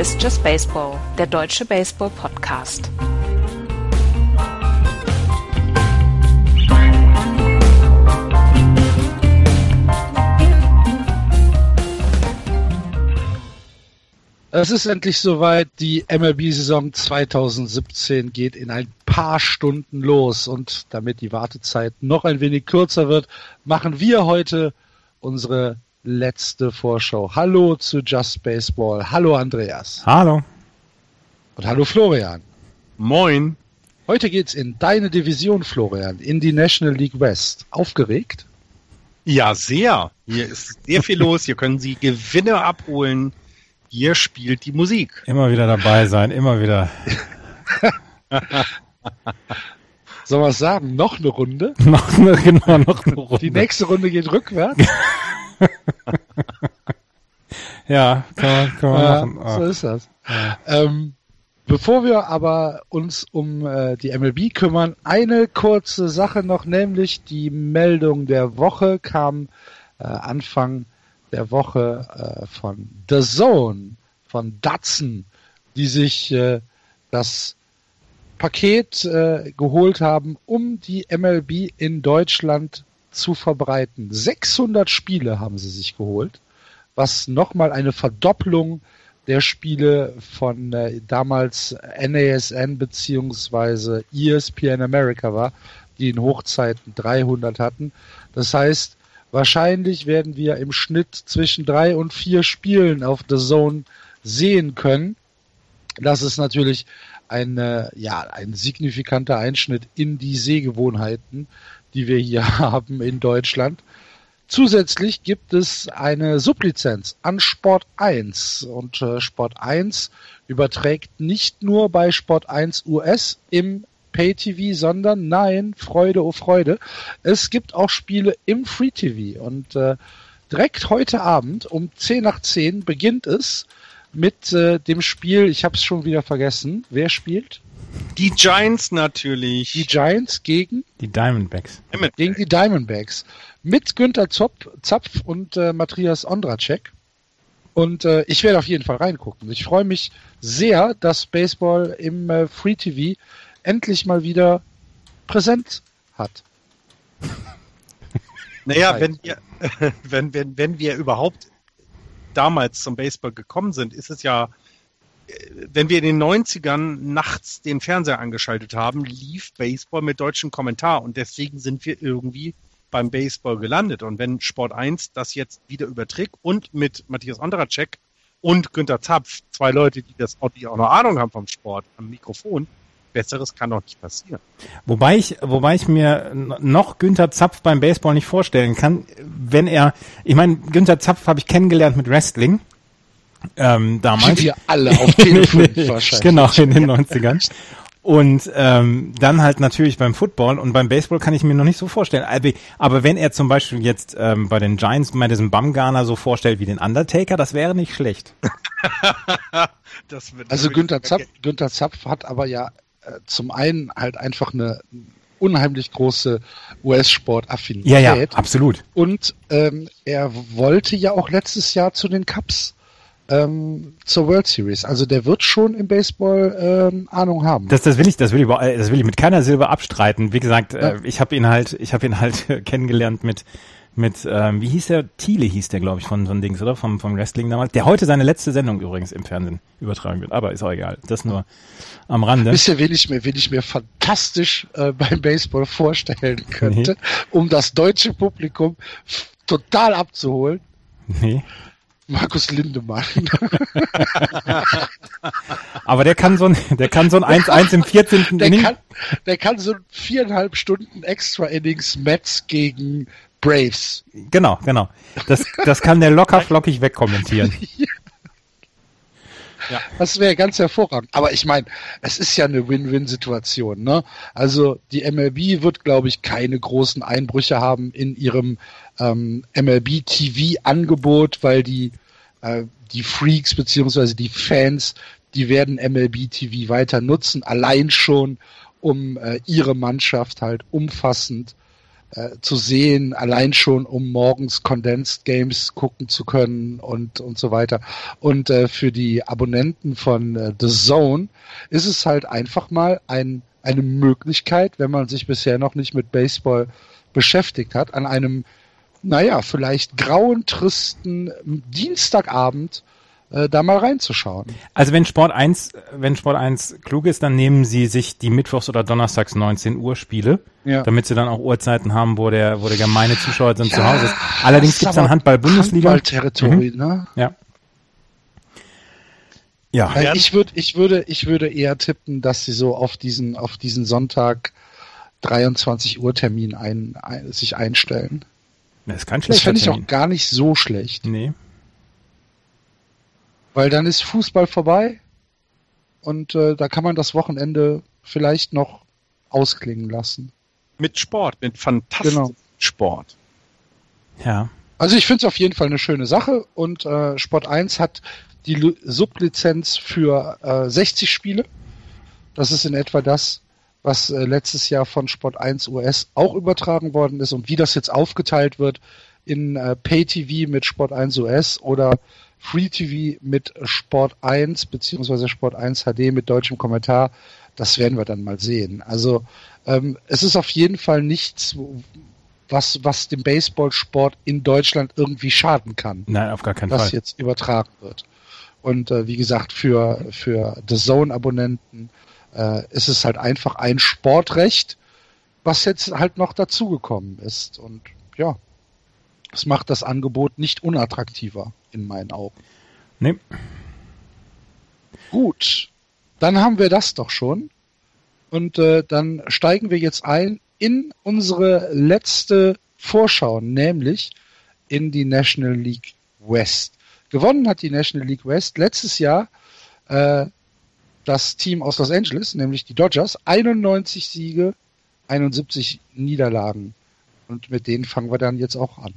[0.00, 2.90] Ist Just Baseball, der deutsche Baseball-Podcast.
[14.50, 15.68] Es ist endlich soweit.
[15.80, 20.48] Die MLB-Saison 2017 geht in ein paar Stunden los.
[20.48, 23.28] Und damit die Wartezeit noch ein wenig kürzer wird,
[23.66, 24.72] machen wir heute
[25.20, 27.30] unsere letzte Vorschau.
[27.34, 29.10] Hallo zu Just Baseball.
[29.10, 30.02] Hallo Andreas.
[30.06, 30.42] Hallo.
[31.56, 32.40] Und hallo Florian.
[32.96, 33.56] Moin.
[34.06, 37.66] Heute geht's in deine Division, Florian, in die National League West.
[37.70, 38.46] Aufgeregt?
[39.24, 40.10] Ja, sehr.
[40.26, 41.44] Hier ist sehr viel los.
[41.44, 43.32] Hier können Sie Gewinne abholen
[43.92, 45.10] hier spielt die Musik.
[45.26, 46.88] Immer wieder dabei sein, immer wieder.
[50.24, 50.94] Soll man sagen?
[50.94, 51.74] Noch eine Runde?
[51.84, 53.38] noch eine, genau, noch eine Runde.
[53.40, 54.78] Die nächste Runde geht rückwärts.
[57.88, 59.38] ja, kann man, kann man ja, machen.
[59.42, 59.58] Oh.
[59.58, 60.08] So ist das.
[60.28, 60.58] Ja.
[60.66, 61.14] Ähm,
[61.66, 67.50] bevor wir aber uns um äh, die MLB kümmern, eine kurze Sache noch, nämlich die
[67.50, 69.48] Meldung der Woche kam
[69.98, 70.86] äh, Anfang
[71.32, 75.24] der Woche äh, von The Zone, von Datsun,
[75.76, 76.60] die sich äh,
[77.10, 77.56] das
[78.38, 84.08] Paket äh, geholt haben, um die MLB in Deutschland zu verbreiten.
[84.10, 86.40] 600 Spiele haben sie sich geholt,
[86.94, 88.80] was nochmal eine Verdopplung
[89.26, 95.52] der Spiele von äh, damals NASN beziehungsweise ESPN America war,
[95.98, 97.92] die in Hochzeiten 300 hatten.
[98.32, 98.96] Das heißt,
[99.32, 103.84] Wahrscheinlich werden wir im Schnitt zwischen drei und vier Spielen auf The Zone
[104.24, 105.16] sehen können.
[105.96, 106.86] Das ist natürlich
[107.28, 107.56] ein,
[107.94, 111.46] ja, ein signifikanter Einschnitt in die Sehgewohnheiten,
[111.94, 113.82] die wir hier haben in Deutschland.
[114.48, 120.10] Zusätzlich gibt es eine Sublizenz an Sport 1 und äh, Sport 1
[120.48, 126.80] überträgt nicht nur bei Sport 1 US im Pay-TV, sondern nein, Freude, oh Freude.
[127.22, 129.94] Es gibt auch Spiele im Free-TV und äh,
[130.50, 133.66] direkt heute Abend um 10 nach 10 beginnt es
[134.12, 137.60] mit äh, dem Spiel, ich habe es schon wieder vergessen, wer spielt?
[138.16, 139.72] Die Giants natürlich.
[139.72, 140.84] Die Giants gegen?
[141.00, 141.82] Die Diamondbacks.
[141.92, 142.16] Diamondbacks.
[142.16, 143.24] Gegen die Diamondbacks.
[143.62, 146.92] Mit Günther Zopf, Zapf und äh, Matthias Ondracek.
[147.74, 149.50] Und äh, ich werde auf jeden Fall reingucken.
[149.50, 153.18] Ich freue mich sehr, dass Baseball im äh, Free TV
[153.62, 154.62] endlich mal wieder
[155.26, 155.82] präsent
[156.14, 156.42] hat.
[158.66, 159.38] Naja, wenn wir,
[160.04, 161.48] wenn, wenn, wenn wir überhaupt
[162.34, 164.50] damals zum Baseball gekommen sind, ist es ja,
[165.72, 171.02] wenn wir in den 90ern nachts den Fernseher angeschaltet haben, lief Baseball mit deutschem Kommentar
[171.02, 172.54] und deswegen sind wir irgendwie
[172.90, 174.02] beim Baseball gelandet.
[174.02, 177.98] Und wenn Sport 1 das jetzt wieder überträgt und mit Matthias Ondracek
[178.40, 182.10] und Günter Zapf, zwei Leute, die das die auch noch Ahnung haben vom Sport, am
[182.10, 182.66] Mikrofon,
[183.12, 184.40] Besseres kann doch nicht passieren.
[184.86, 189.94] Wobei ich, wobei ich mir noch Günther Zapf beim Baseball nicht vorstellen kann, wenn er,
[190.24, 192.60] ich meine, Günther Zapf habe ich kennengelernt mit Wrestling.
[193.56, 194.42] Ähm, damals.
[194.42, 196.20] Wir alle auf Tele 5 wahrscheinlich.
[196.20, 197.50] Genau, in den 90ern.
[198.02, 201.76] Und ähm, dann halt natürlich beim Football und beim Baseball kann ich mir noch nicht
[201.76, 202.24] so vorstellen.
[202.78, 206.66] Aber wenn er zum Beispiel jetzt ähm, bei den Giants Madison Bumgarner so vorstellt wie
[206.66, 208.32] den Undertaker, das wäre nicht schlecht.
[210.48, 212.70] also Günther Zapf, Günther Zapf hat aber ja
[213.02, 214.80] äh, zum einen halt einfach eine
[215.38, 216.40] unheimlich große
[216.82, 217.90] US-Sport-Affinität.
[217.90, 218.84] Ja, ja, absolut.
[218.94, 222.74] Und ähm, er wollte ja auch letztes Jahr zu den Cups
[223.30, 224.84] ähm, zur World Series.
[224.84, 227.68] Also der wird schon im Baseball ähm, Ahnung haben.
[227.68, 230.32] Das, das will ich, das will ich, das will ich mit keiner Silber abstreiten.
[230.32, 230.80] Wie gesagt, ja.
[230.80, 233.44] äh, ich habe ihn halt, ich habe ihn halt kennengelernt mit
[233.96, 235.16] mit, ähm, wie hieß der?
[235.16, 236.76] Thiele hieß der, glaube ich, von, von Dings, oder?
[236.76, 237.72] Vom, vom Wrestling damals.
[237.72, 240.32] Der heute seine letzte Sendung übrigens im Fernsehen übertragen wird.
[240.32, 240.98] Aber ist auch egal.
[241.06, 241.44] Das nur
[242.06, 242.52] am Rande.
[242.52, 246.98] Wisst ihr, wen ich mir, wen ich mir fantastisch äh, beim Baseball vorstellen könnte, nee.
[247.30, 248.76] um das deutsche Publikum
[249.46, 250.60] total abzuholen?
[251.20, 251.42] Nee.
[252.10, 253.04] Markus Lindemann.
[255.84, 258.38] Aber der kann so ein, der kann so ein 1-1 im 14.
[258.38, 258.62] Der Inning.
[258.62, 258.76] Kann,
[259.26, 263.06] der kann so viereinhalb Stunden extra Innings Mets gegen
[263.40, 264.04] Braves.
[264.12, 264.88] Genau, genau.
[265.26, 267.52] Das, das kann der locker flockig wegkommentieren.
[267.76, 267.86] ja.
[269.98, 271.10] Das wäre ganz hervorragend.
[271.12, 271.66] Aber ich meine,
[272.02, 273.82] es ist ja eine Win-Win-Situation.
[273.82, 274.04] Ne?
[274.34, 278.58] Also die MLB wird, glaube ich, keine großen Einbrüche haben in ihrem
[278.98, 281.92] ähm, MLB-TV-Angebot, weil die,
[282.42, 284.94] äh, die Freaks beziehungsweise die Fans,
[285.34, 288.38] die werden MLB-TV weiter nutzen, allein schon,
[288.80, 291.54] um äh, ihre Mannschaft halt umfassend
[292.12, 297.50] äh, zu sehen, allein schon um morgens Condensed Games gucken zu können und, und so
[297.50, 297.80] weiter.
[298.18, 301.28] Und äh, für die Abonnenten von äh, The Zone
[301.68, 306.10] ist es halt einfach mal ein, eine Möglichkeit, wenn man sich bisher noch nicht mit
[306.10, 306.68] Baseball
[307.12, 308.44] beschäftigt hat, an einem,
[309.02, 312.82] naja, vielleicht grauen, tristen Dienstagabend
[313.30, 314.46] äh, da mal reinzuschauen.
[314.74, 318.68] Also wenn Sport 1, wenn Sport 1 klug ist, dann nehmen sie sich die Mittwochs
[318.68, 320.82] oder Donnerstags 19 Uhr Spiele, ja.
[320.82, 323.84] damit sie dann auch Uhrzeiten haben, wo der, wo der gemeine Zuschauer dann ja, zu
[323.84, 324.14] Hause ist.
[324.42, 325.90] Allerdings gibt es dann Handball-Bundesliga.
[325.90, 326.76] Handball-Territorium, mhm.
[326.76, 327.06] ne?
[327.16, 327.34] Ja.
[329.72, 329.94] Ja.
[329.94, 333.56] Weil ich würde, ich würde, ich würde eher tippen, dass sie so auf diesen, auf
[333.56, 334.52] diesen Sonntag
[335.20, 338.24] 23 Uhr Termin ein, ein, sich einstellen.
[338.86, 341.06] Das ist kein schlechter Das fände ich auch gar nicht so schlecht.
[341.06, 341.32] Nee.
[343.54, 345.00] Weil dann ist Fußball vorbei
[346.02, 348.84] und äh, da kann man das Wochenende vielleicht noch
[349.28, 350.32] ausklingen lassen.
[350.78, 352.34] Mit Sport, mit fantastischem genau.
[352.58, 353.16] Sport.
[354.24, 354.48] Ja.
[354.78, 358.00] Also ich finde es auf jeden Fall eine schöne Sache und äh, Sport 1 hat
[358.46, 361.44] die L Sublizenz für äh, 60 Spiele.
[362.34, 363.42] Das ist in etwa das,
[363.82, 367.74] was äh, letztes Jahr von Sport 1 US auch übertragen worden ist und wie das
[367.74, 368.80] jetzt aufgeteilt wird
[369.26, 371.98] in äh, Pay TV mit Sport 1 US oder
[372.40, 377.10] Free TV mit Sport 1 beziehungsweise Sport 1 HD mit deutschem Kommentar,
[377.54, 378.82] das werden wir dann mal sehen.
[378.82, 379.24] Also
[379.66, 381.54] ähm, es ist auf jeden Fall nichts,
[382.48, 386.04] was, was dem Baseballsport in Deutschland irgendwie schaden kann.
[386.08, 386.86] Nein, auf gar keinen was Fall.
[386.86, 388.04] Was jetzt übertragen wird.
[388.62, 391.90] Und äh, wie gesagt, für, für The Zone-Abonnenten
[392.34, 394.78] äh, ist es halt einfach ein Sportrecht,
[395.44, 397.58] was jetzt halt noch dazugekommen ist.
[397.58, 397.82] Und
[398.16, 398.36] ja,
[399.32, 402.34] es macht das Angebot nicht unattraktiver in meinen Augen.
[402.98, 403.16] Nee.
[405.10, 405.70] Gut,
[406.18, 407.50] dann haben wir das doch schon.
[408.30, 414.10] Und äh, dann steigen wir jetzt ein in unsere letzte Vorschau, nämlich
[414.68, 416.74] in die National League West.
[417.08, 419.28] Gewonnen hat die National League West letztes Jahr
[419.88, 420.26] äh,
[421.04, 423.18] das Team aus Los Angeles, nämlich die Dodgers.
[423.24, 424.54] 91 Siege,
[425.08, 426.74] 71 Niederlagen.
[427.26, 428.94] Und mit denen fangen wir dann jetzt auch an.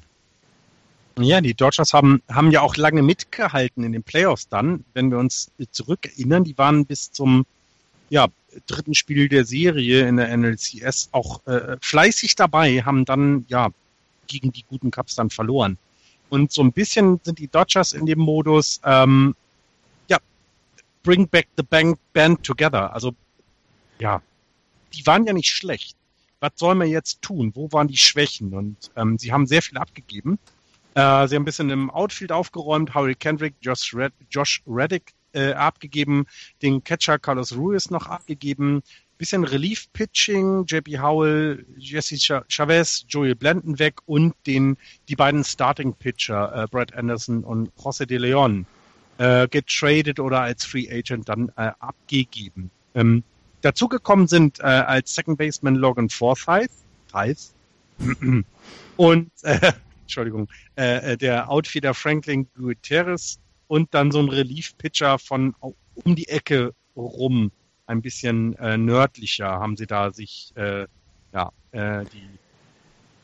[1.20, 4.84] Ja, die Dodgers haben, haben ja auch lange mitgehalten in den Playoffs dann.
[4.94, 7.46] Wenn wir uns zurückerinnern, die waren bis zum
[8.10, 8.28] ja,
[8.68, 13.70] dritten Spiel der Serie in der NLCS auch äh, fleißig dabei, haben dann ja
[14.28, 15.78] gegen die guten Cups dann verloren.
[16.30, 19.36] Und so ein bisschen sind die Dodgers in dem Modus, ähm,
[20.08, 20.18] ja,
[21.04, 22.92] bring back the band, band together.
[22.94, 23.14] Also,
[24.00, 24.22] ja,
[24.94, 25.96] die waren ja nicht schlecht.
[26.40, 27.52] Was soll man jetzt tun?
[27.54, 28.54] Wo waren die Schwächen?
[28.54, 30.40] Und ähm, sie haben sehr viel abgegeben.
[30.96, 35.54] Äh, sie haben ein bisschen im Outfield aufgeräumt, Harry Kendrick, Josh, Red, Josh Reddick äh,
[35.54, 36.26] abgegeben,
[36.62, 38.84] den Catcher Carlos Ruiz noch abgegeben,
[39.18, 42.18] bisschen Relief-Pitching, JP Howell, Jesse
[42.48, 48.18] Chavez, Joey Blenden weg und den, die beiden Starting-Pitcher, äh, Brad Anderson und José de
[48.18, 48.66] Leon,
[49.18, 52.70] äh, getradet oder als Free Agent dann äh, abgegeben.
[52.96, 53.24] Ähm,
[53.62, 56.74] dazugekommen sind äh, als Second Baseman Logan Forsythe,
[58.98, 59.72] und äh,
[60.04, 66.28] Entschuldigung, äh, äh, der Outfielder Franklin Gutierrez und dann so ein Relief-Pitcher von um die
[66.28, 67.52] Ecke rum,
[67.86, 70.86] ein bisschen äh, nördlicher, haben sie da sich äh,
[71.34, 72.30] ja, äh, die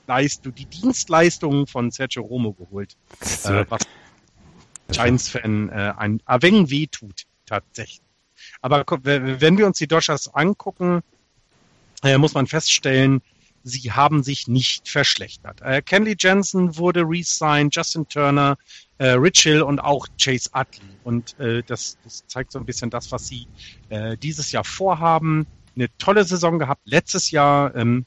[0.07, 3.81] Leistung, die Dienstleistungen von Sergio Romo geholt, äh, was
[4.91, 8.01] Giants-Fan äh, ein Aveng wehtut, tatsächlich.
[8.61, 11.01] Aber wenn wir uns die Dodgers angucken,
[12.03, 13.21] äh, muss man feststellen,
[13.63, 15.61] sie haben sich nicht verschlechtert.
[15.61, 18.57] Äh, Kenley Jensen wurde re-signed, Justin Turner,
[18.97, 20.81] äh, Rich Hill und auch Chase Utley.
[21.03, 23.47] Und äh, das, das zeigt so ein bisschen das, was sie
[23.89, 25.47] äh, dieses Jahr vorhaben.
[25.75, 27.75] Eine tolle Saison gehabt letztes Jahr.
[27.75, 28.05] Ähm,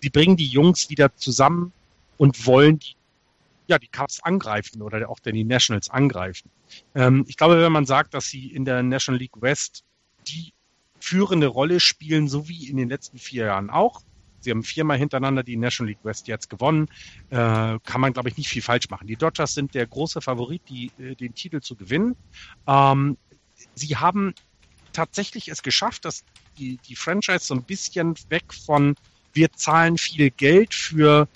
[0.00, 1.72] sie bringen die Jungs wieder zusammen
[2.16, 2.96] und wollen die,
[3.66, 6.50] ja, die Cups angreifen oder auch die Nationals angreifen.
[6.94, 9.84] Ähm, ich glaube, wenn man sagt, dass sie in der National League West
[10.26, 10.52] die
[11.00, 14.02] führende Rolle spielen, so wie in den letzten vier Jahren auch,
[14.40, 16.88] Sie haben viermal hintereinander die National League West jetzt gewonnen.
[17.30, 17.36] Äh,
[17.84, 19.06] kann man, glaube ich, nicht viel falsch machen.
[19.06, 22.16] Die Dodgers sind der große Favorit, die, äh, den Titel zu gewinnen.
[22.66, 23.16] Ähm,
[23.74, 24.34] sie haben
[24.92, 26.24] tatsächlich es geschafft, dass
[26.58, 28.96] die, die Franchise so ein bisschen weg von
[29.32, 31.28] wir zahlen viel Geld für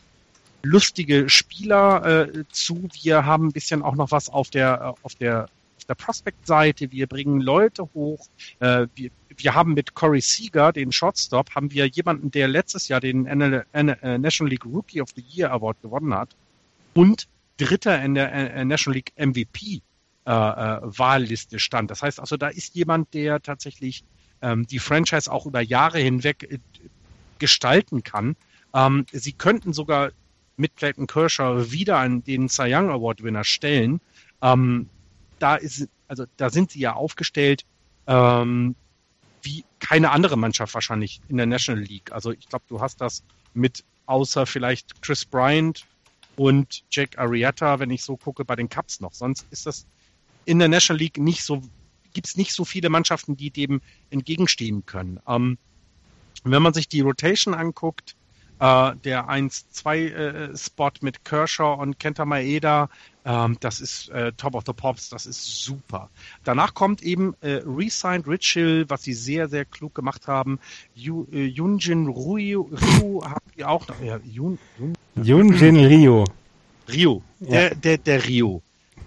[0.63, 2.89] lustige Spieler äh, zu.
[3.03, 5.45] Wir haben ein bisschen auch noch was auf der, auf der,
[5.77, 6.91] auf der Prospect-Seite.
[6.91, 8.27] Wir bringen Leute hoch.
[8.59, 13.01] Äh, wir, wir haben mit Corey Seager, den Shortstop, haben wir jemanden, der letztes Jahr
[13.01, 16.35] den äh, National League Rookie of the Year Award gewonnen hat
[16.95, 19.83] und Dritter in der äh, National League MVP
[20.27, 21.91] äh, äh, Wahlliste stand.
[21.91, 24.05] Das heißt also, da ist jemand, der tatsächlich
[24.43, 26.59] ähm, die Franchise auch über Jahre hinweg äh,
[27.39, 28.37] gestalten kann.
[28.75, 30.11] Ähm, sie könnten sogar
[30.57, 34.01] mit Clayton Kershaw wieder an den Cy Young Award Winner stellen.
[34.43, 34.89] Ähm,
[35.39, 37.65] da ist, also da sind sie ja aufgestellt
[38.07, 38.77] ähm,
[39.45, 42.13] wie keine andere Mannschaft wahrscheinlich in der National League.
[42.13, 43.23] Also ich glaube, du hast das
[43.53, 45.87] mit außer vielleicht Chris Bryant
[46.37, 49.13] und Jack Arrieta, wenn ich so gucke, bei den Cups noch.
[49.13, 49.87] Sonst ist das
[50.45, 51.63] in der National League nicht so,
[52.13, 55.21] gibt es nicht so viele Mannschaften, die dem entgegenstehen können.
[55.27, 55.59] Ähm,
[56.43, 58.17] wenn man sich die Rotation anguckt,
[58.61, 62.89] äh, der 1-2-Spot äh, mit Kershaw und Kenta Maeda,
[63.25, 66.11] ähm, das ist äh, Top of the Pops, das ist super.
[66.45, 70.59] Danach kommt eben äh, Resigned Rich Hill, was sie sehr, sehr klug gemacht haben.
[70.95, 74.01] Yu, äh, Yunjin Ryu, Ryu haben die auch noch.
[74.03, 76.25] Ja, Yun, Yun, Yunjin Ryu.
[76.89, 77.49] Rio, ja.
[77.49, 78.63] der, der, der Rio.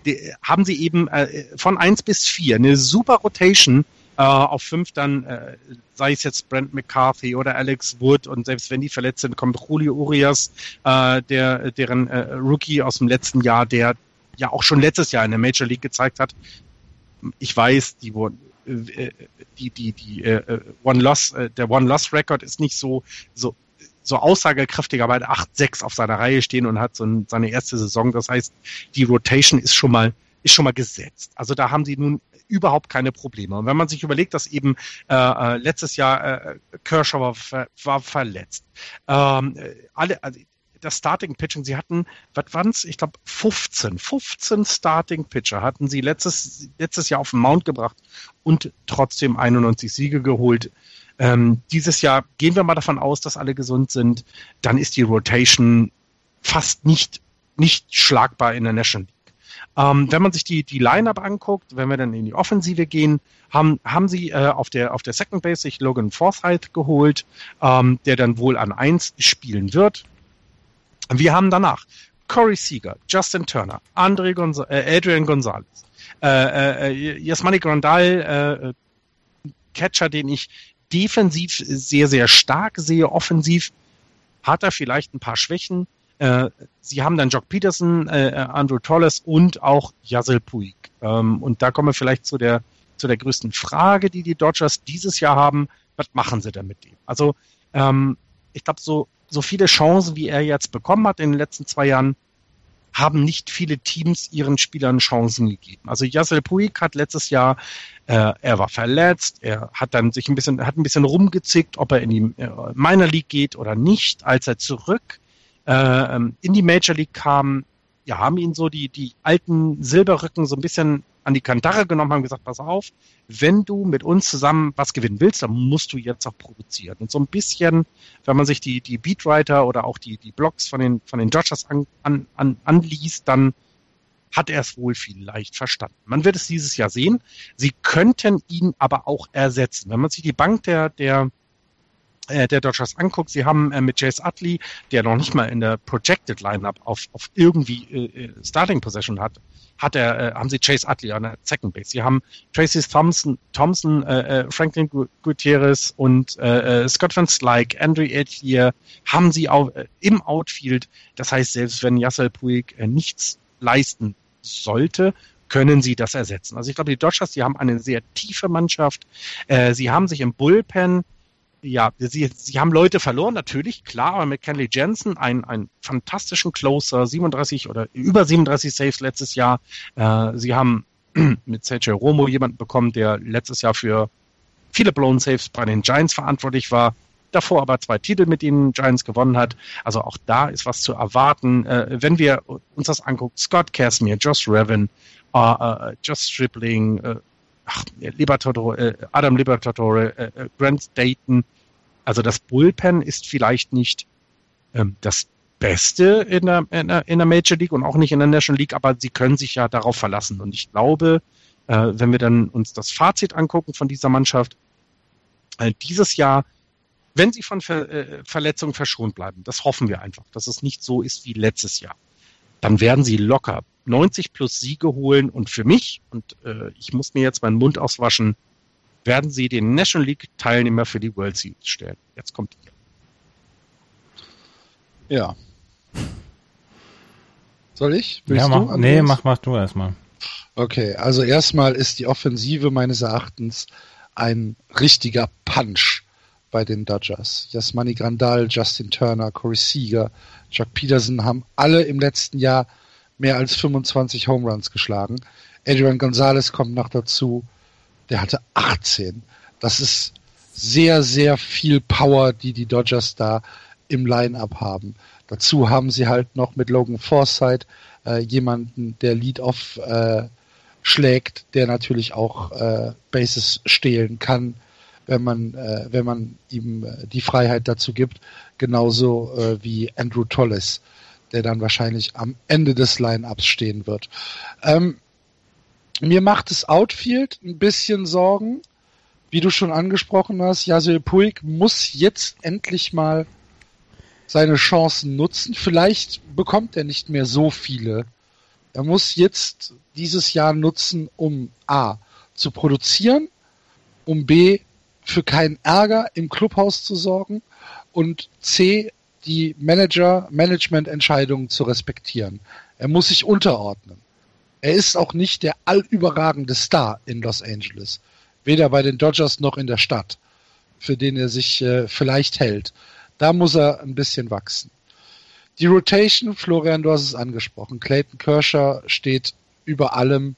[0.06, 3.86] Die, haben sie eben äh, von 1 bis 4 eine super Rotation
[4.18, 5.58] äh, auf 5 dann, äh,
[5.94, 9.58] sei es jetzt Brent McCarthy oder Alex Wood und selbst wenn die verletzt sind, kommt
[9.68, 10.52] Julio Urias,
[10.84, 13.96] äh, der, deren äh, Rookie aus dem letzten Jahr, der
[14.38, 16.36] ja auch schon letztes Jahr in der Major League gezeigt hat.
[17.40, 19.12] Ich weiß, die wurden äh,
[19.58, 23.56] die die die äh, One Loss äh, der One Loss Record ist nicht so so
[24.04, 25.24] so aussagekräftig, aber hat
[25.58, 28.14] 8-6 auf seiner Reihe stehen und hat so ein, seine erste Saison.
[28.14, 28.54] Das heißt,
[28.96, 31.32] die Rotation ist schon mal ist schon mal gesetzt.
[31.36, 33.58] Also da haben sie nun überhaupt keine Probleme.
[33.58, 34.76] Und wenn man sich überlegt, dass eben
[35.10, 38.66] äh, äh letztes Jahr äh, Kershaw war, war verletzt,
[39.08, 39.58] ähm,
[39.94, 40.40] alle, also
[40.82, 42.86] das Starting Pitching, sie hatten, was waren's?
[42.86, 47.98] Ich glaube 15, 15 Starting Pitcher hatten sie letztes, letztes Jahr auf den Mount gebracht
[48.44, 50.72] und trotzdem 91 Siege geholt.
[51.20, 54.24] Ähm, dieses Jahr gehen wir mal davon aus, dass alle gesund sind.
[54.62, 55.92] Dann ist die Rotation
[56.42, 57.22] fast nicht,
[57.56, 59.17] nicht schlagbar in der National League.
[59.76, 63.20] Ähm, wenn man sich die, die Line-Up anguckt, wenn wir dann in die Offensive gehen,
[63.50, 67.26] haben, haben sie äh, auf, der, auf der Second Base sich Logan Forsythe geholt,
[67.62, 70.04] ähm, der dann wohl an 1 spielen wird.
[71.10, 71.86] Wir haben danach
[72.28, 75.86] Corey Seager, Justin Turner, Andre Gonza äh, Adrian Gonzalez,
[76.22, 78.74] äh, äh, Yasmani Grandal,
[79.48, 80.50] äh, Catcher, den ich
[80.92, 83.72] defensiv sehr, sehr stark sehe, offensiv
[84.44, 85.88] hat er vielleicht ein paar Schwächen.
[86.20, 86.50] Äh,
[86.82, 90.76] sie haben dann Jock Peterson, äh, Andrew Tolles und auch Yasel Puig.
[91.02, 92.64] Ähm, und da kommen wir vielleicht zu der,
[92.98, 95.68] zu der größten Frage, die die Dodgers dieses Jahr haben.
[95.96, 96.96] Was machen sie denn mit dem?
[97.06, 97.36] Also,
[97.74, 98.18] ähm,
[98.54, 101.88] ich glaube, so so viele Chancen, wie er jetzt bekommen hat in den letzten zwei
[101.88, 102.16] Jahren,
[102.94, 105.84] haben nicht viele Teams ihren Spielern Chancen gegeben.
[105.88, 107.58] Also Yasel Puig hat letztes Jahr,
[108.08, 111.92] äh, er war verletzt, er hat dann sich ein bisschen, hat ein bisschen rumgezickt, ob
[111.92, 114.26] er in die äh, Minor League geht oder nicht.
[114.26, 115.20] Als er zurück
[115.68, 117.66] äh, ähm, in die Major League kam,
[118.06, 122.14] ja, haben ihn so die, die alten Silberrücken so ein bisschen an die Kantare genommen,
[122.14, 122.88] haben gesagt, pass auf,
[123.28, 126.96] wenn du mit uns zusammen was gewinnen willst, dann musst du jetzt auch produzieren.
[127.00, 127.86] Und so ein bisschen,
[128.24, 131.30] wenn man sich die, die Beatwriter oder auch die, die Blogs von den, von den
[131.30, 133.54] Dodgers an, an, an, anliest, dann
[134.32, 135.96] hat er es wohl vielleicht verstanden.
[136.06, 137.20] Man wird es dieses Jahr sehen.
[137.58, 139.90] Sie könnten ihn aber auch ersetzen.
[139.90, 141.30] Wenn man sich die Bank der, der,
[142.28, 144.60] äh, der Dodgers anguckt, sie haben äh, mit Chase Utley,
[144.92, 149.20] der noch nicht mal in der Projected Lineup auf, auf irgendwie äh, äh Starting Possession
[149.20, 149.34] hat,
[149.78, 151.92] hat er, äh, haben sie Chase Utley an der Second Base.
[151.92, 152.22] Sie haben
[152.54, 154.90] Tracy Thompson, Thompson äh, äh, Franklin
[155.22, 158.74] Gutierrez und äh, Scott Van Slyke, Andrew Ethier
[159.06, 160.88] haben sie auch äh, im Outfield.
[161.16, 165.14] Das heißt, selbst wenn Yassel Puig äh, nichts leisten sollte,
[165.50, 166.58] können sie das ersetzen.
[166.58, 169.08] Also ich glaube, die Dodgers, die haben eine sehr tiefe Mannschaft.
[169.48, 171.04] Äh, sie haben sich im Bullpen
[171.62, 176.52] ja, sie, sie haben Leute verloren, natürlich, klar, aber mit Kenley Jensen, einen, einen fantastischen
[176.52, 179.60] Closer, 37 oder über 37 Saves letztes Jahr.
[179.96, 180.86] Äh, sie haben
[181.46, 184.10] mit Sergio Romo jemanden bekommen, der letztes Jahr für
[184.72, 186.96] viele Blown Saves bei den Giants verantwortlich war,
[187.32, 189.56] davor aber zwei Titel mit den Giants gewonnen hat.
[189.84, 191.66] Also auch da ist was zu erwarten.
[191.66, 192.44] Äh, wenn wir
[192.76, 194.90] uns das angucken, Scott Casimir, Josh Revin,
[195.34, 197.16] äh, äh, Josh Stripling, äh,
[197.68, 201.44] ach, Libertatore, äh, Adam Libertatore, äh, äh, Grant Dayton.
[202.06, 204.08] Also das Bullpen ist vielleicht nicht
[204.74, 205.28] ähm, das
[205.60, 208.60] Beste in der, in, der, in der Major League und auch nicht in der National
[208.60, 210.40] League, aber sie können sich ja darauf verlassen.
[210.40, 211.22] Und ich glaube,
[211.68, 214.58] äh, wenn wir dann uns das Fazit angucken von dieser Mannschaft,
[215.58, 216.46] äh, dieses Jahr,
[217.16, 220.84] wenn sie von Ver, äh, Verletzungen verschont bleiben, das hoffen wir einfach, dass es nicht
[220.84, 221.96] so ist wie letztes Jahr,
[222.62, 227.14] dann werden sie locker 90 plus Siege holen und für mich, und äh, ich muss
[227.14, 228.36] mir jetzt meinen Mund auswaschen,
[229.06, 231.98] werden sie den National League Teilnehmer für die World Series stellen.
[232.16, 232.56] Jetzt kommt
[235.10, 235.18] ihr.
[235.18, 235.36] Ja.
[237.74, 238.24] Soll ich?
[238.26, 239.94] Willst ja, mach, du, nee, mach, mach du erstmal.
[240.56, 243.68] Okay, also erstmal ist die Offensive meines Erachtens
[244.16, 246.04] ein richtiger Punch
[246.58, 247.50] bei den Dodgers.
[247.52, 250.10] Yasmani Grandal, Justin Turner, Corey Seager,
[250.50, 252.66] Chuck Peterson haben alle im letzten Jahr
[253.20, 255.18] mehr als 25 Home Runs geschlagen.
[255.68, 257.44] Adrian Gonzalez kommt noch dazu.
[258.10, 259.22] Der hatte 18.
[259.60, 260.14] Das ist
[260.52, 263.44] sehr, sehr viel Power, die die Dodgers da
[263.88, 264.96] im Line-up haben.
[265.28, 267.68] Dazu haben sie halt noch mit Logan Forsythe
[268.04, 270.24] äh, jemanden, der Lead-Off äh,
[270.82, 274.56] schlägt, der natürlich auch äh, Bases stehlen kann,
[275.08, 278.20] wenn man, äh, wenn man ihm äh, die Freiheit dazu gibt.
[278.58, 280.82] Genauso äh, wie Andrew Tolles,
[281.32, 284.10] der dann wahrscheinlich am Ende des Line-Ups stehen wird.
[284.62, 284.98] Ähm,
[286.00, 288.62] mir macht das Outfield ein bisschen Sorgen.
[289.30, 293.26] Wie du schon angesprochen hast, Yasuel Puig muss jetzt endlich mal
[294.26, 295.54] seine Chancen nutzen.
[295.54, 298.06] Vielleicht bekommt er nicht mehr so viele.
[298.74, 301.98] Er muss jetzt dieses Jahr nutzen, um A
[302.36, 303.28] zu produzieren,
[304.06, 304.60] um B
[305.08, 307.42] für keinen Ärger im Clubhaus zu sorgen
[307.94, 308.92] und C
[309.26, 312.42] die Manager, Management-Entscheidungen zu respektieren.
[312.78, 313.98] Er muss sich unterordnen.
[314.62, 318.02] Er ist auch nicht der allüberragende Star in Los Angeles.
[318.44, 320.18] Weder bei den Dodgers noch in der Stadt,
[320.78, 322.74] für den er sich äh, vielleicht hält.
[323.18, 324.72] Da muss er ein bisschen wachsen.
[325.60, 327.80] Die Rotation, Florian, du hast es angesprochen.
[327.80, 329.34] Clayton Kershaw steht
[329.64, 330.36] über allem.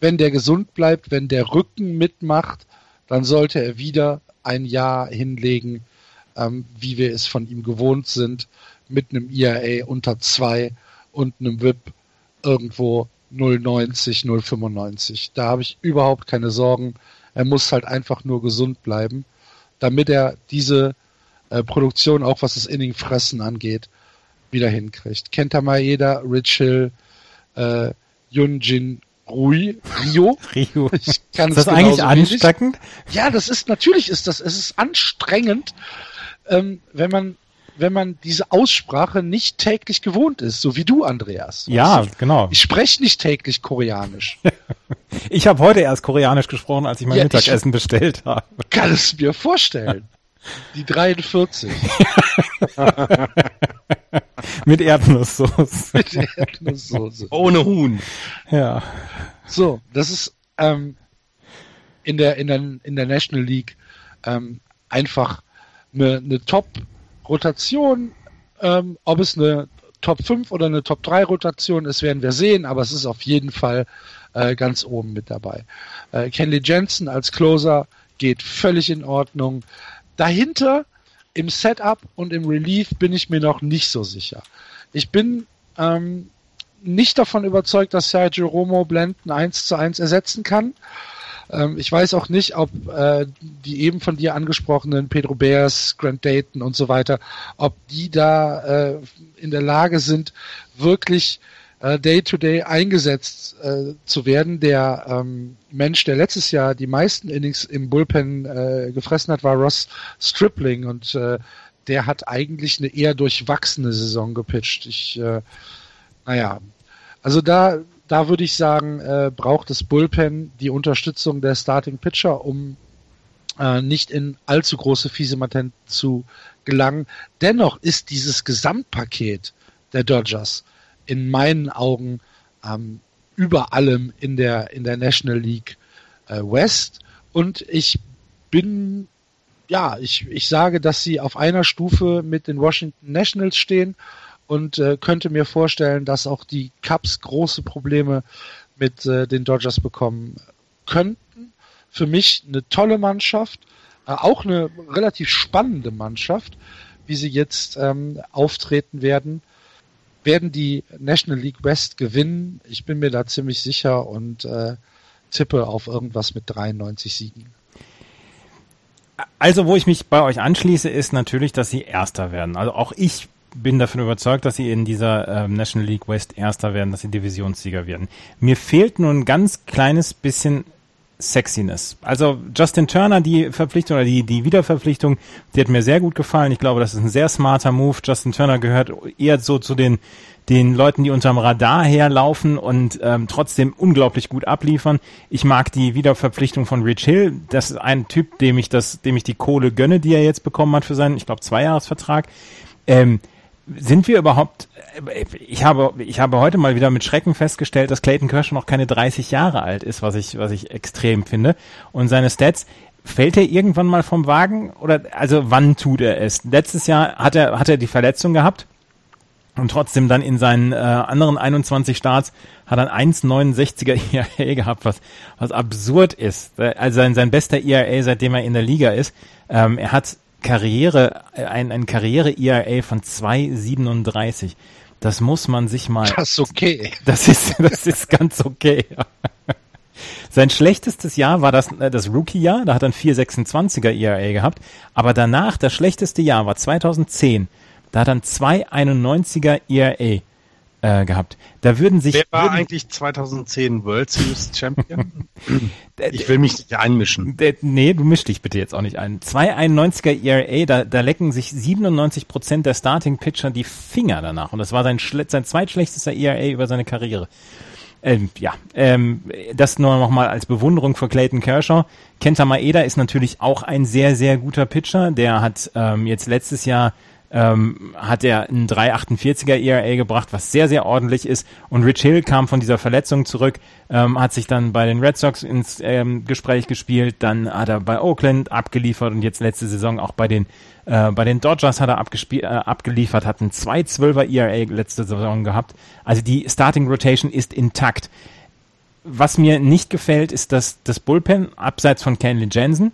[0.00, 2.66] Wenn der gesund bleibt, wenn der Rücken mitmacht,
[3.08, 5.82] dann sollte er wieder ein Jahr hinlegen,
[6.36, 8.48] ähm, wie wir es von ihm gewohnt sind,
[8.88, 10.72] mit einem IAA unter zwei
[11.12, 11.92] und einem WIP
[12.42, 15.30] irgendwo 0,90, 0,95.
[15.34, 16.94] Da habe ich überhaupt keine Sorgen.
[17.34, 19.24] Er muss halt einfach nur gesund bleiben,
[19.78, 20.94] damit er diese
[21.50, 23.88] äh, Produktion, auch was das Inningfressen angeht,
[24.50, 25.30] wieder hinkriegt.
[25.32, 26.90] Kenta Maeda, Rich Hill,
[27.54, 27.92] äh,
[28.30, 29.00] Yunjin
[29.30, 30.38] Rui, Rio.
[30.54, 30.90] Rio.
[30.92, 32.78] Ich kann ist das eigentlich ansteckend?
[33.10, 35.74] Ja, das ist, natürlich ist das, es ist anstrengend,
[36.48, 37.36] ähm, wenn man
[37.78, 41.66] wenn man diese Aussprache nicht täglich gewohnt ist, so wie du, Andreas.
[41.68, 42.48] Ja, ich, genau.
[42.50, 44.38] Ich spreche nicht täglich Koreanisch.
[45.30, 48.42] ich habe heute erst Koreanisch gesprochen, als ich mein ja, Mittagessen bestellt habe.
[48.70, 50.08] Kann es mir vorstellen.
[50.74, 51.72] Die 43.
[54.64, 55.90] Mit Erdnusssoße.
[55.96, 57.26] Mit Erdnusssoße.
[57.30, 58.00] Ohne Huhn.
[58.50, 58.82] Ja.
[59.46, 60.96] So, das ist ähm,
[62.04, 63.76] in der in der in der National League
[64.24, 65.42] ähm, einfach
[65.94, 68.12] eine, eine Top-Rotation.
[68.60, 69.68] Ähm, ob es eine
[70.00, 73.22] Top 5 oder eine Top 3 Rotation ist, werden wir sehen, aber es ist auf
[73.22, 73.86] jeden Fall
[74.34, 75.64] äh, ganz oben mit dabei.
[76.12, 77.86] Äh, Kenley Jensen als Closer
[78.18, 79.64] geht völlig in Ordnung.
[80.18, 80.84] Dahinter
[81.32, 84.42] im Setup und im Relief bin ich mir noch nicht so sicher.
[84.92, 85.46] Ich bin
[85.78, 86.28] ähm,
[86.82, 90.74] nicht davon überzeugt, dass Sergio Romo Blenden 1 zu 1 ersetzen kann.
[91.50, 96.24] Ähm, ich weiß auch nicht, ob äh, die eben von dir angesprochenen Pedro Bears, Grant
[96.24, 97.20] Dayton und so weiter,
[97.56, 98.98] ob die da äh,
[99.36, 100.32] in der Lage sind,
[100.76, 101.40] wirklich
[101.80, 104.58] Day-to-Day -Day eingesetzt äh, zu werden.
[104.58, 109.54] Der ähm, Mensch, der letztes Jahr die meisten Innings im Bullpen äh, gefressen hat, war
[109.54, 109.88] Ross
[110.18, 111.38] Stripling und äh,
[111.86, 114.86] der hat eigentlich eine eher durchwachsene Saison gepitcht.
[114.86, 115.40] Ich, äh,
[116.26, 116.60] naja,
[117.22, 122.44] also da, da würde ich sagen, äh, braucht das Bullpen die Unterstützung der Starting Pitcher,
[122.44, 122.76] um
[123.58, 126.24] äh, nicht in allzu große Fiesematent zu
[126.64, 127.06] gelangen.
[127.40, 129.52] Dennoch ist dieses Gesamtpaket
[129.92, 130.64] der Dodgers
[131.08, 132.20] in meinen Augen
[132.62, 133.00] ähm,
[133.34, 135.78] über allem in der, in der National League
[136.28, 137.00] äh, West.
[137.32, 137.98] Und ich
[138.50, 139.08] bin,
[139.68, 143.96] ja, ich, ich sage, dass sie auf einer Stufe mit den Washington Nationals stehen
[144.46, 148.22] und äh, könnte mir vorstellen, dass auch die Cubs große Probleme
[148.76, 150.36] mit äh, den Dodgers bekommen
[150.86, 151.52] könnten.
[151.90, 153.60] Für mich eine tolle Mannschaft,
[154.06, 156.58] äh, auch eine relativ spannende Mannschaft,
[157.06, 159.42] wie sie jetzt ähm, auftreten werden
[160.28, 162.60] werden die National League West gewinnen.
[162.68, 164.76] Ich bin mir da ziemlich sicher und äh,
[165.30, 167.46] tippe auf irgendwas mit 93 Siegen.
[169.38, 172.56] Also, wo ich mich bei euch anschließe, ist natürlich, dass sie Erster werden.
[172.56, 176.74] Also auch ich bin davon überzeugt, dass sie in dieser äh, National League West Erster
[176.74, 178.08] werden, dass sie Divisionssieger werden.
[178.38, 180.64] Mir fehlt nur ein ganz kleines bisschen
[181.20, 181.96] Sexiness.
[182.00, 185.18] Also Justin Turner, die Verpflichtung oder die, die Wiederverpflichtung,
[185.54, 186.52] die hat mir sehr gut gefallen.
[186.52, 187.98] Ich glaube, das ist ein sehr smarter Move.
[188.04, 189.98] Justin Turner gehört eher so zu den,
[190.48, 195.00] den Leuten, die unterm Radar herlaufen und ähm, trotzdem unglaublich gut abliefern.
[195.28, 197.40] Ich mag die Wiederverpflichtung von Rich Hill.
[197.50, 200.44] Das ist ein Typ, dem ich das, dem ich die Kohle gönne, die er jetzt
[200.44, 202.28] bekommen hat für seinen, ich glaube, Zweijahresvertrag.
[202.86, 203.18] Ähm,
[203.76, 204.68] sind wir überhaupt,
[205.46, 208.86] ich habe, ich habe heute mal wieder mit Schrecken festgestellt, dass Clayton Kershaw noch keine
[208.86, 211.56] 30 Jahre alt ist, was ich, was ich extrem finde.
[211.92, 212.66] Und seine Stats
[213.04, 216.44] fällt er irgendwann mal vom Wagen oder also wann tut er es?
[216.44, 218.66] Letztes Jahr hat er hat er die Verletzung gehabt
[219.56, 222.32] und trotzdem dann in seinen äh, anderen 21 Starts
[222.66, 223.98] hat er ein 1,69er
[224.38, 225.00] ERA gehabt, was
[225.38, 226.60] was absurd ist.
[226.60, 229.14] Also sein, sein bester ERA, seitdem er in der Liga ist.
[229.48, 234.52] Ähm, er hat Karriere äh, ein, ein Karriere ERA von 2,37.
[235.00, 236.10] Das muss man sich mal.
[236.16, 236.92] Das ist okay.
[237.04, 238.84] Das ist das ist ganz okay.
[240.30, 244.60] Sein schlechtestes Jahr war das, äh, das Rookie-Jahr, da hat er ein 4,26er ERA gehabt,
[244.94, 247.48] aber danach das schlechteste Jahr war 2010,
[247.90, 250.22] da hat er ein 2,91er ERA
[250.82, 251.36] äh, gehabt.
[251.60, 252.14] Da würden sich.
[252.14, 255.10] Wer war würden, eigentlich 2010 World Series Champion?
[256.10, 257.36] ich will mich nicht einmischen.
[257.62, 259.20] Nee, du misch dich bitte jetzt auch nicht ein.
[259.20, 264.52] 2,91er ERA, da, da lecken sich 97 Prozent der Starting Pitcher die Finger danach.
[264.52, 267.28] Und das war sein, sein zweitschlechtester ERA über seine Karriere.
[268.00, 271.84] Ähm, ja, ähm, das nur nochmal als Bewunderung für Clayton Kershaw.
[272.20, 275.10] Kenta Maeda ist natürlich auch ein sehr, sehr guter Pitcher.
[275.10, 276.92] Der hat ähm, jetzt letztes Jahr
[277.30, 281.46] ähm, hat er einen 3,48er ERA gebracht, was sehr, sehr ordentlich ist.
[281.68, 283.58] Und Rich Hill kam von dieser Verletzung zurück,
[283.90, 287.80] ähm, hat sich dann bei den Red Sox ins ähm, Gespräch gespielt, dann hat er
[287.80, 290.46] bei Oakland abgeliefert und jetzt letzte Saison auch bei den
[290.86, 295.44] äh, bei den Dodgers hat er abgespielt, äh, abgeliefert, hat einen 2,12er ERA letzte Saison
[295.44, 295.74] gehabt.
[296.04, 298.08] Also die Starting Rotation ist intakt.
[299.04, 302.92] Was mir nicht gefällt, ist, dass das Bullpen, abseits von Kenley Jensen,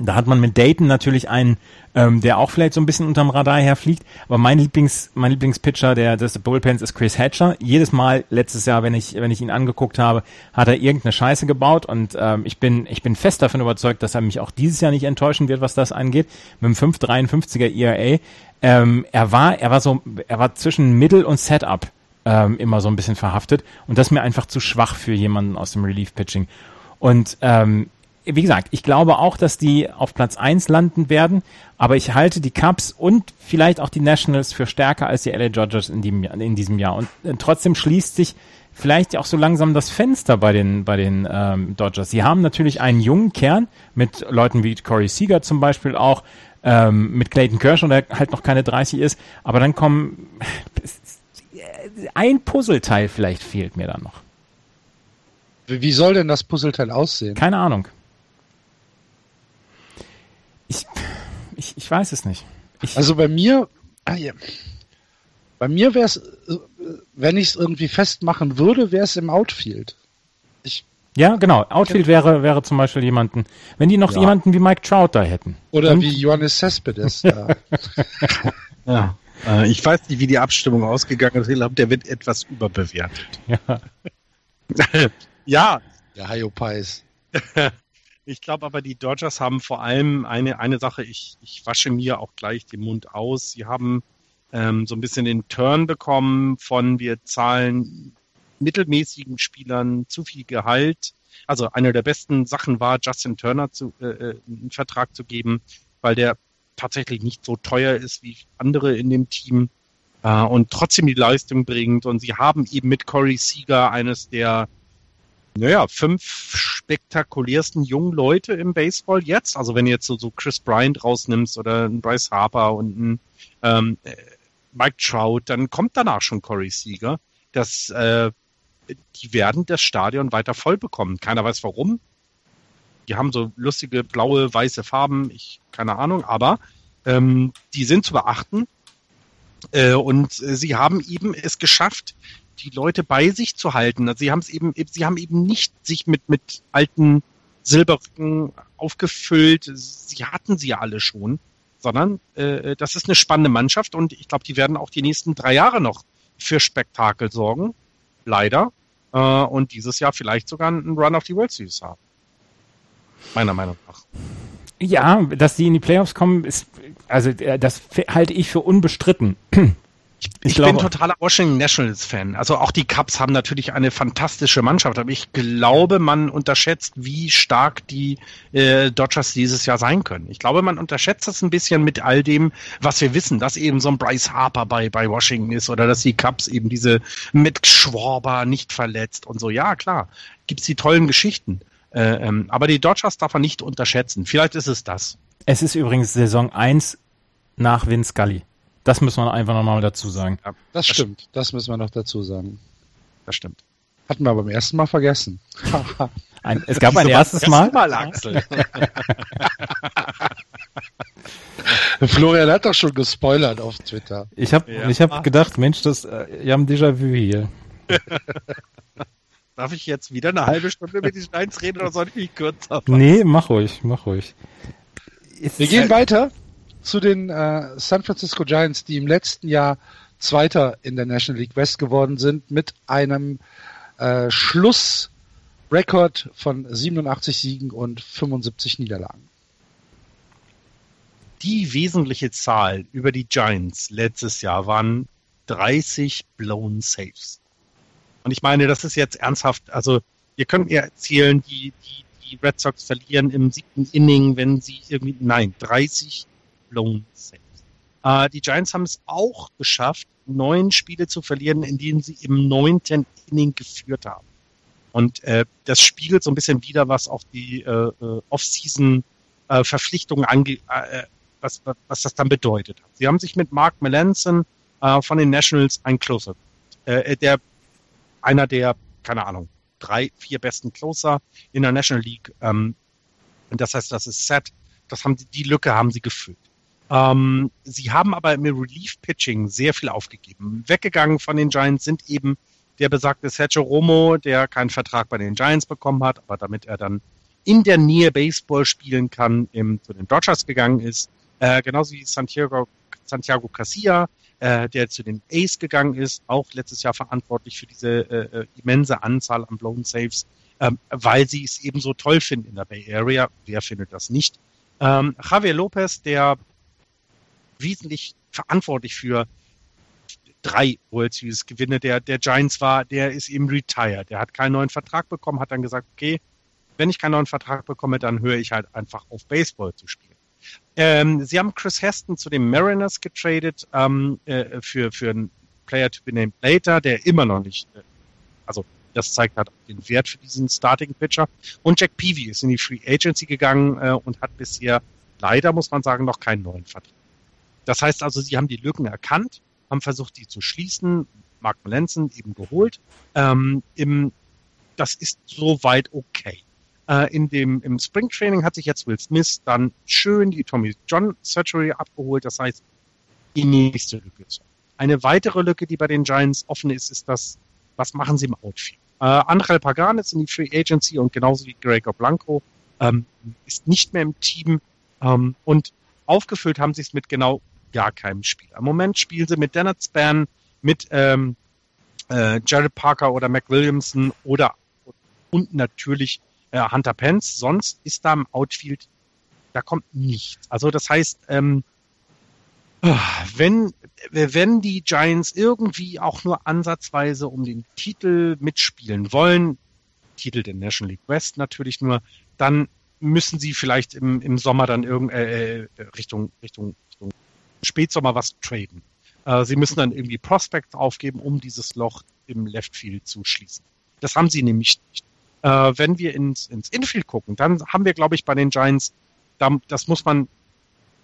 [0.00, 1.56] da hat man mit Dayton natürlich einen,
[1.94, 4.04] ähm, der auch vielleicht so ein bisschen unterm Radar herfliegt.
[4.26, 7.56] Aber mein Lieblings, mein Lieblingspitcher der des Bullpens ist Chris Hatcher.
[7.60, 11.46] Jedes Mal letztes Jahr, wenn ich wenn ich ihn angeguckt habe, hat er irgendeine Scheiße
[11.46, 14.80] gebaut und ähm, ich bin ich bin fest davon überzeugt, dass er mich auch dieses
[14.80, 16.28] Jahr nicht enttäuschen wird, was das angeht.
[16.60, 18.18] Mit dem 5,53er ERA.
[18.62, 21.86] Ähm, er war er war so er war zwischen Middle und Setup
[22.24, 25.56] ähm, immer so ein bisschen verhaftet und das ist mir einfach zu schwach für jemanden
[25.56, 26.48] aus dem Relief Pitching.
[26.98, 27.90] Und ähm,
[28.24, 31.42] wie gesagt, ich glaube auch, dass die auf Platz eins landen werden,
[31.76, 35.50] aber ich halte die Cubs und vielleicht auch die Nationals für stärker als die LA
[35.50, 36.96] Dodgers in, dem, in diesem Jahr.
[36.96, 38.34] Und äh, trotzdem schließt sich
[38.72, 42.10] vielleicht auch so langsam das Fenster bei den, bei den ähm, Dodgers.
[42.10, 46.22] Sie haben natürlich einen jungen Kern mit Leuten wie Corey Seager zum Beispiel auch,
[46.62, 50.28] ähm, mit Clayton Kershaw, der halt noch keine 30 ist, aber dann kommen
[52.14, 54.22] ein Puzzleteil vielleicht fehlt mir dann noch.
[55.66, 57.34] Wie soll denn das Puzzleteil aussehen?
[57.34, 57.86] Keine Ahnung.
[60.74, 60.86] Ich,
[61.56, 62.44] ich, ich weiß es nicht.
[62.82, 63.68] Ich, also bei mir,
[64.04, 64.16] ah,
[65.58, 66.20] bei mir wäre es,
[67.14, 69.96] wenn ich es irgendwie festmachen würde, wäre es im Outfield.
[70.62, 70.84] Ich,
[71.16, 71.62] ja, genau.
[71.70, 73.44] Outfield wäre, wäre zum Beispiel jemanden,
[73.78, 74.20] wenn die noch ja.
[74.20, 75.56] jemanden wie Mike Trout da hätten.
[75.70, 77.22] Oder Und, wie Johannes Cespedes.
[77.22, 77.48] ja.
[78.86, 79.16] ja.
[79.46, 81.48] Äh, ich weiß nicht, wie die Abstimmung ausgegangen ist.
[81.48, 83.40] Ich glaube, der wird etwas überbewertet.
[83.46, 83.80] Ja.
[85.46, 85.80] ja.
[86.16, 87.04] Der Hayo Pies.
[88.26, 92.20] Ich glaube aber, die Dodgers haben vor allem eine, eine Sache, ich, ich wasche mir
[92.20, 93.52] auch gleich den Mund aus.
[93.52, 94.02] Sie haben
[94.52, 98.14] ähm, so ein bisschen den Turn bekommen von wir zahlen
[98.60, 101.12] mittelmäßigen Spielern zu viel Gehalt.
[101.46, 105.60] Also eine der besten Sachen war, Justin Turner zu, äh, äh einen Vertrag zu geben,
[106.00, 106.38] weil der
[106.76, 109.68] tatsächlich nicht so teuer ist wie andere in dem Team
[110.22, 112.06] äh, und trotzdem die Leistung bringt.
[112.06, 114.68] Und sie haben eben mit Corey Seager eines der
[115.56, 119.56] naja, fünf spektakulärsten jungen Leute im Baseball jetzt.
[119.56, 123.20] Also wenn du jetzt so, so Chris Bryant rausnimmst oder einen Bryce Harper und einen
[123.62, 124.16] ähm, äh,
[124.72, 127.20] Mike Trout, dann kommt danach schon Corey Seager.
[127.52, 128.32] Das, äh,
[128.88, 131.18] die werden das Stadion weiter voll bekommen.
[131.18, 132.00] Keiner weiß warum.
[133.06, 136.58] Die haben so lustige blaue, weiße Farben, ich keine Ahnung, aber
[137.04, 138.66] ähm, die sind zu beachten.
[139.70, 142.14] Äh, und äh, sie haben eben es geschafft,
[142.58, 144.08] die Leute bei sich zu halten.
[144.08, 147.22] Also sie haben es eben, sie haben eben nicht sich mit, mit alten
[147.62, 149.70] Silberrücken aufgefüllt.
[149.74, 151.38] Sie hatten sie ja alle schon,
[151.78, 155.34] sondern äh, das ist eine spannende Mannschaft und ich glaube, die werden auch die nächsten
[155.34, 156.04] drei Jahre noch
[156.38, 157.74] für Spektakel sorgen.
[158.24, 158.72] Leider.
[159.12, 162.00] Äh, und dieses Jahr vielleicht sogar einen Run auf die World Series haben.
[163.34, 164.04] Meiner Meinung nach.
[164.80, 166.66] Ja, dass die in die Playoffs kommen, ist,
[167.08, 169.36] also äh, das halte ich für unbestritten.
[170.42, 172.36] Ich, ich glaube, bin totaler Washington Nationals Fan.
[172.36, 177.30] Also auch die Cubs haben natürlich eine fantastische Mannschaft, aber ich glaube, man unterschätzt, wie
[177.30, 178.18] stark die
[178.52, 180.26] äh, Dodgers dieses Jahr sein können.
[180.30, 183.80] Ich glaube, man unterschätzt das ein bisschen mit all dem, was wir wissen, dass eben
[183.80, 187.00] so ein Bryce Harper bei, bei Washington ist oder dass die Cubs eben diese
[187.32, 189.50] mit Schwarber nicht verletzt und so.
[189.50, 190.08] Ja, klar,
[190.46, 191.60] gibt's die tollen Geschichten.
[191.94, 194.26] Äh, ähm, aber die Dodgers darf man nicht unterschätzen.
[194.26, 195.16] Vielleicht ist es das.
[195.46, 196.98] Es ist übrigens Saison 1
[197.56, 198.42] nach Vince Scully.
[198.84, 200.38] Das müssen wir einfach nochmal dazu sagen.
[200.44, 201.28] Ja, das, das stimmt.
[201.32, 202.58] Das müssen wir noch dazu sagen.
[203.26, 203.60] Das stimmt.
[204.08, 205.40] Hatten wir beim ersten Mal vergessen.
[206.42, 207.70] Ein, es gab ein erstes Mal.
[207.72, 208.42] mal Axel.
[212.02, 214.26] Florian hat doch schon gespoilert auf Twitter.
[214.36, 214.88] Ich habe Ja.
[214.90, 217.48] ich hab gedacht, Mensch, das, äh, wir haben Déjà-vu hier.
[219.56, 222.34] Darf ich jetzt wieder eine halbe Stunde mit den Steins reden oder soll ich mich
[222.34, 222.98] kürzer fassen?
[222.98, 224.34] Nee, mach ruhig, mach ruhig.
[225.40, 226.30] Ist- Wir gehen weiter
[226.84, 229.78] zu den äh, San Francisco Giants, die im letzten Jahr
[230.18, 233.38] Zweiter in der National League West geworden sind, mit einem
[233.98, 235.10] äh, Schlussrekord
[236.34, 239.28] von 87 Siegen und 75 Niederlagen.
[241.42, 245.08] Die wesentliche Zahl über die Giants letztes Jahr waren
[245.46, 247.40] 30 blown Saves.
[248.24, 250.00] Und ich meine, das ist jetzt ernsthaft, also
[250.36, 254.80] ihr könnt mir erzählen, die, die, die Red Sox verlieren im siebten Inning, wenn sie
[254.88, 256.26] irgendwie, nein, 30
[256.74, 257.40] blown Saves.
[258.02, 262.48] Äh, die Giants haben es auch geschafft, neun Spiele zu verlieren, in denen sie im
[262.48, 264.26] neunten Inning geführt haben.
[264.92, 270.58] Und äh, das spiegelt so ein bisschen wieder, was auch die äh, äh, Off-Season-Verpflichtungen ange
[270.68, 271.04] äh,
[271.40, 272.82] was, was das dann bedeutet.
[272.94, 274.46] Sie haben sich mit Mark Melanson
[274.80, 276.34] äh, von den Nationals ein Closer,
[276.86, 277.38] äh, der
[278.22, 281.20] einer der, keine Ahnung, drei, vier besten Closer
[281.52, 282.32] in der National League.
[282.40, 282.74] Ähm,
[283.50, 284.52] das heißt, das ist set.
[284.88, 286.38] Das haben sie, die Lücke haben sie gefüllt.
[286.90, 290.64] Ähm, sie haben aber im Relief Pitching sehr viel aufgegeben.
[290.66, 292.36] Weggegangen von den Giants sind eben
[292.78, 296.76] der besagte Sergio Romo, der keinen Vertrag bei den Giants bekommen hat, aber damit er
[296.76, 297.00] dann
[297.44, 301.10] in der Nähe Baseball spielen kann, im, zu den Dodgers gegangen ist.
[301.40, 302.68] Äh, genauso wie Santiago,
[303.04, 304.08] Santiago Casilla,
[304.40, 308.46] äh, der zu den Ace gegangen ist, auch letztes Jahr verantwortlich für diese äh, äh,
[308.62, 310.26] immense Anzahl an Blown Saves,
[310.60, 313.28] ähm, weil sie es eben so toll finden in der Bay Area.
[313.46, 314.38] Wer findet das nicht?
[314.80, 316.36] Ähm, Javier Lopez, der
[317.58, 319.26] wesentlich verantwortlich für
[320.42, 324.10] drei World Series Gewinne der, der Giants war, der ist eben retired.
[324.10, 326.20] Der hat keinen neuen Vertrag bekommen, hat dann gesagt, okay,
[326.76, 330.16] wenn ich keinen neuen Vertrag bekomme, dann höre ich halt einfach auf Baseball zu spielen.
[330.76, 335.30] Ähm, sie haben Chris Heston zu den Mariners getradet ähm, äh, für, für einen
[335.66, 337.80] Player to be named later, der immer noch nicht, äh,
[338.44, 341.28] also das zeigt halt den Wert für diesen Starting Pitcher.
[341.62, 344.82] Und Jack Peavy ist in die Free Agency gegangen äh, und hat bisher
[345.20, 346.92] leider, muss man sagen, noch keinen neuen Vertrag.
[347.64, 351.06] Das heißt also, sie haben die Lücken erkannt, haben versucht, die zu schließen.
[351.40, 352.80] Mark Melanson eben geholt.
[353.14, 354.12] Ähm, im,
[354.76, 356.38] das ist soweit okay.
[356.88, 361.16] Äh, in dem, Im Springtraining hat sich jetzt Will Smith dann schön die Tommy John
[361.22, 362.24] Surgery abgeholt.
[362.24, 362.62] Das heißt,
[363.36, 364.24] die nächste Lücke.
[364.76, 367.38] Eine weitere Lücke, die bei den Giants offen ist, ist das,
[367.76, 368.80] was machen sie im Outfield?
[369.00, 372.42] Äh, Angel Pagan ist in die Free Agency und genauso wie Gregor Blanco
[372.80, 373.06] ähm,
[373.46, 374.60] ist nicht mehr im Team.
[375.00, 375.72] Ähm, und
[376.06, 377.40] aufgefüllt haben sie es mit genau
[377.74, 378.56] gar keinem Spieler.
[378.58, 380.26] Im Moment spielen sie mit Dennett Span,
[380.62, 381.36] mit ähm,
[382.08, 384.54] äh, Jared Parker oder Mac Williamson oder
[385.30, 386.20] und natürlich
[386.52, 387.36] äh, Hunter Pence.
[387.36, 388.88] Sonst ist da im Outfield,
[389.52, 390.50] da kommt nichts.
[390.50, 391.64] Also das heißt, ähm,
[393.36, 393.72] wenn,
[394.10, 399.58] wenn die Giants irgendwie auch nur ansatzweise um den Titel mitspielen wollen,
[400.16, 402.02] Titel der National League West natürlich nur,
[402.36, 402.68] dann
[403.00, 407.10] müssen sie vielleicht im, im Sommer dann irgend, äh, Richtung, Richtung, Richtung
[407.64, 408.82] Spätsommer was traden.
[409.24, 413.64] Äh, sie müssen dann irgendwie Prospects aufgeben, um dieses Loch im Left Field zu schließen.
[414.00, 415.04] Das haben sie nämlich nicht.
[415.42, 418.92] Äh, wenn wir ins, ins Infield gucken, dann haben wir, glaube ich, bei den Giants,
[419.38, 420.28] da, das muss man,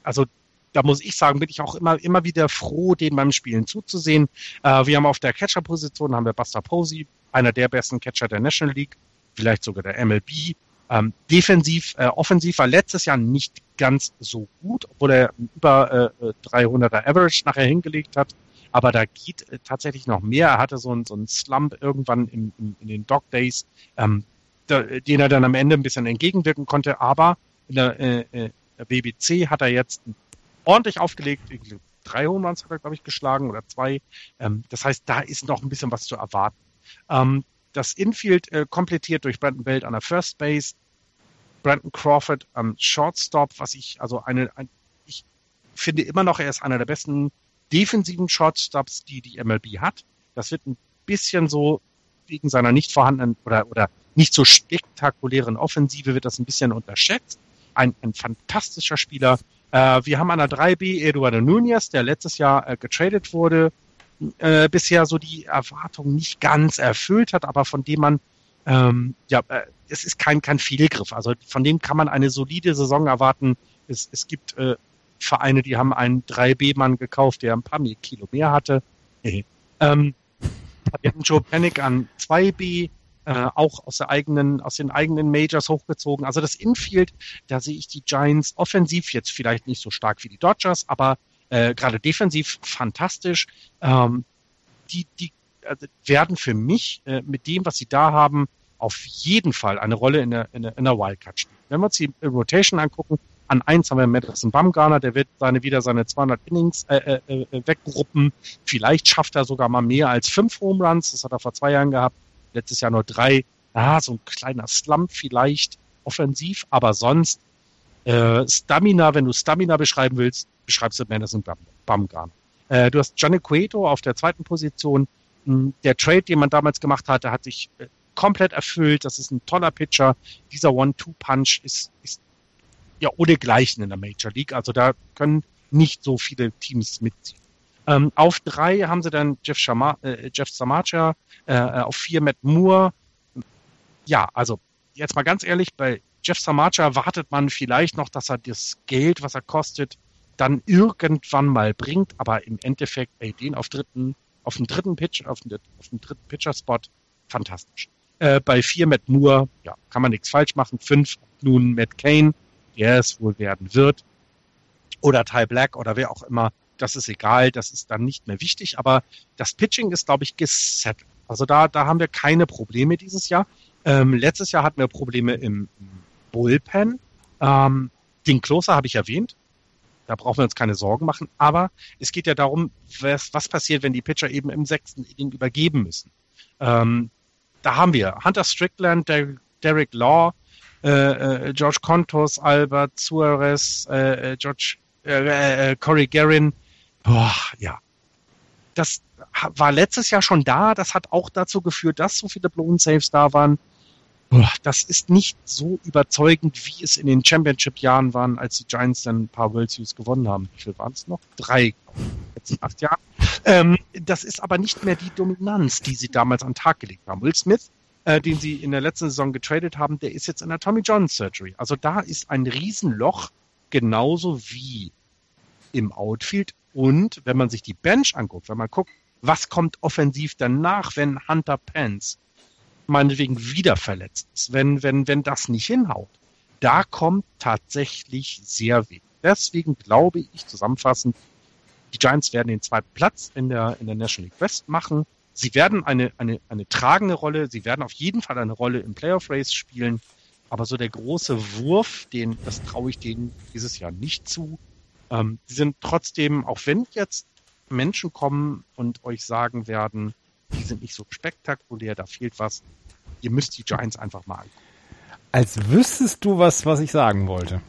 [0.03, 0.25] also
[0.73, 4.29] da muss ich sagen, bin ich auch immer, immer wieder froh, den beim Spielen zuzusehen.
[4.62, 8.40] Äh, wir haben auf der Catcher-Position haben wir Buster Posey, einer der besten Catcher der
[8.40, 8.96] National League,
[9.35, 10.55] vielleicht sogar der MLB.
[10.90, 16.33] Ähm, defensiv, äh, offensiv war letztes Jahr nicht ganz so gut, obwohl er über äh,
[16.48, 18.35] 300er Average nachher hingelegt hat.
[18.72, 20.48] Aber da geht äh, tatsächlich noch mehr.
[20.48, 24.24] Er hatte so einen so einen Slump irgendwann in, in, in den Dog Days, ähm,
[24.66, 27.00] da, den er dann am Ende ein bisschen entgegenwirken konnte.
[27.00, 30.03] Aber in der, äh, äh, der BBC hat er jetzt
[30.64, 31.42] ordentlich aufgelegt.
[32.03, 34.00] Drei Home hat er, glaube ich, geschlagen oder zwei.
[34.40, 36.57] Ähm, das heißt, da ist noch ein bisschen was zu erwarten.
[37.09, 40.75] Ähm, das Infield äh, komplettiert durch Brandon Belt an der First Base,
[41.63, 44.69] Brandon Crawford am Shortstop, was ich, also eine, ein,
[45.07, 45.25] ich
[45.75, 47.31] finde immer noch, er ist einer der besten
[47.73, 50.05] defensiven Shortstops, die die MLB hat.
[50.35, 51.81] Das wird ein bisschen so
[52.27, 57.39] wegen seiner nicht vorhandenen oder, oder nicht so spektakulären Offensive wird das ein bisschen unterschätzt.
[57.75, 59.39] Ein, ein fantastischer Spieler.
[59.71, 63.73] Äh, wir haben an der 3B Eduardo Nunez, der letztes Jahr äh, getradet wurde,
[64.39, 68.21] äh, bisher so die Erwartung nicht ganz erfüllt hat, aber von dem man
[68.67, 71.13] ähm, ja, äh, es ist kein kein Fehlgriff.
[71.13, 73.57] Also von dem kann man eine solide Saison erwarten.
[73.89, 74.77] Es, es gibt äh,
[75.19, 78.83] Vereine, die haben einen 3B-Mann gekauft, der ein paar mehr Kilo mehr hatte.
[79.81, 80.15] ähm,
[81.01, 82.91] wir hatten Joe Panic an 2B.
[83.27, 86.25] äh, auch aus der eigenen, aus den eigenen Majors hochgezogen.
[86.25, 87.13] Also das Infield,
[87.49, 91.19] da sehe ich die Giants offensiv jetzt vielleicht nicht so stark wie die Dodgers, aber
[91.51, 93.47] äh, gerade defensiv fantastisch.
[93.81, 94.25] Ähm,
[94.91, 95.33] die, die
[95.67, 99.95] also werden für mich äh, mit dem, was sie da haben, auf jeden Fall eine
[99.95, 101.59] Rolle in der, in der, in der Wildcard spielen.
[101.69, 105.63] Wenn wir uns die Rotation angucken, an eins haben wir Madison Bumgarner, der wird seine,
[105.63, 108.33] wieder seine 200 Innings äh, äh, äh, weggruppen.
[108.65, 111.11] Vielleicht schafft er sogar mal mehr als fünf Home Runs.
[111.11, 112.15] Das hat er vor zwei Jahren gehabt.
[112.53, 113.45] Letztes Jahr nur drei.
[113.73, 117.41] Ah, so ein kleiner Slump vielleicht offensiv, aber sonst
[118.05, 121.43] äh, Stamina, wenn du Stamina beschreiben willst, beschreibst du Madison
[121.87, 122.33] Bumgarner.
[122.69, 125.07] Äh, du hast Johnny Cueto auf der zweiten Position.
[125.45, 129.05] Hm, der Trade, den man damals gemacht hatte, hat sich äh, komplett erfüllt.
[129.05, 130.17] Das ist ein toller Pitcher.
[130.53, 132.21] Dieser One-Two-Punch ist, ist
[133.01, 134.53] ja ohnegleichen in der Major League.
[134.53, 137.41] Also da können nicht so viele Teams mitziehen.
[137.87, 141.15] Ähm, auf drei haben sie dann Jeff, Shama, äh, Jeff Samacha,
[141.47, 142.93] äh, auf vier Matt Moore.
[144.05, 144.61] Ja, also
[144.95, 149.23] jetzt mal ganz ehrlich, bei Jeff Samacha wartet man vielleicht noch, dass er das Geld,
[149.23, 149.99] was er kostet,
[150.37, 155.25] dann irgendwann mal bringt, aber im Endeffekt, ey, den auf dritten, auf dem dritten Pitch,
[155.27, 156.79] auf dem, auf dem dritten Pitcher-Spot,
[157.29, 157.89] fantastisch.
[158.19, 160.79] Äh, bei vier Matt Moore, ja, kann man nichts falsch machen.
[160.79, 162.33] Fünf nun Matt Kane,
[162.77, 164.05] der es wohl werden wird.
[165.01, 166.53] Oder Ty Black oder wer auch immer.
[166.77, 169.03] Das ist egal, das ist dann nicht mehr wichtig, aber
[169.37, 171.07] das Pitching ist, glaube ich, gesettelt.
[171.29, 173.47] Also da, da haben wir keine Probleme dieses Jahr.
[173.85, 175.69] Ähm, letztes Jahr hatten wir Probleme im
[176.31, 176.99] Bullpen.
[177.40, 177.90] Ähm,
[178.27, 179.37] den Closer habe ich erwähnt.
[180.07, 181.29] Da brauchen wir uns keine Sorgen machen.
[181.38, 185.33] Aber es geht ja darum, was, was passiert, wenn die Pitcher eben im sechsten Inning
[185.33, 186.11] übergeben müssen.
[186.59, 187.11] Ähm,
[187.62, 190.33] da haben wir Hunter Strickland, Der Derek Law,
[190.83, 196.53] äh, äh, George Contos, Albert Suarez, äh, äh George äh, äh, Corey Guerin.
[197.03, 197.79] Boah, ja.
[198.75, 199.03] Das
[199.57, 200.75] war letztes Jahr schon da.
[200.75, 203.59] Das hat auch dazu geführt, dass so viele Blown Saves da waren.
[204.62, 209.25] Das ist nicht so überzeugend, wie es in den Championship-Jahren waren, als die Giants dann
[209.25, 210.49] ein paar World Series gewonnen haben.
[210.55, 211.19] Wie viel waren es noch?
[211.37, 211.75] Drei,
[212.37, 213.01] jetzt in acht Jahren.
[213.45, 217.09] Ähm, das ist aber nicht mehr die Dominanz, die sie damals an den Tag gelegt
[217.09, 217.23] haben.
[217.23, 217.73] Will Smith,
[218.05, 220.83] äh, den sie in der letzten Saison getradet haben, der ist jetzt in der Tommy
[220.85, 221.55] John Surgery.
[221.59, 223.31] Also da ist ein Riesenloch,
[223.71, 224.93] genauso wie
[225.73, 226.55] im Outfield.
[226.73, 228.90] Und wenn man sich die Bench anguckt, wenn man guckt,
[229.23, 232.19] was kommt offensiv danach, wenn Hunter Pence
[232.90, 236.11] meinetwegen wieder verletzt wenn, wenn, wenn das nicht hinhaut,
[236.61, 239.03] da kommt tatsächlich sehr wenig.
[239.22, 241.16] Deswegen glaube ich zusammenfassend,
[241.92, 245.05] die Giants werden den zweiten Platz in der, in der National League West machen.
[245.33, 248.94] Sie werden eine, eine, eine tragende Rolle, sie werden auf jeden Fall eine Rolle im
[248.94, 250.00] Playoff Race spielen.
[250.48, 254.59] Aber so der große Wurf, den, das traue ich denen dieses Jahr nicht zu.
[255.11, 257.26] Ähm, sie sind trotzdem, auch wenn jetzt
[257.68, 260.14] Menschen kommen und euch sagen werden,
[260.53, 262.63] die sind nicht so spektakulär, da fehlt was.
[263.21, 264.51] Ihr müsst die Giants einfach mal angucken.
[265.33, 267.61] Als wüsstest du was, was ich sagen wollte.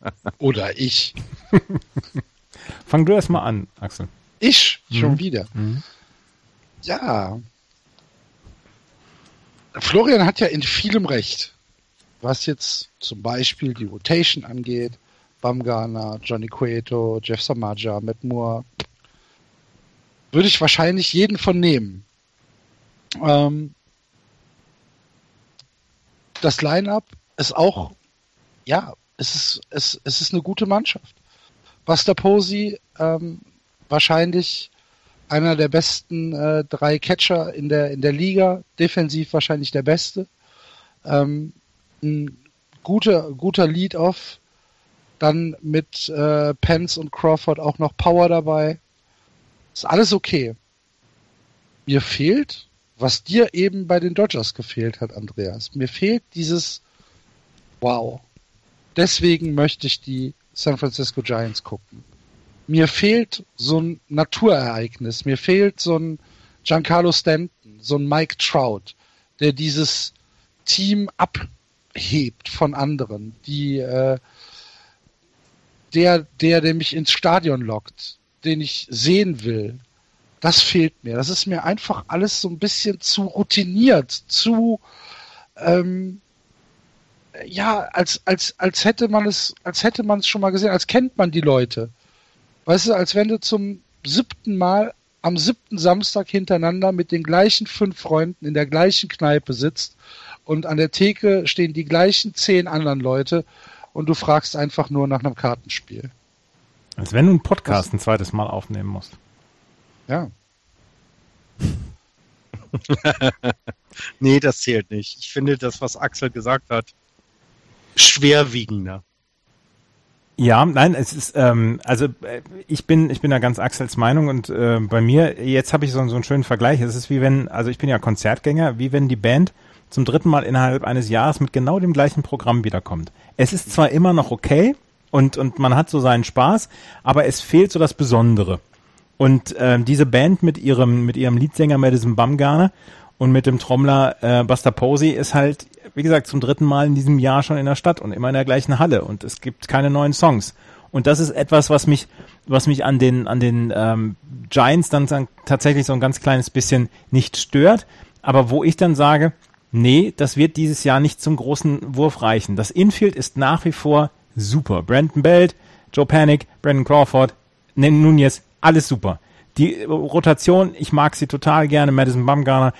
[0.38, 1.14] Oder ich.
[2.86, 4.08] Fang du erst mal an, Axel.
[4.40, 4.82] Ich?
[4.90, 5.18] Schon mhm.
[5.18, 5.46] wieder.
[5.52, 5.82] Mhm.
[6.82, 7.38] Ja.
[9.74, 11.54] Florian hat ja in vielem recht.
[12.20, 14.92] Was jetzt zum Beispiel die Rotation angeht.
[15.40, 18.64] Bamgarner, Johnny Cueto, Jeff Samaja, Matt Moore,
[20.32, 22.04] würde ich wahrscheinlich jeden von nehmen.
[23.22, 23.74] Ähm,
[26.40, 27.04] das Line-up
[27.36, 27.92] ist auch,
[28.64, 31.16] ja, es ist, es, es ist eine gute Mannschaft.
[31.84, 33.40] Buster Posey, ähm,
[33.88, 34.70] wahrscheinlich
[35.28, 40.26] einer der besten äh, drei Catcher in der, in der Liga, defensiv wahrscheinlich der beste.
[41.04, 41.52] Ähm,
[42.02, 42.38] ein
[42.82, 44.38] guter, guter Lead-Off,
[45.18, 48.78] dann mit äh, Pence und Crawford auch noch Power dabei.
[49.74, 50.54] Ist alles okay.
[51.86, 55.74] Mir fehlt, was dir eben bei den Dodgers gefehlt hat, Andreas.
[55.74, 56.82] Mir fehlt dieses
[57.80, 58.20] Wow.
[58.96, 62.02] Deswegen möchte ich die San Francisco Giants gucken.
[62.66, 65.24] Mir fehlt so ein Naturereignis.
[65.24, 66.18] Mir fehlt so ein
[66.64, 68.94] Giancarlo Stanton, so ein Mike Trout,
[69.40, 70.12] der dieses
[70.64, 74.18] Team abhebt von anderen, die äh,
[75.94, 78.17] der, der, der mich ins Stadion lockt,
[78.48, 79.78] den ich sehen will,
[80.40, 81.16] das fehlt mir.
[81.16, 84.80] Das ist mir einfach alles so ein bisschen zu routiniert, zu
[85.56, 86.20] ähm,
[87.46, 90.86] ja, als, als, als hätte man es, als hätte man es schon mal gesehen, als
[90.86, 91.90] kennt man die Leute.
[92.64, 97.66] Weißt du, als wenn du zum siebten Mal am siebten Samstag hintereinander mit den gleichen
[97.66, 99.96] fünf Freunden in der gleichen Kneipe sitzt
[100.44, 103.44] und an der Theke stehen die gleichen zehn anderen Leute
[103.92, 106.10] und du fragst einfach nur nach einem Kartenspiel.
[106.98, 107.94] Als wenn du einen Podcast Was?
[107.94, 109.16] ein zweites Mal aufnehmen musst.
[110.08, 110.30] Ja.
[114.20, 115.16] nee, das zählt nicht.
[115.20, 116.86] Ich finde das, was Axel gesagt hat,
[117.94, 119.04] schwerwiegender.
[120.36, 124.28] Ja, nein, es ist, ähm, also äh, ich bin, ich bin da ganz Axels Meinung
[124.28, 126.80] und äh, bei mir, jetzt habe ich so, so einen schönen Vergleich.
[126.80, 129.52] Es ist wie wenn, also ich bin ja Konzertgänger, wie wenn die Band
[129.88, 133.12] zum dritten Mal innerhalb eines Jahres mit genau dem gleichen Programm wiederkommt.
[133.36, 134.74] Es ist zwar immer noch okay
[135.10, 136.68] und, und man hat so seinen Spaß,
[137.02, 138.60] aber es fehlt so das Besondere.
[139.16, 142.72] Und ähm, diese Band mit ihrem, mit ihrem Leadsänger Madison Bumgarner
[143.18, 146.94] und mit dem Trommler äh, Buster Posey ist halt, wie gesagt, zum dritten Mal in
[146.94, 149.66] diesem Jahr schon in der Stadt und immer in der gleichen Halle und es gibt
[149.66, 150.54] keine neuen Songs.
[150.90, 152.06] Und das ist etwas, was mich,
[152.46, 154.16] was mich an den, an den ähm,
[154.48, 157.86] Giants dann, dann tatsächlich so ein ganz kleines bisschen nicht stört,
[158.22, 159.32] aber wo ich dann sage,
[159.72, 162.56] nee, das wird dieses Jahr nicht zum großen Wurf reichen.
[162.56, 164.82] Das Infield ist nach wie vor super.
[164.82, 165.54] Brandon Belt,
[165.92, 167.34] Joe Panic, Brandon Crawford,
[167.74, 169.20] Nunez, alles super.
[169.56, 171.92] Die Rotation, ich mag sie total gerne.
[171.92, 172.72] Madison Bumgarner,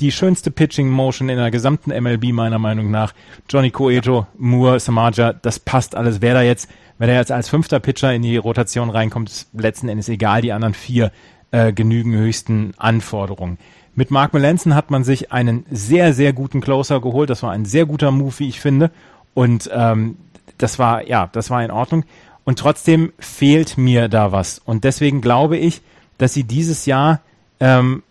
[0.00, 3.14] die schönste Pitching Motion in der gesamten MLB meiner Meinung nach.
[3.48, 6.20] Johnny Coeto, Moore, Samaja, das passt alles.
[6.20, 9.88] Wer da jetzt, wer da jetzt als fünfter Pitcher in die Rotation reinkommt, ist letzten
[9.88, 10.42] Endes egal.
[10.42, 11.12] Die anderen vier
[11.50, 13.58] äh, genügen höchsten Anforderungen.
[13.94, 17.30] Mit Mark Melanson hat man sich einen sehr, sehr guten Closer geholt.
[17.30, 18.90] Das war ein sehr guter Move, wie ich finde.
[19.32, 20.18] Und ähm,
[20.58, 22.04] das war, ja, das war in Ordnung.
[22.44, 24.60] Und trotzdem fehlt mir da was.
[24.64, 25.82] Und deswegen glaube ich,
[26.18, 27.20] dass sie dieses Jahr
[27.60, 28.02] ähm,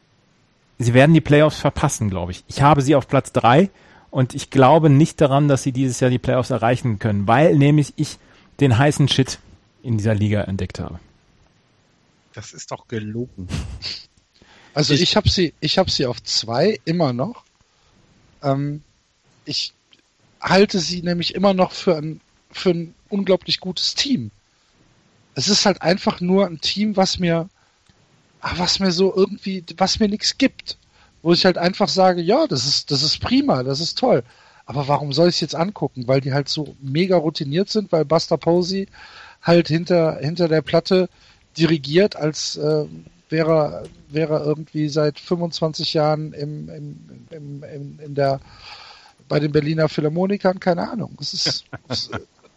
[0.78, 2.44] sie werden die Playoffs verpassen, glaube ich.
[2.48, 3.70] Ich habe sie auf Platz drei
[4.12, 7.94] und ich glaube nicht daran, dass sie dieses Jahr die Playoffs erreichen können, weil nämlich
[7.96, 8.18] ich
[8.60, 9.40] den heißen Shit
[9.84, 11.00] in dieser Liga entdeckt habe.
[12.34, 13.48] Das ist doch gelogen.
[14.74, 17.46] Also ich, ich habe sie, ich habe sie auf zwei immer noch.
[18.44, 18.84] Ähm,
[19.46, 19.74] ich
[20.42, 22.20] halte sie nämlich immer noch für ein
[22.56, 24.32] für ein unglaublich gutes Team.
[25.36, 27.50] Es ist halt einfach nur ein Team, was mir
[28.48, 30.78] Ah, was mir so irgendwie, was mir nichts gibt.
[31.24, 34.24] Wo ich halt einfach sage, ja, das ist, das ist prima, das ist toll.
[34.68, 36.08] Aber warum soll ich es jetzt angucken?
[36.08, 38.88] Weil die halt so mega routiniert sind, weil Buster Posey
[39.42, 41.10] halt hinter, hinter der Platte
[41.58, 42.86] dirigiert, als äh,
[43.30, 47.00] wäre, wäre irgendwie seit 25 Jahren im, im,
[47.32, 48.40] im, im, in der,
[49.28, 51.18] bei den Berliner Philharmonikern, keine Ahnung.
[51.20, 52.12] Es ist, es,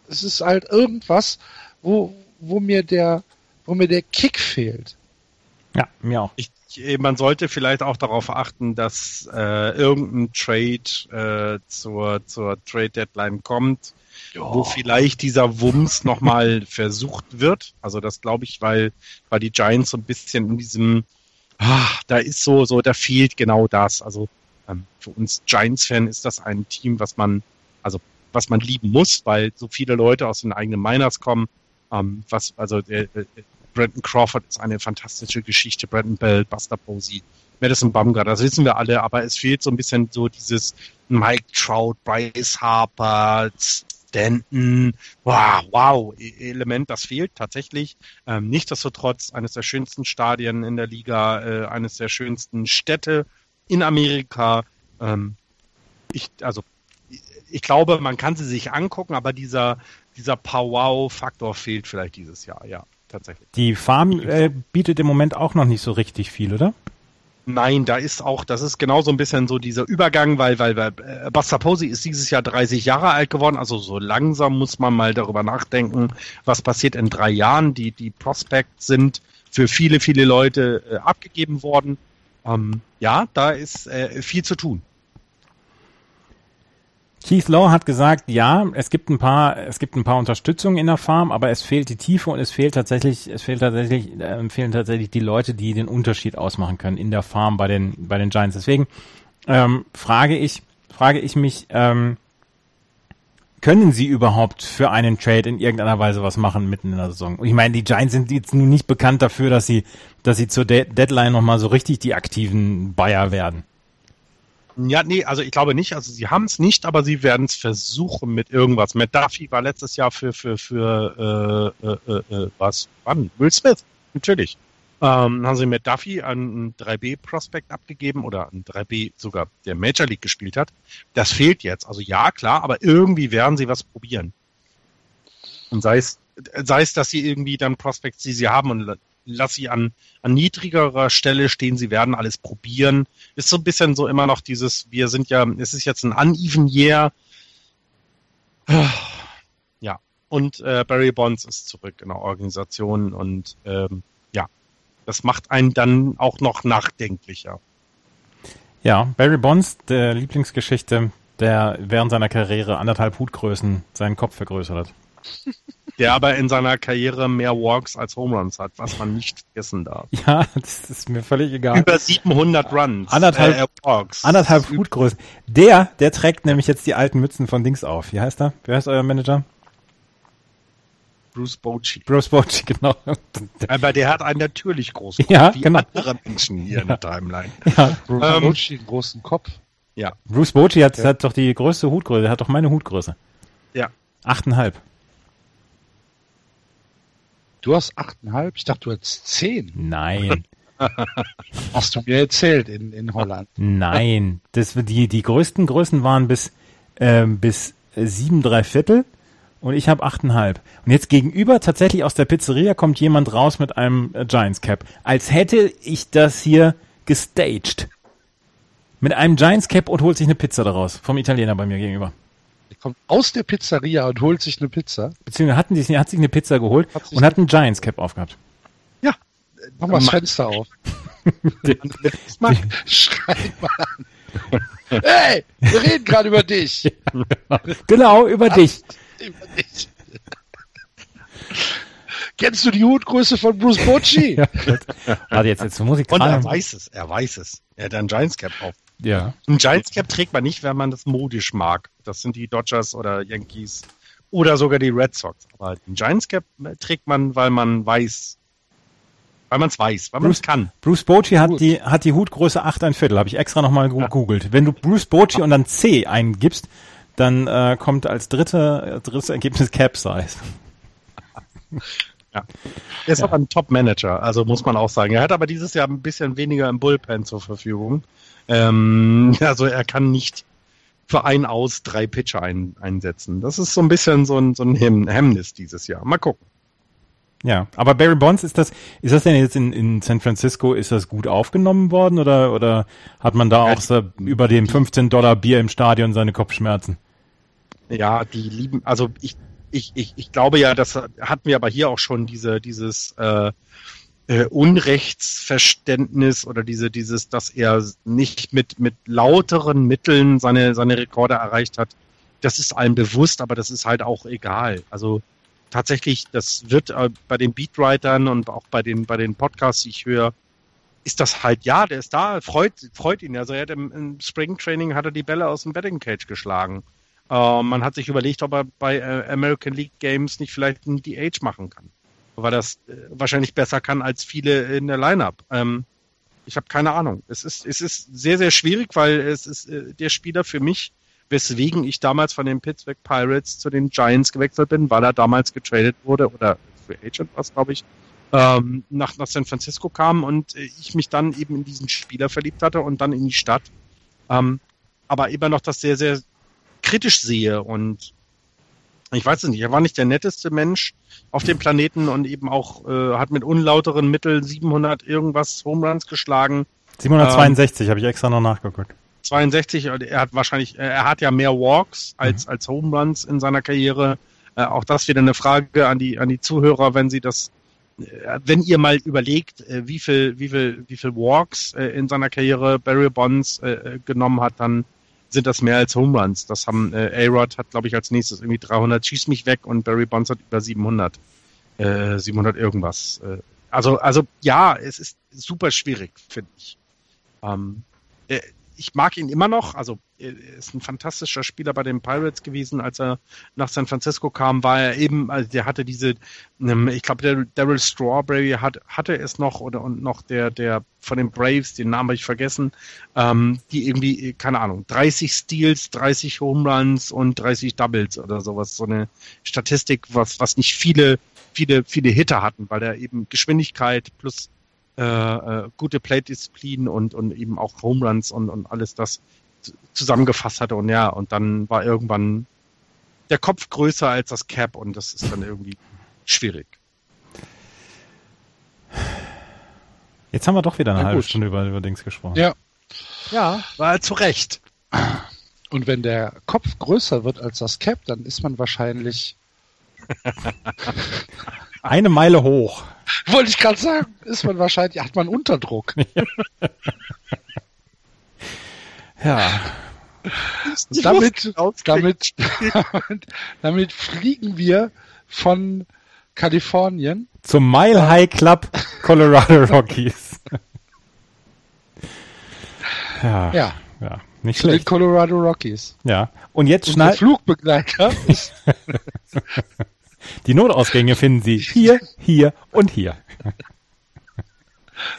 [0.09, 1.39] es ist halt irgendwas,
[1.81, 3.23] wo, wo mir der,
[3.65, 4.97] wo mir der Kick fehlt.
[5.75, 6.31] Ja, mir auch.
[6.35, 6.51] Ich,
[6.99, 13.43] man sollte vielleicht auch darauf achten, dass äh, irgendein Trade äh, zur, zur Trade Deadline
[13.43, 13.93] kommt,
[14.33, 14.53] jo.
[14.53, 17.73] wo vielleicht dieser Wumms nochmal versucht wird.
[17.81, 18.91] Also das glaube ich, weil,
[19.29, 21.03] weil die Giants so ein bisschen in diesem,
[21.57, 24.01] ah, da ist so, so, da fehlt genau das.
[24.01, 24.27] Also
[24.67, 27.43] ähm, für uns Giants-Fan ist das ein Team, was man,
[27.83, 27.99] also
[28.33, 31.47] was man lieben muss, weil so viele Leute aus den eigenen Miners kommen.
[31.91, 33.07] Ähm, was, also äh,
[33.73, 35.87] Brandon Crawford ist eine fantastische Geschichte.
[35.87, 37.23] Brandon Bell, Buster Posey,
[37.59, 40.75] Madison Bumgarner, das wissen wir alle, aber es fehlt so ein bisschen so dieses
[41.09, 43.49] Mike Trout, Bryce Harper,
[44.09, 47.97] Stanton, wow, wow, e-, Element, das fehlt tatsächlich.
[48.25, 53.25] Ähm, Nichtsdestotrotz eines der schönsten Stadien in der Liga, äh, eines der schönsten Städte
[53.67, 54.63] in Amerika.
[54.99, 55.35] Ähm,
[56.11, 56.63] ich, also,
[57.51, 59.77] ich glaube, man kann sie sich angucken, aber dieser,
[60.17, 63.47] dieser Pow-Wow-Faktor fehlt vielleicht dieses Jahr, ja tatsächlich.
[63.55, 66.73] Die Farm äh, bietet im Moment auch noch nicht so richtig viel, oder?
[67.45, 70.75] Nein, da ist auch, das ist genau so ein bisschen so dieser Übergang, weil, weil,
[70.75, 74.77] weil äh, Buster Posey ist dieses Jahr 30 Jahre alt geworden, also so langsam muss
[74.77, 76.09] man mal darüber nachdenken,
[76.45, 77.73] was passiert in drei Jahren.
[77.73, 81.97] Die, die Prospects sind für viele, viele Leute äh, abgegeben worden.
[82.45, 84.83] Ähm, ja, da ist äh, viel zu tun.
[87.25, 90.87] Keith Law hat gesagt, ja, es gibt ein paar, es gibt ein paar Unterstützungen in
[90.87, 94.49] der Farm, aber es fehlt die Tiefe und es fehlt tatsächlich, es fehlt tatsächlich, äh,
[94.49, 98.17] fehlen tatsächlich die Leute, die den Unterschied ausmachen können in der Farm bei den, bei
[98.17, 98.55] den Giants.
[98.55, 98.87] Deswegen
[99.47, 102.17] ähm, frage ich, frage ich mich, ähm,
[103.61, 107.43] können sie überhaupt für einen Trade in irgendeiner Weise was machen mitten in der Saison?
[107.43, 109.83] Ich meine, die Giants sind jetzt nun nicht bekannt dafür, dass sie,
[110.23, 113.63] dass sie zur De Deadline nochmal so richtig die aktiven Bayer werden.
[114.87, 115.93] Ja, nee, also ich glaube nicht.
[115.93, 118.95] Also sie haben es nicht, aber sie werden es versuchen mit irgendwas.
[118.95, 122.87] Matt Duffy war letztes Jahr für für für äh, äh, äh, äh was?
[123.03, 123.29] Wann?
[123.37, 124.57] Will Smith, natürlich.
[125.01, 130.21] Ähm, haben sie Matt Duffy einen 3B-Prospect abgegeben oder einen 3B sogar, der Major League
[130.21, 130.69] gespielt hat.
[131.13, 131.85] Das fehlt jetzt.
[131.85, 134.33] Also ja, klar, aber irgendwie werden sie was probieren.
[135.71, 136.19] Und sei es,
[136.63, 139.91] sei es, dass sie irgendwie dann Prospects, die sie haben und lass sie an,
[140.21, 143.07] an niedrigerer Stelle stehen, sie werden alles probieren.
[143.35, 146.13] Ist so ein bisschen so immer noch dieses, wir sind ja, es ist jetzt ein
[146.13, 147.11] uneven year.
[149.81, 154.03] Ja, und äh, Barry Bonds ist zurück in der Organisation und ähm,
[154.33, 154.47] ja,
[155.05, 157.59] das macht einen dann auch noch nachdenklicher.
[158.83, 164.93] Ja, Barry Bonds, der Lieblingsgeschichte, der während seiner Karriere anderthalb Hutgrößen seinen Kopf vergrößert hat.
[165.97, 169.83] Der aber in seiner Karriere mehr Walks als Home Runs hat, was man nicht vergessen
[169.83, 170.07] darf.
[170.25, 171.79] Ja, das ist mir völlig egal.
[171.79, 173.11] Über 700 Runs.
[173.11, 174.23] Anderthalb- äh, Walks.
[174.23, 175.17] Anderthalb Hutgrößen.
[175.47, 178.13] Der, der trägt nämlich jetzt die alten Mützen von Dings auf.
[178.13, 178.53] Wie heißt er?
[178.63, 179.43] Wer heißt euer Manager?
[181.33, 181.99] Bruce Bochy.
[182.05, 182.95] Bruce Bochy, genau.
[183.67, 185.79] Aber der hat einen natürlich großen Ja, Kopf, wie genau.
[185.93, 187.51] andere Menschen hier in der Timeline.
[187.77, 189.49] Ja, Bruce Ähm, Bochy, einen großen Kopf.
[189.95, 192.21] Ja, Bruce Bochy hat, hat doch die größte Hutgröße.
[192.23, 193.15] Der hat doch meine Hutgröße.
[193.73, 193.89] ja.
[194.23, 194.79] Achteinhalb.
[197.61, 198.55] Du hast achteinhalb?
[198.57, 199.71] Ich dachte, du hättest zehn.
[199.75, 200.45] Nein.
[201.73, 203.49] Hast du mir erzählt in, in Holland.
[203.57, 204.39] Nein.
[204.53, 206.53] Das, die, die größten Größen waren bis,
[206.99, 209.03] ähm, bis äh, sieben, drei Viertel
[209.61, 210.61] und ich habe achteinhalb.
[210.85, 214.85] Und jetzt gegenüber tatsächlich aus der Pizzeria kommt jemand raus mit einem äh, Giants Cap.
[215.03, 217.89] Als hätte ich das hier gestaged.
[219.01, 220.97] Mit einem Giants Cap und holt sich eine Pizza daraus.
[220.97, 222.13] Vom Italiener bei mir gegenüber.
[222.69, 225.11] Der kommt aus der Pizzeria und holt sich eine Pizza.
[225.25, 228.37] Beziehungsweise hatten die, hat sich eine Pizza geholt Hat und hat einen Giants Cap aufgehabt.
[229.01, 229.15] Ja.
[229.79, 230.67] Mach mal das Fenster auf.
[232.39, 234.05] Mal- Schrei mal an.
[235.03, 236.91] Hey, wir reden gerade über dich.
[237.87, 238.81] Genau, über dich.
[239.19, 239.89] Über dich.
[242.37, 244.37] Kennst du die Hutgröße von Bruce Bochy?
[245.29, 247.61] Warte, jetzt, jetzt muss ich Und er weiß es, er weiß es.
[247.75, 248.73] Er hat einen Giants Cap auf.
[249.01, 249.33] Ja.
[249.47, 251.89] Ein Giants Cap trägt man nicht, wenn man das modisch mag.
[252.03, 253.83] Das sind die Dodgers oder Yankees
[254.31, 255.47] oder sogar die Red Sox.
[255.57, 256.43] Aber den Giants Cap
[256.79, 258.37] trägt man, weil man weiß,
[259.49, 260.71] weil man es weiß, weil man es kann.
[260.81, 261.59] Bruce Bochy hat Gut.
[261.61, 264.51] die, hat die Hutgröße 8 ein Viertel, habe ich extra nochmal gegoogelt.
[264.51, 266.67] Wenn du Bruce Bochy und dann C eingibst,
[267.15, 270.35] dann äh, kommt als dritte, äh, drittes Ergebnis Cap Size.
[272.31, 272.45] Er
[273.07, 275.15] ist aber ein Top-Manager, also muss man auch sagen.
[275.15, 278.03] Er hat aber dieses Jahr ein bisschen weniger im Bullpen zur Verfügung.
[278.49, 280.43] Ähm, also er kann nicht
[281.07, 283.41] für ein aus drei Pitcher ein, einsetzen.
[283.41, 286.05] Das ist so ein bisschen so ein, so ein Hemm- Hemmnis dieses Jahr.
[286.05, 286.45] Mal gucken.
[287.43, 288.71] Ja, aber Barry Bonds, ist das,
[289.01, 292.85] ist das denn jetzt in, in San Francisco, ist das gut aufgenommen worden oder, oder
[293.21, 296.97] hat man da auch so über dem 15 Dollar Bier im Stadion seine Kopfschmerzen?
[297.87, 299.37] Ja, die lieben, also ich,
[299.71, 303.51] ich, ich, ich glaube ja, das hatten wir aber hier auch schon diese, dieses äh,
[304.29, 311.33] äh, Unrechtsverständnis oder diese, dieses, dass er nicht mit, mit lauteren Mitteln seine, seine Rekorde
[311.33, 311.89] erreicht hat.
[312.41, 314.83] Das ist allen bewusst, aber das ist halt auch egal.
[314.91, 315.23] Also
[315.71, 319.89] tatsächlich, das wird äh, bei den Beatwritern und auch bei den, bei den Podcasts, die
[319.89, 320.31] ich höre,
[321.05, 323.35] ist das halt, ja, der ist da, freut, freut ihn.
[323.35, 326.83] Also er hat im, im Springtraining hat er die Bälle aus dem Betting Cage geschlagen.
[327.31, 331.01] Äh, man hat sich überlegt, ob er bei äh, American League Games nicht vielleicht ein
[331.01, 331.89] DH machen kann.
[332.41, 335.43] Weil das äh, wahrscheinlich besser kann als viele in der Lineup.
[335.49, 335.85] Ähm,
[336.45, 337.23] ich habe keine Ahnung.
[337.27, 340.91] Es ist, es ist sehr, sehr schwierig, weil es ist äh, der Spieler für mich,
[341.29, 345.53] weswegen ich damals von den Pittsburgh Pirates zu den Giants gewechselt bin, weil er damals
[345.53, 347.83] getradet wurde oder Free Agent was, glaube ich,
[348.31, 352.29] ähm, nach, nach San Francisco kam und äh, ich mich dann eben in diesen Spieler
[352.29, 353.63] verliebt hatte und dann in die Stadt.
[354.29, 354.59] Ähm,
[355.07, 356.19] aber immer noch das sehr, sehr
[356.81, 358.13] kritisch sehe und
[359.11, 360.93] ich weiß es nicht, er war nicht der netteste Mensch
[361.31, 366.05] auf dem Planeten und eben auch äh, hat mit unlauteren Mitteln 700 irgendwas Home Runs
[366.05, 366.65] geschlagen.
[366.99, 368.93] 762 habe ich extra noch nachgeguckt.
[369.23, 373.25] 62, und er hat wahrscheinlich, äh, er hat ja mehr Walks als, als Home Runs
[373.25, 374.17] in seiner Karriere.
[374.55, 377.51] Äh, auch das wieder eine Frage an die, an die Zuhörer, wenn sie das,
[377.99, 382.07] äh, wenn ihr mal überlegt, äh, wie viel, wie viel, wie viel Walks äh, in
[382.07, 384.85] seiner Karriere Barry Bonds äh, äh, genommen hat, dann
[385.29, 386.45] sind das mehr als Home Runs.
[386.45, 389.83] Das haben, äh, A-Rod hat, glaube ich, als nächstes irgendwie 300 Schieß mich weg und
[389.83, 391.19] Barry Bonds hat über 700,
[391.77, 393.21] äh, 700 irgendwas.
[393.23, 393.37] Äh,
[393.71, 396.77] also, also, ja, es ist super schwierig, finde ich.
[397.43, 397.83] Ähm,
[398.27, 398.39] äh,
[398.75, 399.75] ich mag ihn immer noch.
[399.75, 403.19] Also ist ein fantastischer Spieler bei den Pirates gewesen, als er
[403.55, 406.15] nach San Francisco kam, war er eben, also der hatte diese,
[406.59, 410.83] ähm, ich glaube, der Daryl Strawberry hat, hatte es noch oder und noch der, der
[411.01, 412.71] von den Braves, den Namen habe ich vergessen,
[413.15, 418.75] ähm, die irgendwie, keine Ahnung, 30 Steals, 30 Home Runs und 30 Doubles oder sowas.
[418.75, 419.07] So eine
[419.43, 421.17] Statistik, was, was nicht viele,
[421.53, 424.49] viele, viele Hitter hatten, weil er eben Geschwindigkeit plus
[424.99, 429.21] äh, äh, gute Plate-Disziplin und, und eben auch Home Runs und, und alles das
[429.93, 430.75] zusammengefasst hatte.
[430.75, 432.45] Und ja, und dann war irgendwann
[433.29, 435.77] der Kopf größer als das Cap und das ist dann irgendwie
[436.25, 436.67] schwierig.
[440.31, 441.29] Jetzt haben wir doch wieder eine Na halbe gut.
[441.29, 442.35] Stunde über, über Dings gesprochen.
[442.35, 442.53] Ja.
[443.31, 444.61] Ja, war zu Recht.
[445.69, 449.35] Und wenn der Kopf größer wird als das Cap, dann ist man wahrscheinlich,
[451.83, 452.83] Eine Meile hoch.
[453.27, 455.93] wollte ich gerade sagen, ist man wahrscheinlich, hat man Unterdruck.
[456.15, 456.23] Ja.
[461.03, 461.53] damit,
[461.85, 462.33] damit, damit,
[463.61, 464.91] damit fliegen wir
[465.27, 465.85] von
[466.35, 468.69] Kalifornien zum Mile High Club
[469.01, 470.39] Colorado Rockies.
[473.23, 474.85] ja, ja, ja, nicht zu den schlecht.
[474.85, 475.95] Colorado Rockies.
[476.03, 476.29] Ja.
[476.53, 478.11] Und jetzt Und der schnall Flugbegleiter
[480.47, 483.17] die Notausgänge finden Sie hier, hier und hier.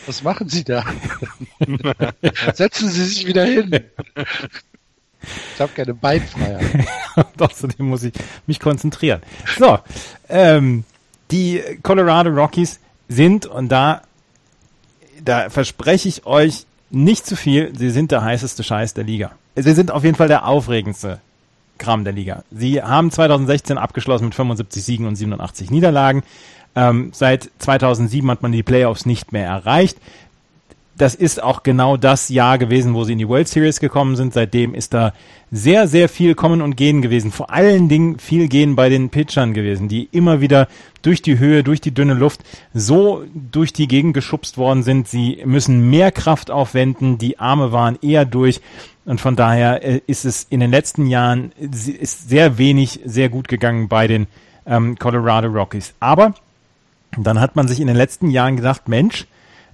[0.07, 0.85] Was machen Sie da?
[2.55, 3.81] Setzen Sie sich wieder hin.
[5.55, 6.87] Ich habe keine Beinfreiheit.
[7.39, 8.15] Außerdem muss ich
[8.47, 9.21] mich konzentrieren.
[9.59, 9.79] So,
[10.29, 10.85] ähm,
[11.31, 14.03] die Colorado Rockies sind, und da,
[15.23, 19.33] da verspreche ich euch nicht zu viel, sie sind der heißeste Scheiß der Liga.
[19.57, 21.21] Sie sind auf jeden Fall der aufregendste
[21.79, 22.45] Kram der Liga.
[22.51, 26.23] Sie haben 2016 abgeschlossen mit 75 Siegen und 87 Niederlagen.
[26.77, 29.99] Ähm, seit 2007 hat man die Playoffs nicht mehr erreicht.
[31.01, 34.35] Das ist auch genau das Jahr gewesen, wo sie in die World Series gekommen sind.
[34.35, 35.15] Seitdem ist da
[35.51, 37.33] sehr, sehr viel Kommen und Gehen gewesen.
[37.33, 40.69] Vor allen Dingen viel Gehen bei den Pitchern gewesen, die immer wieder
[41.01, 42.43] durch die Höhe, durch die dünne Luft
[42.75, 45.09] so durch die Gegend geschubst worden sind.
[45.09, 47.17] Sie müssen mehr Kraft aufwenden.
[47.17, 48.61] Die Arme waren eher durch.
[49.07, 53.49] Und von daher äh, ist es in den letzten Jahren ist sehr wenig sehr gut
[53.49, 54.27] gegangen bei den
[54.67, 55.95] ähm, Colorado Rockies.
[55.99, 56.35] Aber
[57.17, 59.27] dann hat man sich in den letzten Jahren gedacht, Mensch,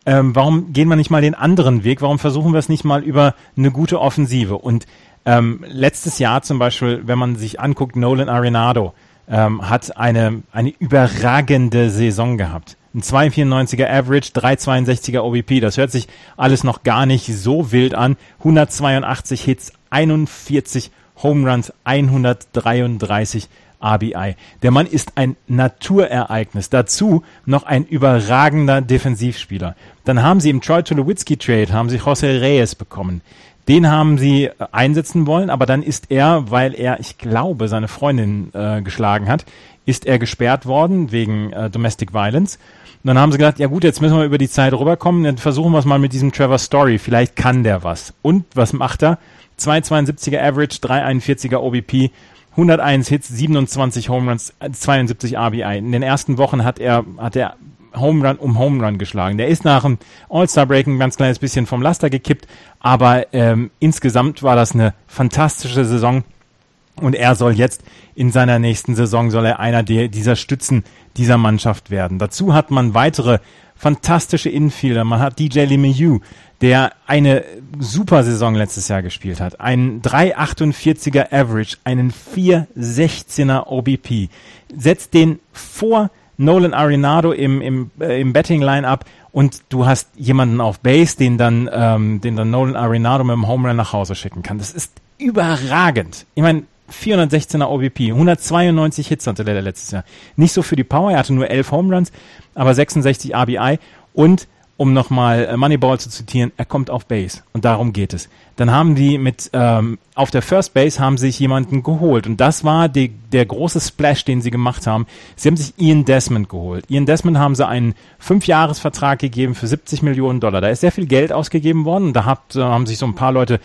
[0.07, 2.01] ähm, warum gehen wir nicht mal den anderen Weg?
[2.01, 4.57] Warum versuchen wir es nicht mal über eine gute Offensive?
[4.57, 4.87] Und
[5.25, 8.95] ähm, letztes Jahr zum Beispiel, wenn man sich anguckt, Nolan Arenado
[9.29, 12.77] ähm, hat eine, eine überragende Saison gehabt.
[12.95, 15.61] Ein 2,94er Average, 3,62er OBP.
[15.61, 16.07] Das hört sich
[16.37, 18.17] alles noch gar nicht so wild an.
[18.39, 23.49] 182 Hits, 41 Home Runs, 133
[23.83, 24.37] RBI.
[24.63, 26.71] Der Mann ist ein Naturereignis.
[26.71, 29.77] Dazu noch ein überragender Defensivspieler.
[30.05, 33.23] Dann haben sie im Troy Tulowitzki Trade haben sie José Reyes bekommen.
[33.69, 37.89] Den haben sie äh, einsetzen wollen, aber dann ist er, weil er, ich glaube, seine
[37.89, 39.45] Freundin äh, geschlagen hat,
[39.87, 42.59] ist er gesperrt worden wegen äh, Domestic Violence.
[43.03, 45.39] Und dann haben sie gedacht, ja gut, jetzt müssen wir über die Zeit rüberkommen, dann
[45.39, 46.99] versuchen wir es mal mit diesem Trevor Story.
[46.99, 48.15] Vielleicht kann der was.
[48.23, 49.19] Und was macht er?
[49.59, 52.11] 2,72er Average, 3,41er OBP,
[52.57, 55.79] 101 Hits, 27 Home Runs, 72 RBI.
[55.79, 57.57] In den ersten Wochen hat er, hat er
[57.95, 59.39] Home Run um Home Run geschlagen.
[59.39, 59.99] Der ist nach dem
[60.29, 62.47] All-Star-Break ein ganz kleines bisschen vom Laster gekippt,
[62.81, 66.25] aber ähm, insgesamt war das eine fantastische Saison
[67.01, 67.83] und er soll jetzt
[68.15, 70.85] in seiner nächsten Saison soll er einer der, dieser Stützen
[71.17, 72.19] dieser Mannschaft werden.
[72.19, 73.39] Dazu hat man weitere
[73.75, 75.05] fantastische Infielder.
[75.05, 76.21] Man hat DJ LeMahieu,
[76.63, 77.45] der eine
[77.79, 79.61] super Saison letztes Jahr gespielt hat.
[79.61, 84.31] Einen 3,48er Average, einen 4,16er OBP.
[84.75, 90.81] Setzt den vor Nolan Arenado im, im, äh, im Betting-Line-Up und du hast jemanden auf
[90.81, 94.43] Base, den dann, ähm, den dann Nolan Arenado mit dem Home Run nach Hause schicken
[94.43, 94.59] kann.
[94.59, 96.27] Das ist überragend.
[96.35, 100.05] Ich meine, 416er OBP, 192 Hits hatte der letztes Jahr.
[100.37, 102.13] Nicht so für die Power, er hatte nur 11 Home Runs,
[102.55, 103.79] aber 66 RBI
[104.13, 108.29] und um nochmal Moneyball zu zitieren, er kommt auf Base und darum geht es.
[108.57, 112.63] Dann haben die mit ähm, auf der First Base haben sich jemanden geholt und das
[112.63, 115.07] war die, der große Splash, den sie gemacht haben.
[115.35, 116.85] Sie haben sich Ian Desmond geholt.
[116.89, 120.61] Ian Desmond haben sie einen Fünfjahresvertrag gegeben für 70 Millionen Dollar.
[120.61, 123.15] Da ist sehr viel Geld ausgegeben worden und da hat, äh, haben sich so ein
[123.15, 123.61] paar Leute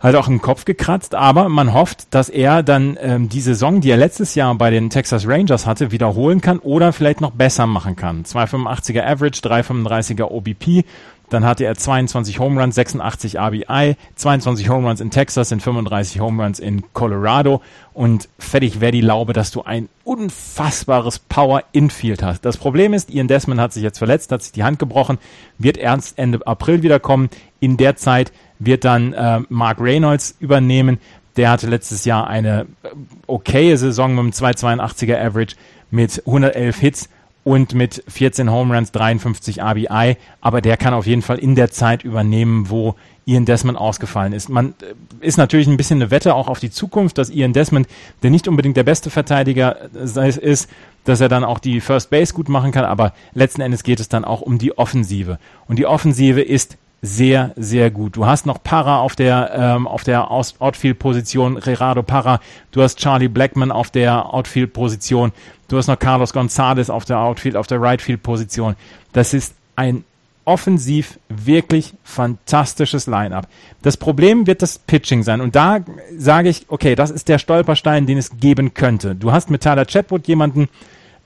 [0.00, 3.90] halt auch im Kopf gekratzt, aber man hofft, dass er dann ähm, die Saison, die
[3.90, 7.96] er letztes Jahr bei den Texas Rangers hatte, wiederholen kann oder vielleicht noch besser machen
[7.96, 8.24] kann.
[8.24, 10.84] 285er Average, 335er OBP,
[11.30, 16.20] dann hatte er 22 Home Runs, 86 RBI, 22 Home Runs in Texas, sind 35
[16.20, 22.22] Home Runs in Colorado und fertig wäre die Laube, dass du ein unfassbares Power Infield
[22.22, 22.44] hast.
[22.44, 25.18] Das Problem ist, Ian Desmond hat sich jetzt verletzt, hat sich die Hand gebrochen,
[25.56, 27.30] wird erst Ende April wiederkommen.
[27.60, 30.98] In der Zeit wird dann äh, Mark Reynolds übernehmen.
[31.36, 32.88] Der hatte letztes Jahr eine äh,
[33.26, 35.56] okaye Saison mit einem 282er Average
[35.90, 37.08] mit 111 Hits
[37.42, 40.16] und mit 14 Home Runs, 53 RBI.
[40.40, 42.94] Aber der kann auf jeden Fall in der Zeit übernehmen, wo
[43.24, 44.48] Ian Desmond ausgefallen ist.
[44.48, 47.88] Man äh, ist natürlich ein bisschen eine Wette auch auf die Zukunft, dass Ian Desmond,
[48.22, 50.68] der nicht unbedingt der beste Verteidiger ist,
[51.04, 52.84] dass er dann auch die First Base gut machen kann.
[52.84, 55.38] Aber letzten Endes geht es dann auch um die Offensive.
[55.66, 58.16] Und die Offensive ist sehr, sehr gut.
[58.16, 62.40] Du hast noch Parra auf der, ähm, auf der Outfield-Position, Gerardo Parra.
[62.72, 65.32] Du hast Charlie Blackman auf der Outfield-Position.
[65.68, 68.76] Du hast noch Carlos Gonzalez auf der Outfield, auf der Rightfield-Position.
[69.12, 70.04] Das ist ein
[70.44, 73.46] offensiv wirklich fantastisches Line-up.
[73.82, 75.40] Das Problem wird das Pitching sein.
[75.40, 75.80] Und da
[76.16, 79.14] sage ich, okay, das ist der Stolperstein, den es geben könnte.
[79.14, 80.68] Du hast mit Tyler Chatwood jemanden,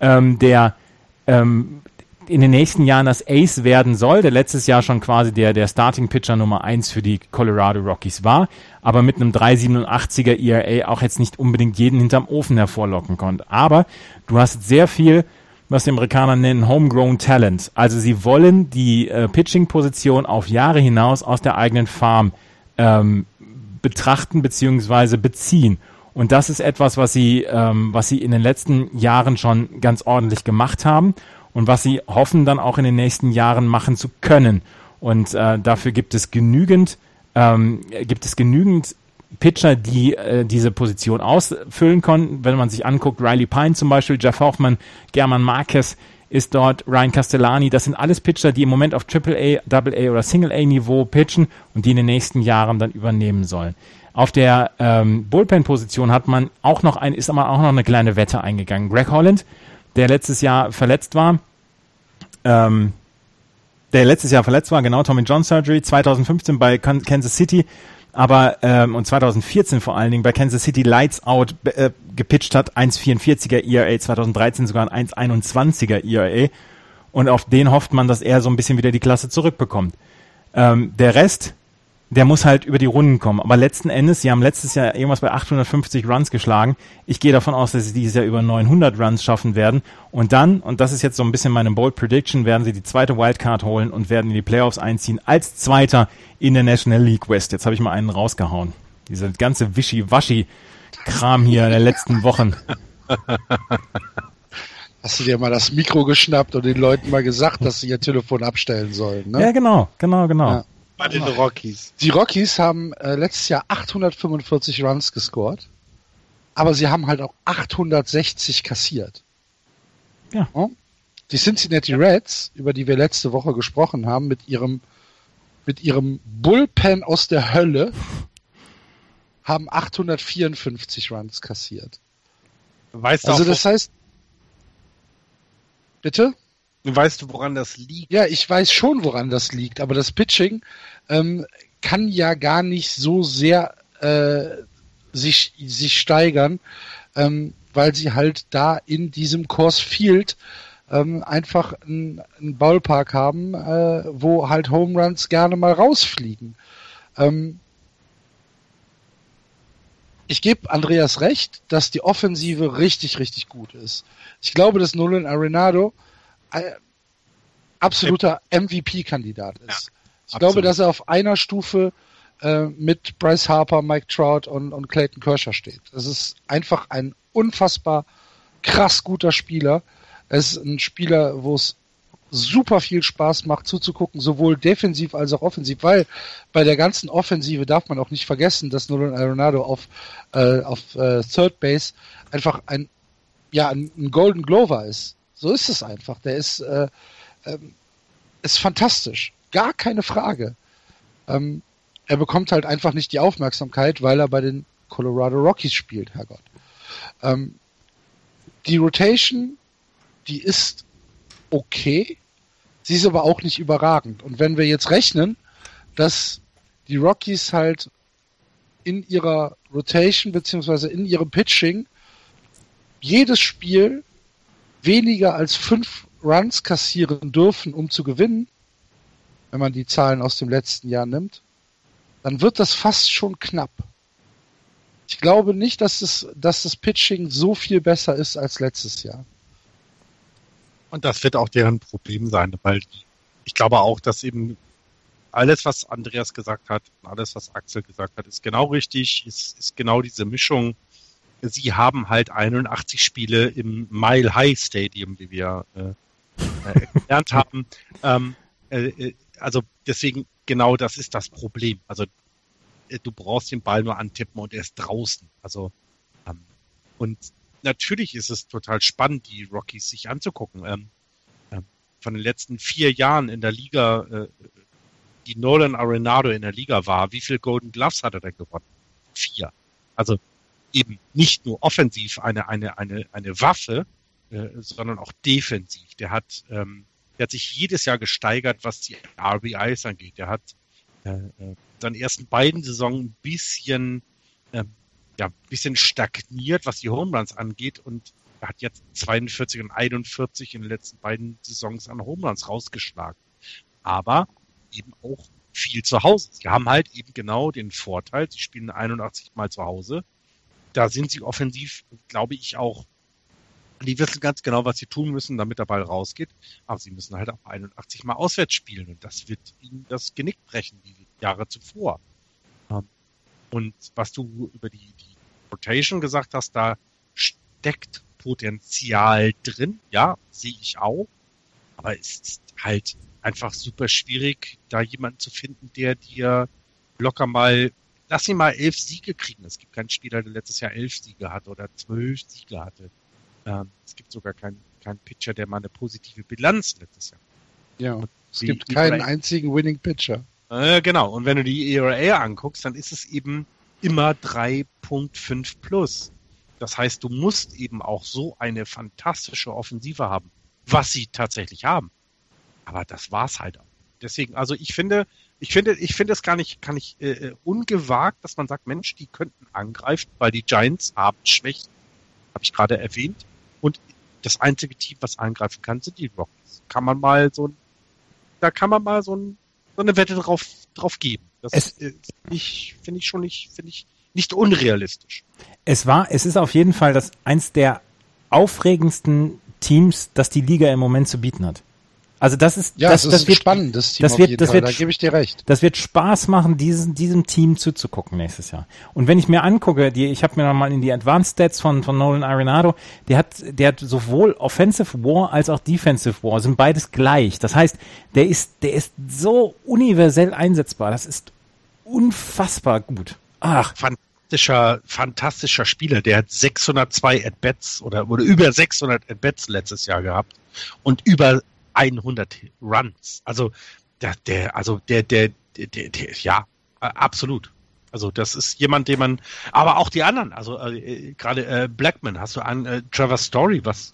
[0.01, 0.75] ähm, der
[1.27, 1.81] ähm,
[2.29, 5.69] in den nächsten Jahren das Ace werden soll, der letztes Jahr schon quasi der, der
[5.69, 8.49] Starting Pitcher Nummer eins für die Colorado Rockies war,
[8.83, 13.51] aber mit einem 387er ERA auch jetzt nicht unbedingt jeden hinterm Ofen hervorlocken konnte.
[13.51, 13.87] Aber
[14.27, 15.25] du hast sehr viel,
[15.69, 17.71] was die Amerikaner nennen, Homegrown Talent.
[17.75, 22.33] Also sie wollen die äh, Pitching-Position auf Jahre hinaus aus der eigenen Farm
[22.79, 23.27] ähm,
[23.83, 25.79] betrachten beziehungsweise beziehen.
[26.15, 30.03] Und das ist etwas, was sie, ähm, was sie in den letzten Jahren schon ganz
[30.03, 31.15] ordentlich gemacht haben
[31.55, 34.61] und was sie hoffen dann auch in den nächsten Jahren machen zu können.
[35.01, 36.99] Und äh, dafür gibt es genügend,
[37.35, 38.95] ähm, gibt es genügend
[39.41, 42.45] Pitcher, die äh, diese Position ausfüllen konnten.
[42.45, 44.79] Wenn man sich anguckt, Riley Pine zum Beispiel, Jeff Hoffman,
[45.13, 45.97] German Marquez
[46.31, 50.23] ist dort, Ryan Castellani, das sind alles Pitcher, die im Moment auf AAA, AA oder
[50.23, 53.75] Single A Niveau pitchen und die in den nächsten Jahren dann übernehmen sollen.
[54.15, 58.17] Auf der ähm, Bullpen-Position hat man auch noch ein, ist aber auch noch eine kleine
[58.17, 58.89] Wette eingegangen.
[58.89, 59.45] Greg Holland,
[59.97, 61.39] der letztes Jahr verletzt war,
[62.45, 62.93] ähm,
[63.93, 67.65] der letztes Jahr verletzt war, genau, Tommy John Surgery, 2015 bei Kansas City,
[68.13, 72.77] aber ähm, und 2014 vor allen Dingen bei Kansas City Lights Out äh, gepitcht hat,
[72.77, 76.49] 1,44er ERA, 2013 sogar ein 1,21er ERA
[77.13, 79.95] und auf den hofft man, dass er so ein bisschen wieder die Klasse zurückbekommt.
[80.55, 81.55] Ähm, der Rest
[82.11, 83.41] der muss halt über die Runden kommen.
[83.41, 86.77] Aber letzten Endes, sie haben letztes Jahr irgendwas bei 850 Runs geschlagen.
[87.07, 89.83] Ich gehe davon aus, dass sie dieses Jahr über 900 Runs schaffen werden.
[90.11, 92.83] Und dann, und das ist jetzt so ein bisschen meine Bold Prediction, werden sie die
[92.83, 97.29] zweite Wildcard holen und werden in die Playoffs einziehen als Zweiter in der National League
[97.29, 97.53] West.
[97.53, 98.73] Jetzt habe ich mal einen rausgehauen.
[99.09, 102.55] Dieser ganze Wischi-Waschi-Kram hier in der letzten Wochen.
[105.03, 108.01] Hast du dir mal das Mikro geschnappt und den Leuten mal gesagt, dass sie ihr
[108.01, 109.43] Telefon abstellen sollen, ne?
[109.43, 110.51] Ja, genau, genau, genau.
[110.51, 110.65] Ja.
[110.97, 111.93] Bei den Rockies.
[112.01, 115.69] Die Rockies haben äh, letztes Jahr 845 Runs gescored,
[116.55, 119.25] aber sie haben halt auch 860 kassiert.
[120.33, 120.49] Ja.
[121.31, 124.81] Die Cincinnati Reds, über die wir letzte Woche gesprochen haben, mit ihrem
[125.67, 127.93] mit ihrem Bullpen aus der Hölle,
[129.45, 132.01] haben 854 Runs kassiert.
[132.93, 133.91] Weißt also das heißt,
[136.03, 136.35] bitte?
[136.85, 138.13] Weißt du, woran das liegt?
[138.13, 140.63] Ja, ich weiß schon, woran das liegt, aber das Pitching
[141.09, 141.47] ähm,
[141.81, 144.63] kann ja gar nicht so sehr äh,
[145.15, 146.61] sich, sich steigern,
[147.17, 150.37] ähm, weil sie halt da in diesem Course Field
[150.91, 156.55] ähm, einfach einen Ballpark haben, äh, wo halt Home Runs gerne mal rausfliegen.
[157.17, 157.61] Ähm,
[160.27, 164.05] ich gebe Andreas recht, dass die Offensive richtig, richtig gut ist.
[164.43, 165.95] Ich glaube, dass Nolan Arenado
[167.81, 169.69] absoluter MVP-Kandidat ist.
[169.69, 169.93] Ja,
[170.29, 171.93] ich glaube, dass er auf einer Stufe
[172.41, 175.81] äh, mit Bryce Harper, Mike Trout und, und Clayton Kershaw steht.
[175.93, 178.05] Das ist einfach ein unfassbar
[178.63, 179.83] krass guter Spieler.
[180.29, 181.77] Es ist ein Spieler, wo es
[182.31, 186.07] super viel Spaß macht zuzugucken, sowohl defensiv als auch offensiv, weil
[186.53, 189.89] bei der ganzen Offensive darf man auch nicht vergessen, dass Nolan Arenado auf,
[190.33, 191.93] äh, auf äh, Third Base
[192.33, 192.89] einfach ein,
[193.53, 195.17] ja, ein, ein Golden Glover ist.
[195.45, 196.19] So ist es einfach.
[196.21, 196.89] Der ist, äh,
[197.45, 197.75] ähm,
[198.41, 199.35] ist fantastisch.
[199.53, 200.57] Gar keine Frage.
[201.29, 201.61] Ähm,
[202.07, 206.41] er bekommt halt einfach nicht die Aufmerksamkeit, weil er bei den Colorado Rockies spielt, Herrgott.
[207.23, 207.57] Ähm,
[208.65, 209.59] die Rotation,
[210.29, 210.87] die ist
[211.51, 212.17] okay,
[212.83, 214.23] sie ist aber auch nicht überragend.
[214.23, 215.37] Und wenn wir jetzt rechnen,
[215.95, 216.41] dass
[216.89, 217.91] die Rockies halt
[218.83, 221.85] in ihrer Rotation beziehungsweise in ihrem Pitching
[223.03, 224.05] jedes Spiel
[224.85, 228.49] weniger als fünf Runs kassieren dürfen, um zu gewinnen,
[229.51, 231.43] wenn man die Zahlen aus dem letzten Jahr nimmt,
[232.23, 233.71] dann wird das fast schon knapp.
[235.07, 239.25] Ich glaube nicht, dass, es, dass das Pitching so viel besser ist als letztes Jahr.
[240.91, 242.81] Und das wird auch deren Problem sein, weil
[243.45, 244.57] ich glaube auch, dass eben
[245.33, 249.77] alles, was Andreas gesagt hat, alles, was Axel gesagt hat, ist genau richtig, ist, ist
[249.77, 250.75] genau diese Mischung
[251.49, 255.95] sie haben halt 81 Spiele im Mile High Stadium, wie wir äh,
[256.69, 257.67] äh, gelernt haben.
[258.03, 258.37] Ähm,
[258.71, 261.81] äh, äh, also deswegen genau das ist das Problem.
[261.87, 262.05] Also
[262.89, 265.29] äh, du brauchst den Ball nur antippen und er ist draußen.
[265.43, 265.73] Also
[266.27, 266.41] ähm,
[266.99, 267.19] und
[267.63, 270.65] natürlich ist es total spannend, die Rockies sich anzugucken.
[270.67, 270.89] Ähm,
[271.51, 271.65] ähm,
[272.01, 274.29] von den letzten vier Jahren in der Liga, äh,
[275.27, 278.65] die Nolan Arenado in der Liga war, wie viel Golden Gloves hat er denn gewonnen?
[279.15, 279.53] Vier.
[279.97, 280.19] Also
[280.75, 283.87] eben nicht nur offensiv eine, eine, eine, eine Waffe,
[284.31, 285.95] äh, sondern auch defensiv.
[285.95, 286.85] Der hat, ähm,
[287.17, 290.19] der hat sich jedes Jahr gesteigert, was die RBIs angeht.
[290.19, 290.43] Der hat
[291.05, 294.03] äh, äh, seine ersten beiden Saison ein bisschen,
[294.53, 294.65] äh,
[295.19, 299.71] ja, ein bisschen stagniert, was die Home Runs angeht und Er hat jetzt 42 und
[299.71, 303.19] 41 in den letzten beiden Saisons an Home Runs rausgeschlagen.
[303.83, 304.27] Aber
[304.73, 306.31] eben auch viel zu Hause.
[306.33, 310.05] Sie haben halt eben genau den Vorteil, sie spielen 81 Mal zu Hause.
[310.75, 312.85] Da sind sie offensiv, glaube ich, auch,
[313.81, 316.29] die wissen ganz genau, was sie tun müssen, damit der Ball rausgeht.
[316.67, 320.37] Aber sie müssen halt auch 81 Mal auswärts spielen und das wird ihnen das Genick
[320.47, 322.01] brechen, wie Jahre zuvor.
[322.71, 322.87] Ähm,
[323.51, 325.17] und was du über die, die
[325.51, 326.77] Rotation gesagt hast, da
[327.15, 329.81] steckt Potenzial drin.
[329.91, 331.07] Ja, sehe ich auch.
[331.77, 336.49] Aber es ist halt einfach super schwierig, da jemanden zu finden, der dir
[336.99, 337.73] locker mal,
[338.09, 339.45] lass ihn mal elf Siege kriegen.
[339.45, 342.91] Es gibt keinen Spieler, der letztes Jahr elf Siege hatte oder zwölf Siege hatte.
[343.47, 347.21] Ähm, es gibt sogar keinen keinen Pitcher, der mal eine positive Bilanz letztes Jahr.
[347.79, 350.25] Ja, und es gibt keinen einzigen Winning Pitcher.
[350.51, 351.11] Äh, genau.
[351.11, 353.47] Und wenn du die ERA anguckst, dann ist es eben
[353.81, 356.13] immer 3.5 plus.
[356.59, 360.31] Das heißt, du musst eben auch so eine fantastische Offensive haben,
[360.67, 361.91] was sie tatsächlich haben.
[362.65, 363.65] Aber das war's halt auch.
[364.01, 365.07] Deswegen, also ich finde,
[365.41, 368.67] ich finde, ich finde es gar nicht, kann ich äh, äh, ungewagt, dass man sagt,
[368.67, 371.69] Mensch, die könnten angreifen, weil die Giants haben Schwächen,
[372.35, 373.27] habe ich gerade erwähnt.
[373.61, 373.81] Und
[374.23, 376.63] das einzige Team, was angreifen kann, sind die Rockies.
[376.69, 377.51] Kann man mal so,
[378.41, 379.37] da kann man mal so, ein,
[379.77, 381.25] so eine Wette drauf, drauf geben.
[381.43, 381.99] Das es, finde
[382.31, 385.25] ich, finde ich schon nicht, finde ich nicht unrealistisch.
[385.65, 387.83] Es war, es ist auf jeden Fall das eins der
[388.31, 391.63] aufregendsten Teams, das die Liga im Moment zu bieten hat.
[392.25, 394.05] Also das ist ja, das, das, das ist wird, ein spannendes Team.
[394.05, 394.55] Das wird, das Fall.
[394.63, 395.43] wird, da gebe ich dir recht.
[395.45, 398.67] Das wird Spaß machen, diesem, diesem Team zuzugucken nächstes Jahr.
[398.95, 401.61] Und wenn ich mir angucke, die, ich habe mir noch mal in die Advanced Stats
[401.61, 402.77] von, von Nolan Arenado,
[403.09, 407.39] der hat, der hat sowohl Offensive War als auch Defensive War, sind beides gleich.
[407.41, 407.77] Das heißt,
[408.15, 410.93] der ist, der ist so universell einsetzbar.
[410.93, 411.31] Das ist
[411.85, 413.17] unfassbar gut.
[413.41, 413.75] Ach.
[413.77, 416.01] Fantastischer, fantastischer Spieler.
[416.01, 420.33] Der hat 602 At-Bats oder, oder über 600 At-Bats letztes Jahr gehabt
[420.83, 421.43] und über
[421.75, 423.23] 100 Runs.
[423.25, 423.53] Also
[424.01, 426.47] der, der, also der, der, der, der, der ja,
[426.81, 427.51] absolut.
[427.93, 429.21] Also das ist jemand, den man,
[429.53, 433.61] aber auch die anderen, also äh, gerade äh, Blackman, hast du an äh, Trevor Story,
[433.63, 433.93] was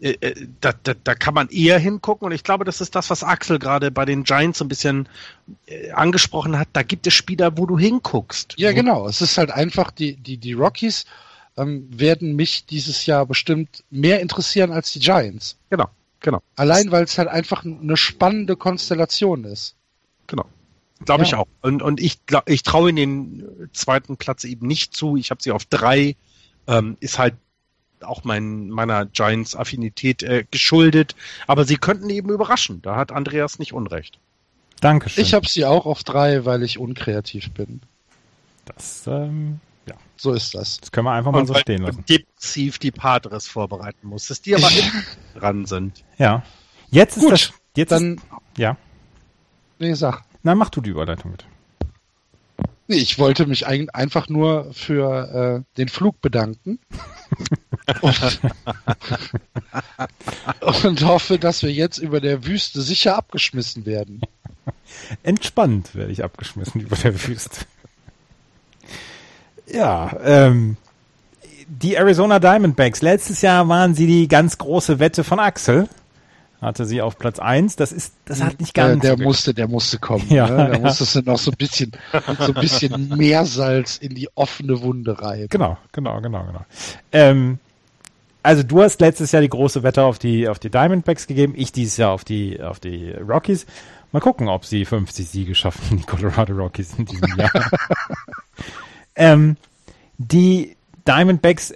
[0.00, 3.10] äh, äh, da, da, da kann man eher hingucken und ich glaube, das ist das,
[3.10, 5.08] was Axel gerade bei den Giants so ein bisschen
[5.66, 6.68] äh, angesprochen hat.
[6.74, 8.54] Da gibt es Spieler, wo du hinguckst.
[8.56, 9.08] Ja, genau.
[9.08, 11.04] Es ist halt einfach die die die Rockies
[11.56, 15.56] ähm, werden mich dieses Jahr bestimmt mehr interessieren als die Giants.
[15.70, 15.88] Genau.
[16.24, 16.40] Genau.
[16.56, 19.76] Allein, weil es halt einfach eine spannende Konstellation ist.
[20.26, 20.46] Genau.
[21.04, 21.28] Glaube ja.
[21.28, 21.48] ich auch.
[21.60, 25.18] Und, und ich, glaub, ich traue in den zweiten Platz eben nicht zu.
[25.18, 26.16] Ich habe sie auf drei.
[26.66, 27.34] Ähm, ist halt
[28.00, 31.14] auch mein, meiner Giants-Affinität äh, geschuldet.
[31.46, 32.80] Aber sie könnten eben überraschen.
[32.80, 34.18] Da hat Andreas nicht Unrecht.
[34.80, 35.22] Dankeschön.
[35.22, 37.82] Ich habe sie auch auf drei, weil ich unkreativ bin.
[38.64, 39.60] Das ähm.
[40.16, 40.78] So ist das.
[40.78, 42.04] Das können wir einfach mal und so stehen lassen.
[42.08, 44.68] Depressiv die Padres vorbereiten musstest, die aber
[45.34, 46.04] dran sind.
[46.18, 46.42] Ja.
[46.90, 47.54] Jetzt Gut, ist das.
[47.76, 48.14] Jetzt dann.
[48.14, 48.24] Ist,
[48.58, 48.76] ja.
[49.78, 50.22] Nee, sag.
[50.42, 51.44] Na, mach du die Überleitung mit.
[52.86, 56.78] Nee, ich wollte mich ein, einfach nur für äh, den Flug bedanken.
[58.02, 58.40] und,
[60.84, 64.20] und hoffe, dass wir jetzt über der Wüste sicher abgeschmissen werden.
[65.22, 67.64] Entspannt werde ich abgeschmissen über der Wüste.
[69.74, 70.76] Ja, ähm,
[71.66, 73.02] die Arizona Diamondbacks.
[73.02, 75.88] Letztes Jahr waren sie die ganz große Wette von Axel.
[76.60, 77.76] Hatte sie auf Platz eins.
[77.76, 79.02] Das ist, das hat nicht ganz.
[79.02, 80.24] Der, der musste, der musste kommen.
[80.30, 80.56] Ja, ne?
[80.56, 80.78] Da ja.
[80.78, 81.92] musstest du noch so ein bisschen,
[82.38, 85.48] so ein bisschen Meersalz in die offene Wunde reiben.
[85.50, 86.64] Genau, genau, genau, genau.
[87.12, 87.58] Ähm,
[88.42, 91.52] also du hast letztes Jahr die große Wette auf die, auf die Diamondbacks gegeben.
[91.56, 93.66] Ich dieses Jahr auf die, auf die Rockies.
[94.12, 97.50] Mal gucken, ob sie 50 Siege schaffen, die Colorado Rockies in diesem Jahr.
[99.16, 99.56] ähm,
[100.18, 101.74] die Diamondbacks,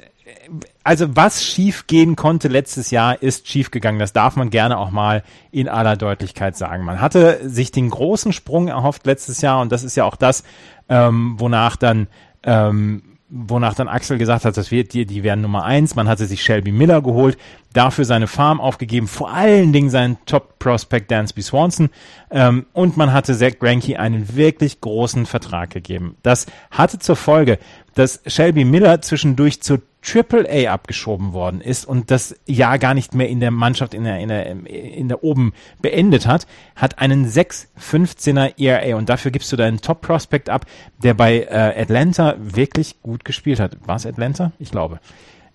[0.83, 3.99] also was schief gehen konnte letztes Jahr, ist schief gegangen.
[3.99, 6.85] Das darf man gerne auch mal in aller Deutlichkeit sagen.
[6.85, 10.45] Man hatte sich den großen Sprung erhofft letztes Jahr und das ist ja auch das,
[10.89, 12.09] ähm, wonach dann
[12.43, 15.95] ähm, wonach dann Axel gesagt hat, das wird die, die werden Nummer eins.
[15.95, 17.37] Man hatte sich Shelby Miller geholt,
[17.73, 21.91] dafür seine Farm aufgegeben, vor allen Dingen seinen Top-Prospect Dansby Swanson
[22.31, 26.17] ähm, und man hatte Zach Greinke einen wirklich großen Vertrag gegeben.
[26.23, 27.59] Das hatte zur Folge,
[27.95, 33.15] dass Shelby Miller zwischendurch zur Triple A abgeschoben worden ist und das Jahr gar nicht
[33.15, 35.53] mehr in der Mannschaft in der, in der, in der oben
[35.83, 36.47] beendet hat,
[36.77, 40.65] hat einen 6,15er ERA und dafür gibst du deinen Top Prospect ab,
[41.03, 43.77] der bei äh, Atlanta wirklich gut gespielt hat.
[43.87, 44.53] War es Atlanta?
[44.59, 44.99] Ich glaube.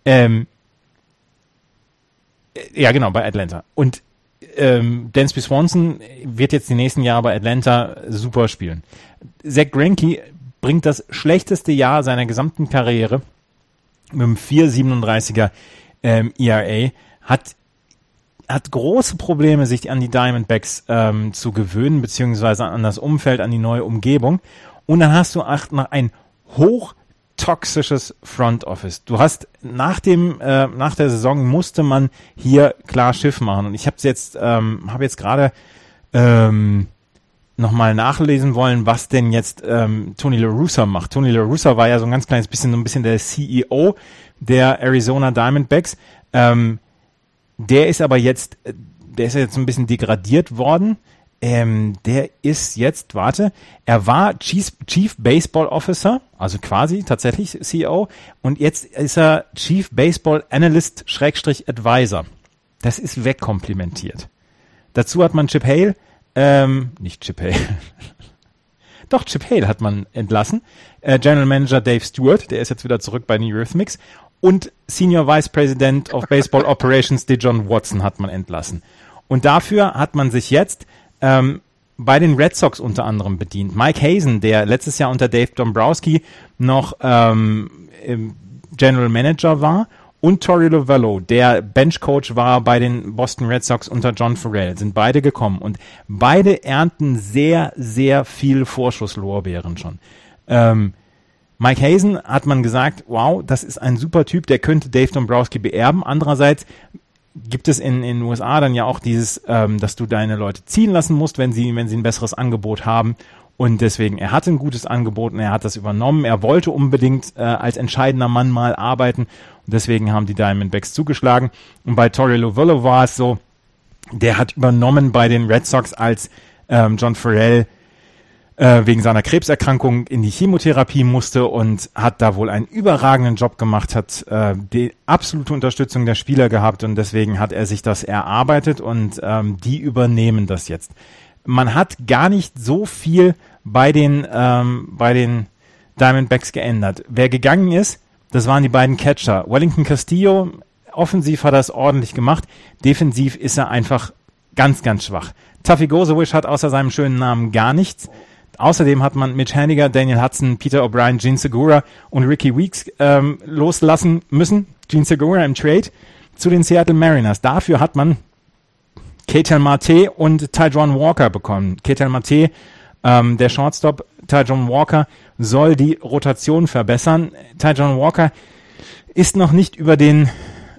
[0.06, 0.46] Ähm,
[2.76, 3.64] ja, genau, bei Atlanta.
[3.74, 4.04] Und
[4.56, 8.84] ähm, Dansby Swanson wird jetzt die nächsten Jahre bei Atlanta super spielen.
[9.44, 10.22] Zach Greinke
[10.62, 13.24] bringt das schlechteste Jahr seiner gesamten Karriere
[14.14, 15.52] mit einem 4,37er
[16.04, 16.92] ähm, ERA,
[17.22, 17.56] hat
[18.48, 23.52] hat große Probleme, sich an die Diamondbacks ähm, zu gewöhnen, beziehungsweise an das Umfeld, an
[23.52, 24.42] die neue Umgebung.
[24.86, 26.12] Und dann hast du auch noch ein
[26.58, 29.06] hochtoxisches Front Office.
[29.06, 33.68] Du hast nach dem äh, nach der Saison musste man hier klar Schiff machen.
[33.68, 35.52] Und ich habe jetzt ähm, habe jetzt gerade
[36.12, 36.88] ähm,
[37.56, 41.12] nochmal nachlesen wollen, was denn jetzt ähm, Tony La Russa macht.
[41.12, 43.96] Tony La Russa war ja so ein ganz kleines bisschen so ein bisschen der CEO
[44.40, 45.98] der Arizona Diamondbacks.
[46.34, 46.80] Ähm,
[47.58, 50.98] der ist aber jetzt, äh, der ist jetzt ein bisschen degradiert worden.
[51.42, 53.52] Ähm, der ist jetzt, warte,
[53.86, 58.08] er war Chief, Chief Baseball Officer, also quasi tatsächlich CEO,
[58.42, 62.26] und jetzt ist er Chief Baseball Analyst Schrägstrich Advisor.
[62.82, 64.30] Das ist wegkomplimentiert.
[64.94, 65.96] Dazu hat man Chip Hale,
[66.36, 67.56] ähm, nicht Chip Hale,
[69.10, 70.62] doch Chip Hale hat man entlassen.
[71.02, 74.00] Äh, General Manager Dave Stewart, der ist jetzt wieder zurück bei New Rhythmics
[74.42, 78.84] und Senior Vice President of Baseball Operations DeJohn Watson hat man entlassen.
[79.28, 80.86] Und dafür hat man sich jetzt
[81.22, 81.62] ähm,
[81.98, 83.76] bei den Red Sox unter anderem bedient.
[83.76, 86.24] Mike Hazen, der letztes Jahr unter Dave Dombrowski
[86.58, 87.70] noch ähm,
[88.76, 89.88] General Manager war,
[90.24, 94.94] und Tori Lovello, der Benchcoach war bei den Boston Red Sox unter John Farrell, sind
[94.94, 100.00] beide gekommen und beide ernten sehr, sehr viel Vorschusslorbeeren schon.
[100.48, 100.94] Ähm,
[101.58, 105.60] Mike Hazen hat man gesagt, wow, das ist ein super Typ, der könnte Dave Dombrowski
[105.60, 106.06] beerben.
[106.06, 106.66] Andererseits
[107.50, 110.92] gibt es in den USA dann ja auch dieses, ähm, dass du deine Leute ziehen
[110.92, 113.18] lassen musst, wenn sie wenn sie ein besseres Angebot haben.
[113.56, 116.26] Und deswegen, er hatte ein gutes Angebot und er hat das übernommen.
[116.26, 119.28] Er wollte unbedingt äh, als entscheidender Mann mal arbeiten
[119.66, 121.52] und deswegen haben die Diamondbacks zugeschlagen.
[121.86, 123.38] Und bei Torrey Lovello war es so,
[124.12, 126.30] der hat übernommen bei den Red Sox als
[126.68, 127.68] ähm, John Farrell
[128.56, 133.58] äh, wegen seiner Krebserkrankung in die Chemotherapie musste und hat da wohl einen überragenden Job
[133.58, 138.04] gemacht, hat äh, die absolute Unterstützung der Spieler gehabt und deswegen hat er sich das
[138.04, 140.92] erarbeitet und ähm, die übernehmen das jetzt.
[141.46, 145.48] Man hat gar nicht so viel bei den ähm, bei den
[146.00, 147.04] Diamondbacks geändert.
[147.08, 148.00] Wer gegangen ist,
[148.32, 149.46] das waren die beiden Catcher.
[149.48, 150.52] Wellington Castillo,
[150.92, 152.46] offensiv hat er es ordentlich gemacht,
[152.84, 154.12] defensiv ist er einfach
[154.56, 155.34] ganz, ganz schwach.
[155.64, 158.10] Taffy Gosewich hat außer seinem schönen Namen gar nichts.
[158.58, 163.40] Außerdem hat man Mitch Haniger, Daniel Hudson, Peter O'Brien, Gene Segura und Ricky Weeks ähm,
[163.46, 164.68] loslassen müssen.
[164.88, 165.90] Gene Segura im Trade
[166.36, 167.42] zu den Seattle Mariners.
[167.42, 168.18] Dafür hat man
[169.34, 171.78] Ketel Marte und Tyjon Walker bekommen.
[171.82, 172.52] Ketel Marte,
[173.04, 175.08] ähm, der Shortstop, Tyjon Walker
[175.40, 177.32] soll die Rotation verbessern.
[177.58, 178.32] Tyjon Walker
[179.16, 180.30] ist noch nicht über den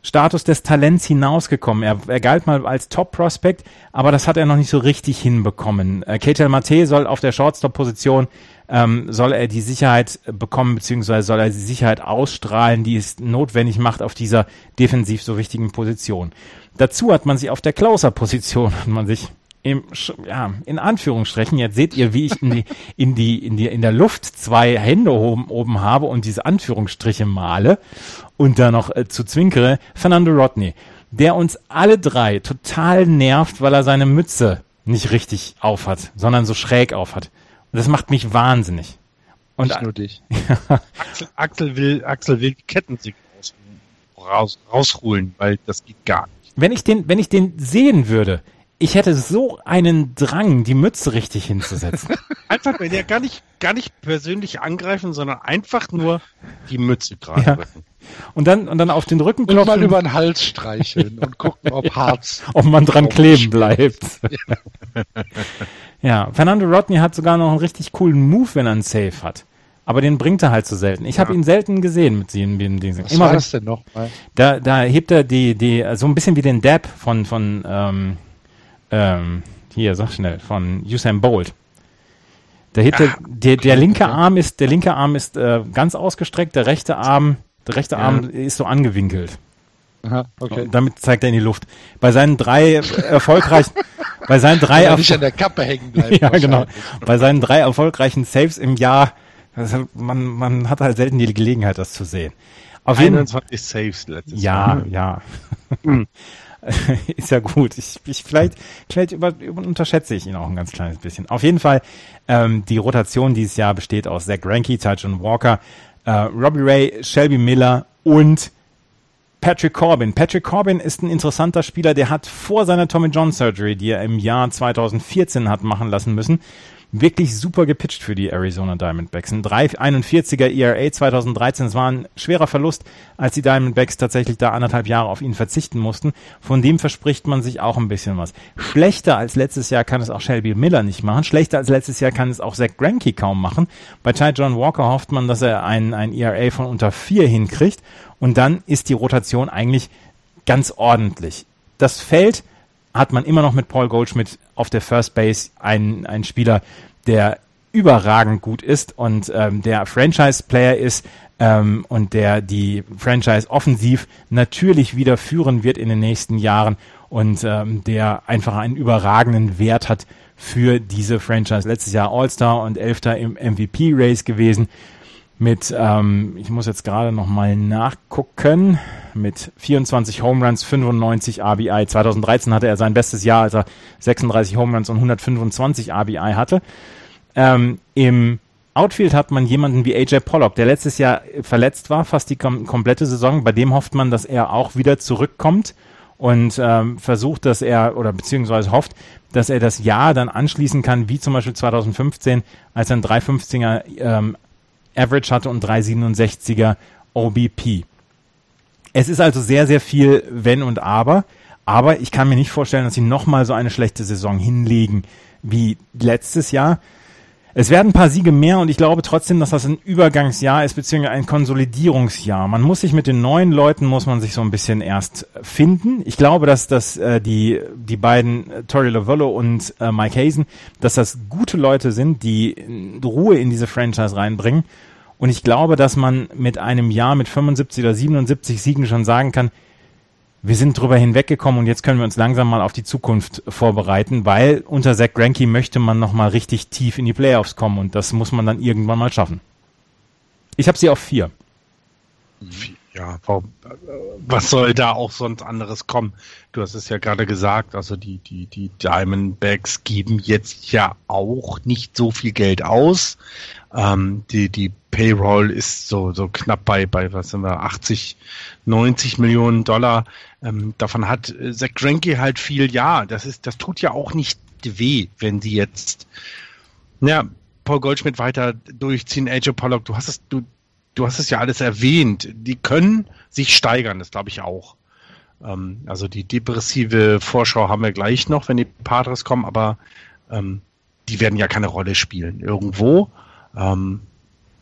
[0.04, 1.82] Status des Talents hinausgekommen.
[1.82, 6.04] Er, er galt mal als Top-Prospect, aber das hat er noch nicht so richtig hinbekommen.
[6.04, 8.28] Äh, Ketel Mate soll auf der Shortstop-Position
[8.68, 13.78] ähm, soll er die Sicherheit bekommen, beziehungsweise soll er die Sicherheit ausstrahlen, die es notwendig
[13.78, 14.46] macht auf dieser
[14.78, 16.32] defensiv so wichtigen Position.
[16.76, 19.28] Dazu hat man sich auf der Closer-Position, hat man sich
[19.62, 19.84] im,
[20.26, 22.64] ja, in Anführungsstrichen, jetzt seht ihr, wie ich in die,
[22.96, 27.24] in die, in die, in der Luft zwei Hände oben, oben habe und diese Anführungsstriche
[27.24, 27.78] male
[28.36, 30.74] und da noch äh, zu zwinkere, Fernando Rodney,
[31.10, 36.52] der uns alle drei total nervt, weil er seine Mütze nicht richtig aufhat, sondern so
[36.52, 37.30] schräg aufhat.
[37.72, 38.98] Und das macht mich wahnsinnig.
[39.56, 40.22] Und nicht nur dich.
[40.68, 43.16] Axel, Axel will, Axel will die Kettensäge
[44.18, 46.33] raus, rausholen, weil das geht gar nicht.
[46.56, 48.42] Wenn ich den, wenn ich den sehen würde,
[48.78, 52.16] ich hätte so einen Drang, die Mütze richtig hinzusetzen.
[52.48, 56.20] einfach, wenn ja gar nicht, gar nicht persönlich angreifen, sondern einfach nur
[56.70, 57.58] die Mütze gerade ja.
[58.34, 59.72] Und dann, und dann auf den Rücken klopfen.
[59.72, 62.42] Und mal über den Hals streicheln und gucken, ob Harz.
[62.52, 64.04] ob man dran kleben bleibt.
[66.02, 69.46] ja, Fernando Rodney hat sogar noch einen richtig coolen Move, wenn er einen Safe hat.
[69.86, 71.04] Aber den bringt er halt so selten.
[71.04, 71.20] Ich ja.
[71.20, 72.96] habe ihn selten gesehen mit dem Ding.
[73.02, 74.08] Was Immer war das denn noch mal?
[74.34, 78.16] Da, da hebt er die, die, so ein bisschen wie den Dab von, von, ähm,
[78.90, 79.42] ähm,
[79.74, 81.52] hier, sag schnell, von Usain Bolt.
[82.74, 86.56] Der, hinter, ah, der, der linke Arm ist, der linke Arm ist äh, ganz ausgestreckt,
[86.56, 88.40] der rechte Arm, der rechte Arm ja.
[88.46, 89.38] ist so angewinkelt.
[90.04, 90.68] Aha, okay.
[90.70, 91.64] Damit zeigt er in die Luft.
[92.00, 93.72] Bei seinen drei erfolgreichen,
[94.28, 96.16] bei seinen drei er nicht an der Kappe hängen bleiben.
[96.20, 96.66] ja, genau.
[97.04, 99.12] Bei seinen drei erfolgreichen Saves im Jahr,
[99.56, 102.32] also man, man hat halt selten die Gelegenheit, das zu sehen.
[102.84, 104.86] Auf 21 jeden, Saves letztes Jahr.
[104.86, 105.22] Ja, ja.
[105.84, 106.06] Hm.
[107.16, 107.76] ist ja gut.
[107.78, 108.54] Ich, ich vielleicht,
[108.90, 111.28] vielleicht über, über, unterschätze ich ihn auch ein ganz kleines bisschen.
[111.28, 111.82] Auf jeden Fall,
[112.28, 115.60] ähm, die Rotation dieses Jahr besteht aus Zach Greinke, Tyson Walker,
[116.04, 118.50] äh, Robbie Ray, Shelby Miller und
[119.40, 120.14] Patrick Corbin.
[120.14, 124.02] Patrick Corbin ist ein interessanter Spieler, der hat vor seiner Tommy John Surgery, die er
[124.02, 126.40] im Jahr 2014 hat machen lassen müssen,
[127.00, 129.32] wirklich super gepitcht für die Arizona Diamondbacks.
[129.32, 132.84] Ein 3,41er ERA 2013, es war ein schwerer Verlust,
[133.16, 136.12] als die Diamondbacks tatsächlich da anderthalb Jahre auf ihn verzichten mussten.
[136.40, 138.32] Von dem verspricht man sich auch ein bisschen was.
[138.56, 141.24] Schlechter als letztes Jahr kann es auch Shelby Miller nicht machen.
[141.24, 143.66] Schlechter als letztes Jahr kann es auch Zach Greinke kaum machen.
[144.04, 147.82] Bei Ty John Walker hofft man, dass er ein, ein ERA von unter vier hinkriegt.
[148.20, 149.90] Und dann ist die Rotation eigentlich
[150.46, 151.44] ganz ordentlich.
[151.76, 152.44] Das Feld
[152.94, 156.62] hat man immer noch mit Paul Goldschmidt auf der First Base einen, einen Spieler,
[157.06, 157.38] der
[157.72, 161.04] überragend gut ist und ähm, der Franchise-Player ist
[161.40, 166.76] ähm, und der die Franchise offensiv natürlich wieder führen wird in den nächsten Jahren
[167.08, 171.68] und ähm, der einfach einen überragenden Wert hat für diese Franchise.
[171.68, 174.68] Letztes Jahr All-Star und Elfter im MVP-Race gewesen
[175.38, 178.78] mit, ähm, ich muss jetzt gerade nochmal nachgucken,
[179.14, 181.86] mit 24 Home Runs, 95 RBI.
[181.86, 183.64] 2013 hatte er sein bestes Jahr, als er
[184.00, 186.62] 36 Home Runs und 125 RBI hatte.
[187.34, 188.38] Ähm, Im
[188.74, 192.66] Outfield hat man jemanden wie AJ Pollock, der letztes Jahr verletzt war, fast die kom
[192.66, 193.44] komplette Saison.
[193.44, 195.74] Bei dem hofft man, dass er auch wieder zurückkommt
[196.18, 198.92] und ähm, versucht, dass er oder beziehungsweise hofft,
[199.32, 203.82] dass er das Jahr dann anschließen kann, wie zum Beispiel 2015, als er ein 315er
[203.98, 204.36] ähm,
[204.96, 206.76] Average hatte und 367er
[207.14, 207.84] OBP.
[208.92, 211.24] Es ist also sehr, sehr viel Wenn und Aber.
[211.66, 215.04] Aber ich kann mir nicht vorstellen, dass sie nochmal so eine schlechte Saison hinlegen
[215.42, 216.78] wie letztes Jahr.
[217.56, 220.74] Es werden ein paar Siege mehr und ich glaube trotzdem, dass das ein Übergangsjahr ist,
[220.74, 222.48] beziehungsweise ein Konsolidierungsjahr.
[222.48, 226.02] Man muss sich mit den neuen Leuten, muss man sich so ein bisschen erst finden.
[226.04, 230.46] Ich glaube, dass, dass äh, die, die beiden, äh, Tori Lavello und äh, Mike Hazen,
[230.80, 232.56] dass das gute Leute sind, die
[233.04, 234.64] Ruhe in diese Franchise reinbringen.
[235.18, 239.30] Und ich glaube, dass man mit einem Jahr mit 75 oder 77 Siegen schon sagen
[239.30, 239.52] kann,
[240.46, 244.26] wir sind drüber hinweggekommen und jetzt können wir uns langsam mal auf die Zukunft vorbereiten,
[244.26, 247.94] weil unter Zach Greinke möchte man noch mal richtig tief in die Playoffs kommen und
[247.94, 249.40] das muss man dann irgendwann mal schaffen.
[250.56, 251.30] Ich habe sie auf vier.
[252.94, 253.18] Ja,
[254.28, 256.12] was soll da auch sonst anderes kommen?
[256.52, 261.58] Du hast es ja gerade gesagt, also die, die, die Diamondbacks geben jetzt ja auch
[261.64, 263.18] nicht so viel Geld aus.
[263.74, 268.16] Ähm, die, die Payroll ist so, so knapp bei, bei, was sind wir, 80,
[268.64, 270.04] 90 Millionen Dollar.
[270.40, 274.14] Ähm, davon hat äh, Zach Greinke halt viel, ja, das ist, das tut ja auch
[274.14, 276.06] nicht weh, wenn sie jetzt,
[277.00, 277.24] ja,
[277.64, 280.44] Paul Goldschmidt weiter durchziehen, AJ Pollock, du hast es, du,
[280.94, 282.28] du hast es ja alles erwähnt.
[282.32, 284.76] Die können sich steigern, das glaube ich auch.
[285.42, 289.78] Ähm, also die depressive Vorschau haben wir gleich noch, wenn die Padres kommen, aber
[290.30, 290.60] ähm,
[291.08, 292.40] die werden ja keine Rolle spielen.
[292.40, 293.10] Irgendwo
[293.56, 294.00] ähm,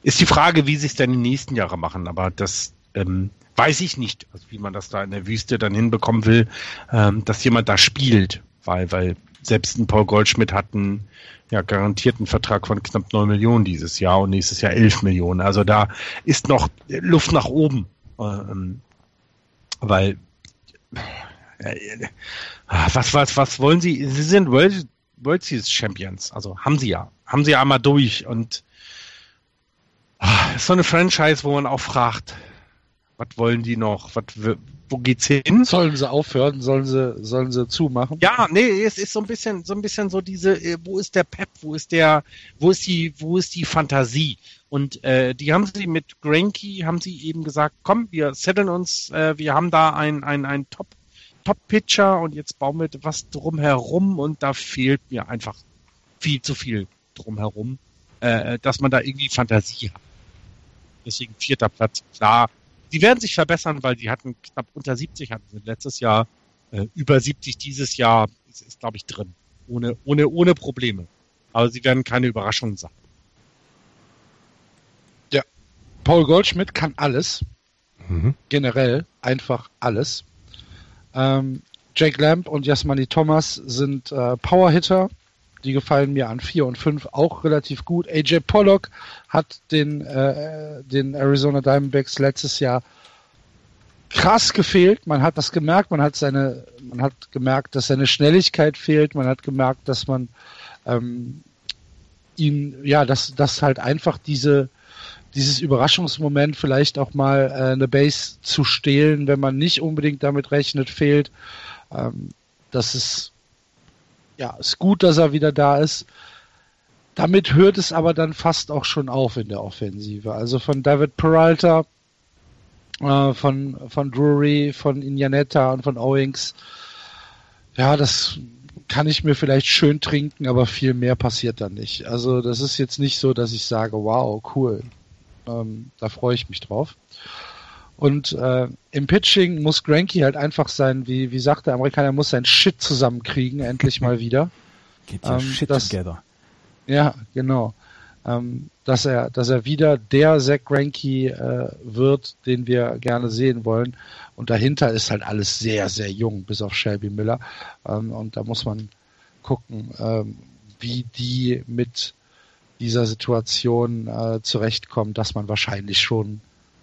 [0.03, 3.31] ist die Frage, wie sie es denn in den nächsten Jahren machen, aber das ähm,
[3.57, 6.49] weiß ich nicht, also wie man das da in der Wüste dann hinbekommen will,
[6.91, 11.09] ähm, dass jemand da spielt, weil, weil selbst ein Paul Goldschmidt hat einen
[11.51, 15.41] ja, garantierten Vertrag von knapp 9 Millionen dieses Jahr und nächstes Jahr 11 Millionen.
[15.41, 15.89] Also da
[16.25, 17.87] ist noch Luft nach oben,
[18.19, 18.81] ähm,
[19.81, 20.17] weil
[21.59, 22.09] äh,
[22.93, 24.07] was, was, was wollen Sie?
[24.07, 24.87] Sie sind World,
[25.17, 28.65] World Series Champions, also haben Sie ja, haben Sie ja einmal durch und
[30.25, 32.37] Ah, so eine Franchise, wo man auch fragt,
[33.17, 34.15] was wollen die noch?
[34.15, 34.25] Was,
[34.93, 35.65] wo geht's hin?
[35.65, 36.61] Sollen sie aufhören?
[36.61, 38.19] Sollen sie, sollen sie zumachen?
[38.21, 41.15] Ja, nee, es ist so ein bisschen, so ein bisschen so diese, äh, wo ist
[41.15, 41.49] der Pep?
[41.63, 42.23] Wo ist der,
[42.61, 44.37] wo ist die, wo ist die Fantasie?
[44.69, 49.11] Und äh, die haben sie mit Granky, haben sie eben gesagt, komm, wir setteln uns,
[49.11, 50.87] äh, wir haben da ein, ein, ein Top,
[51.45, 55.57] Top-Pitcher und jetzt bauen wir was drumherum und da fehlt mir einfach
[56.21, 57.79] viel zu viel drumherum,
[58.21, 60.01] äh, dass man da irgendwie Fantasie hat.
[61.05, 62.49] Deswegen vierter Platz, klar.
[62.93, 66.29] Die werden sich verbessern, weil die hatten knapp unter 70 hatten sie letztes Jahr,
[66.71, 69.35] äh, über 70 dieses Jahr ist, ist glaube ich, drin.
[69.69, 71.07] Ohne, ohne, ohne Probleme.
[71.53, 72.91] Aber sie werden keine Überraschungen sein.
[75.33, 75.43] Ja.
[76.05, 77.45] Paul Goldschmidt kann alles.
[78.09, 78.35] Mhm.
[78.49, 80.25] Generell einfach alles.
[81.15, 81.63] Ähm,
[81.95, 85.09] Jake Lamb und Jasmani Thomas sind äh, Powerhitter.
[85.65, 88.09] Die gefallen mir an 4 und 5 auch relativ gut.
[88.09, 88.91] AJ Pollock
[89.29, 92.83] hat den, äh, den Arizona Diamondbacks letztes Jahr
[94.11, 95.07] krass gefehlt.
[95.07, 99.27] Man hat das gemerkt, man hat seine, man hat gemerkt, dass seine Schnelligkeit fehlt, man
[99.27, 100.29] hat gemerkt, dass man
[100.87, 101.43] ähm,
[102.37, 104.69] ihn, ja, dass, dass halt einfach diese,
[105.35, 110.51] dieses Überraschungsmoment vielleicht auch mal äh, eine Base zu stehlen, wenn man nicht unbedingt damit
[110.51, 111.31] rechnet, fehlt.
[111.91, 112.31] Ähm,
[112.71, 113.32] das ist
[114.37, 116.07] ja, ist gut, dass er wieder da ist.
[117.15, 120.33] Damit hört es aber dann fast auch schon auf in der Offensive.
[120.33, 121.85] Also von David Peralta,
[123.01, 126.55] äh, von, von Drury, von Injanetta und von Owings.
[127.77, 128.39] Ja, das
[128.89, 132.07] kann ich mir vielleicht schön trinken, aber viel mehr passiert dann nicht.
[132.07, 134.83] Also das ist jetzt nicht so, dass ich sage, wow, cool.
[135.47, 136.97] Ähm, da freue ich mich drauf.
[138.03, 142.13] Und äh, im Pitching muss Granky halt einfach sein, wie, wie sagt der Amerikaner, er
[142.13, 144.51] muss sein Shit zusammenkriegen, endlich mal wieder.
[145.07, 146.23] Get your Ähm, shit das- together.
[146.87, 147.75] Ja, genau.
[148.27, 153.65] Ähm, dass er, dass er wieder der Zach Greinke äh, wird, den wir gerne sehen
[153.65, 153.97] wollen.
[154.37, 157.39] Und dahinter ist halt alles sehr, sehr jung, bis auf Shelby Miller.
[157.87, 158.89] Ähm, und da muss man
[159.43, 160.39] gucken, ähm,
[160.81, 162.15] wie die mit
[162.81, 166.41] dieser Situation äh, zurechtkommen, dass man wahrscheinlich schon,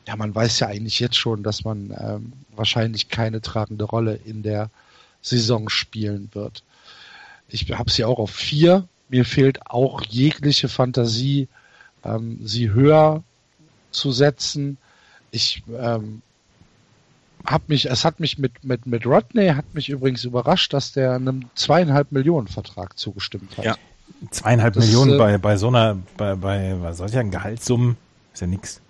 [0.10, 4.42] ja, man weiß ja eigentlich jetzt schon, dass man ähm, wahrscheinlich keine tragende Rolle in
[4.42, 4.72] der
[5.22, 6.64] Saison spielen wird.
[7.48, 8.88] Ich habe sie auch auf vier.
[9.10, 11.48] Mir fehlt auch jegliche Fantasie,
[12.04, 13.24] ähm, sie höher
[13.92, 14.80] zu setzen.
[15.30, 16.24] Ich ähm,
[17.46, 21.14] hab mich, es hat mich mit, mit, mit Rodney hat mich übrigens überrascht, dass der
[21.14, 23.66] einem zweieinhalb Millionen Vertrag zugestimmt hat.
[23.66, 23.76] Ja.
[24.32, 27.96] Zweieinhalb Das, Millionen äh, bei, bei so einer, bei, bei, bei solchen Gehaltssummen
[28.34, 28.82] ist ja nix.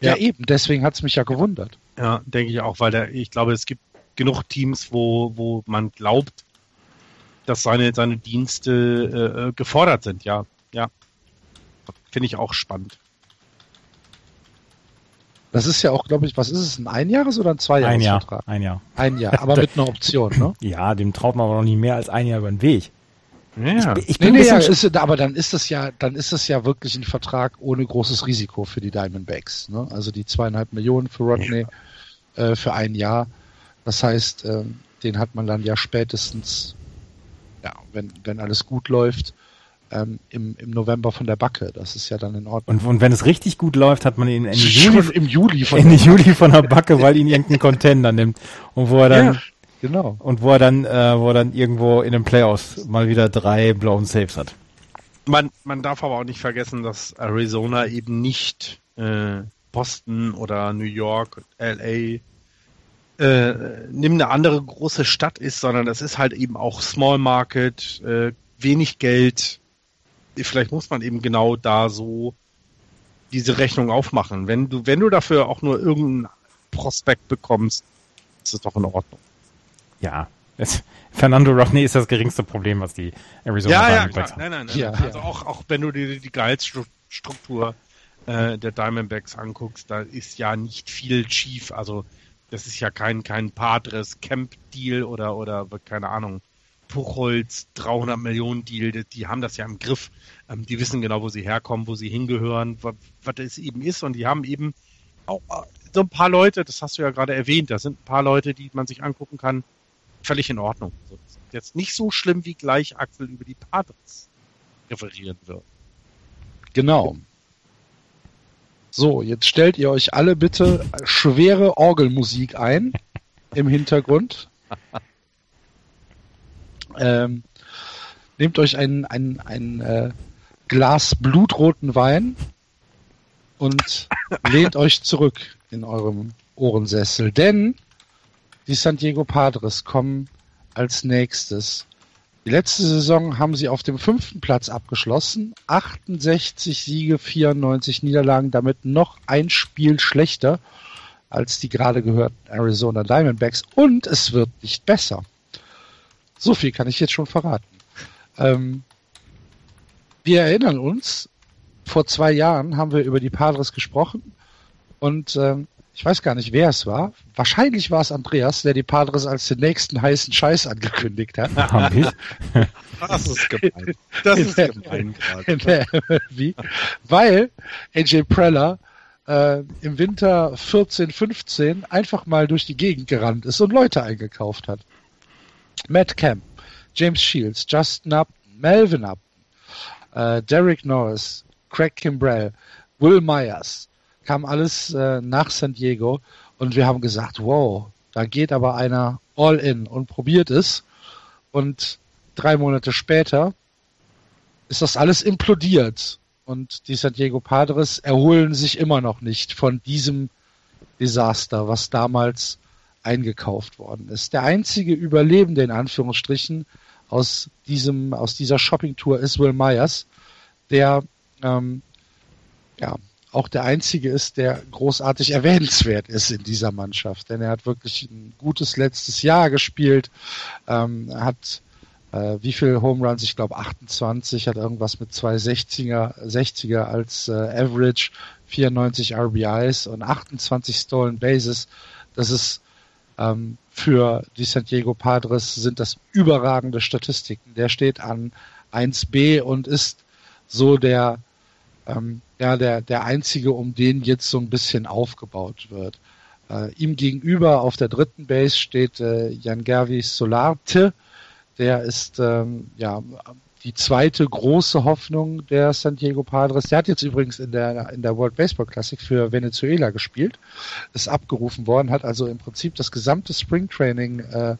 [0.00, 0.16] Ja, Ja.
[0.16, 1.78] eben, deswegen hat's mich ja gewundert.
[1.98, 3.80] Ja, denke ich auch, weil der, ich glaube, es gibt
[4.16, 6.44] genug Teams, wo, wo man glaubt,
[7.46, 10.24] dass seine, seine Dienste äh, äh, gefordert sind.
[10.24, 10.88] Ja, ja.
[12.10, 12.98] Finde ich auch spannend.
[15.50, 17.58] Das ist ja auch, glaube ich, was ist es, ein Einjahres- oder ein Ein Jahr,
[17.58, 18.42] Zweijahresvertrag?
[18.46, 18.82] ein Jahr.
[18.96, 20.52] Ein Jahr, aber mit einer Option, ne?
[20.60, 22.90] Ja, dem traut man aber noch nie mehr als ein Jahr über den Weg.
[23.64, 23.96] Ja.
[23.96, 26.48] Ich Nee, bin nee, ein ja, ist, aber dann ist das ja, dann ist das
[26.48, 29.68] ja wirklich ein Vertrag ohne großes Risiko für die Diamondbacks.
[29.68, 29.86] Ne?
[29.90, 31.66] Also die zweieinhalb Millionen für Rodney
[32.36, 33.26] äh, für ein Jahr.
[33.84, 36.74] Das heißt, ähm, den hat man dann ja spätestens,
[37.62, 39.34] ja, wenn, wenn alles gut läuft,
[39.90, 41.70] ähm, im, im November von der Backe.
[41.72, 42.78] Das ist ja dann in Ordnung.
[42.78, 45.78] Und, und wenn es richtig gut läuft, hat man ihn Ende Juli, im Juli von
[45.78, 48.38] Ende Juli von der Backe, weil ihn irgendein Contender nimmt.
[48.74, 49.40] Und wo er dann, Ja,
[49.80, 50.16] genau.
[50.18, 53.72] und wo er dann, äh, wo er dann irgendwo in den Playoffs mal wieder drei
[53.72, 54.54] blauen Saves hat.
[55.26, 59.42] Man, man darf aber auch nicht vergessen, dass Arizona eben nicht äh,
[59.72, 62.20] Boston oder New York, LA,
[63.18, 68.00] äh, nimm eine andere große Stadt ist, sondern das ist halt eben auch Small Market,
[68.02, 69.60] äh, wenig Geld.
[70.36, 72.34] Vielleicht muss man eben genau da so
[73.32, 74.46] diese Rechnung aufmachen.
[74.46, 76.28] Wenn du, wenn du dafür auch nur irgendeinen
[76.70, 77.84] Prospekt bekommst,
[78.44, 79.20] ist es doch in Ordnung.
[80.00, 80.28] Ja.
[80.56, 83.12] Es, Fernando Rodney ist das geringste Problem, was die
[83.44, 84.44] Arizona Ja, ja, Diamondbacks klar.
[84.44, 84.50] haben.
[84.50, 84.78] Nein, nein, nein.
[84.78, 85.24] Ja, also ja.
[85.24, 87.74] auch, auch wenn du dir die Gehaltsstruktur
[88.26, 91.72] äh, der Diamondbacks anguckst, da ist ja nicht viel schief.
[91.72, 92.04] Also
[92.50, 96.40] das ist ja kein, kein Padres Camp Deal oder, oder keine Ahnung,
[96.88, 98.90] Puchholz 300 Millionen Deal.
[98.90, 100.10] Die, die haben das ja im Griff.
[100.48, 104.02] Ähm, die wissen genau, wo sie herkommen, wo sie hingehören, was, was es eben ist.
[104.02, 104.74] Und die haben eben
[105.26, 108.04] auch äh, so ein paar Leute, das hast du ja gerade erwähnt, da sind ein
[108.04, 109.64] paar Leute, die man sich angucken kann,
[110.22, 110.92] völlig in Ordnung.
[111.08, 114.28] So, das ist jetzt nicht so schlimm, wie gleich Axel über die Padres
[114.90, 115.62] referieren wird.
[116.72, 117.16] Genau.
[118.90, 122.92] So, jetzt stellt ihr euch alle bitte schwere Orgelmusik ein
[123.54, 124.48] im Hintergrund.
[127.00, 127.44] Ähm,
[128.38, 130.10] nehmt euch ein, ein, ein äh,
[130.66, 132.34] Glas blutroten Wein
[133.58, 134.08] und
[134.50, 135.38] lehnt euch zurück
[135.70, 137.76] in eurem Ohrensessel, denn
[138.68, 140.28] die San Diego Padres kommen
[140.74, 141.86] als nächstes.
[142.44, 145.54] Die letzte Saison haben sie auf dem fünften Platz abgeschlossen.
[145.66, 150.60] 68 Siege, 94 Niederlagen, damit noch ein Spiel schlechter
[151.30, 153.62] als die gerade gehörten Arizona Diamondbacks.
[153.74, 155.24] Und es wird nicht besser.
[156.38, 157.66] So viel kann ich jetzt schon verraten.
[158.38, 158.82] Ähm,
[160.24, 161.28] wir erinnern uns,
[161.84, 164.32] vor zwei Jahren haben wir über die Padres gesprochen
[165.00, 165.66] und ähm,
[165.98, 167.12] ich weiß gar nicht, wer es war.
[167.34, 171.50] Wahrscheinlich war es Andreas, der die Padres als den nächsten heißen Scheiß angekündigt hat.
[173.00, 173.94] Das ist gemein.
[174.24, 175.86] Das ist gemein gerade.
[177.04, 177.50] weil
[177.94, 178.78] AJ Preller
[179.26, 184.66] äh, im Winter 14, 15 einfach mal durch die Gegend gerannt ist und Leute eingekauft
[184.66, 184.80] hat.
[185.88, 186.42] Matt Camp,
[186.94, 189.42] James Shields, Justin Upton, Melvin Upton,
[190.14, 192.52] äh, Derek Norris, Craig Kimbrell,
[192.98, 193.87] Will Myers,
[194.28, 196.20] kam alles äh, nach San Diego
[196.58, 200.84] und wir haben gesagt, wow, da geht aber einer all in und probiert es
[201.50, 201.98] und
[202.34, 203.54] drei Monate später
[204.68, 206.18] ist das alles implodiert.
[206.44, 210.28] Und die San Diego Padres erholen sich immer noch nicht von diesem
[211.00, 212.58] Desaster, was damals
[213.02, 214.34] eingekauft worden ist.
[214.34, 216.66] Der einzige Überlebende in Anführungsstrichen
[217.08, 220.04] aus diesem, aus dieser Shoppingtour ist Will Myers,
[220.68, 221.02] der
[221.42, 221.80] ähm,
[222.78, 222.94] ja
[223.38, 227.30] auch der einzige ist, der großartig erwähnenswert ist in dieser Mannschaft.
[227.30, 230.10] Denn er hat wirklich ein gutes letztes Jahr gespielt,
[230.66, 231.62] ähm, hat
[232.10, 233.22] äh, wie viel Home Runs?
[233.22, 238.10] Ich glaube 28, hat irgendwas mit zwei 60er, 60er als äh, Average,
[238.46, 241.68] 94 RBIs und 28 Stolen Bases.
[242.16, 242.60] Das ist
[243.18, 247.54] ähm, für die San Diego Padres sind das überragende Statistiken.
[247.54, 248.32] Der steht an
[248.72, 250.02] 1B und ist
[250.48, 251.20] so der
[251.88, 255.98] ähm, ja der der einzige, um den jetzt so ein bisschen aufgebaut wird.
[256.50, 260.92] Äh, ihm gegenüber auf der dritten Base steht äh, Jan Gervi Solarte,
[261.58, 263.02] der ist ähm, ja
[263.64, 266.64] die zweite große Hoffnung der San Diego Padres.
[266.64, 270.38] Der hat jetzt übrigens in der, in der World Baseball Classic für Venezuela gespielt,
[270.94, 274.56] ist abgerufen worden, hat also im Prinzip das gesamte Spring Training äh,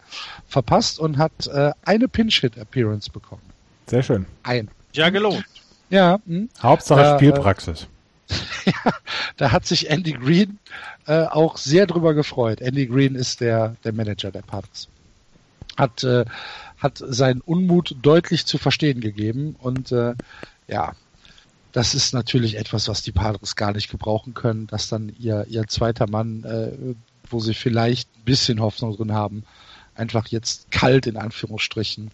[0.47, 3.43] verpasst und hat äh, eine Pinch-Hit-Appearance bekommen.
[3.87, 4.27] Sehr schön.
[4.43, 4.69] Ein.
[4.93, 5.45] Ja, gelohnt.
[5.91, 6.21] Ja.
[6.27, 6.49] Hm.
[6.63, 7.87] Hauptsache Da, äh, Spielpraxis.
[8.67, 8.93] ja,
[9.37, 10.59] da hat sich Andy Green
[11.07, 12.61] äh, auch sehr drüber gefreut.
[12.61, 14.89] Andy Green ist der, der Manager der Padres.
[15.77, 16.25] Hat, äh,
[16.79, 20.15] hat seinen Unmut deutlich zu verstehen gegeben und äh,
[20.67, 20.93] ja,
[21.73, 25.67] das ist natürlich etwas, was die Padres gar nicht gebrauchen können, dass dann ihr, ihr
[25.69, 26.95] zweiter Mann, äh,
[27.31, 29.45] wo sie vielleicht ein bisschen Hoffnung drin haben,
[29.95, 32.11] einfach jetzt kalt in Anführungsstrichen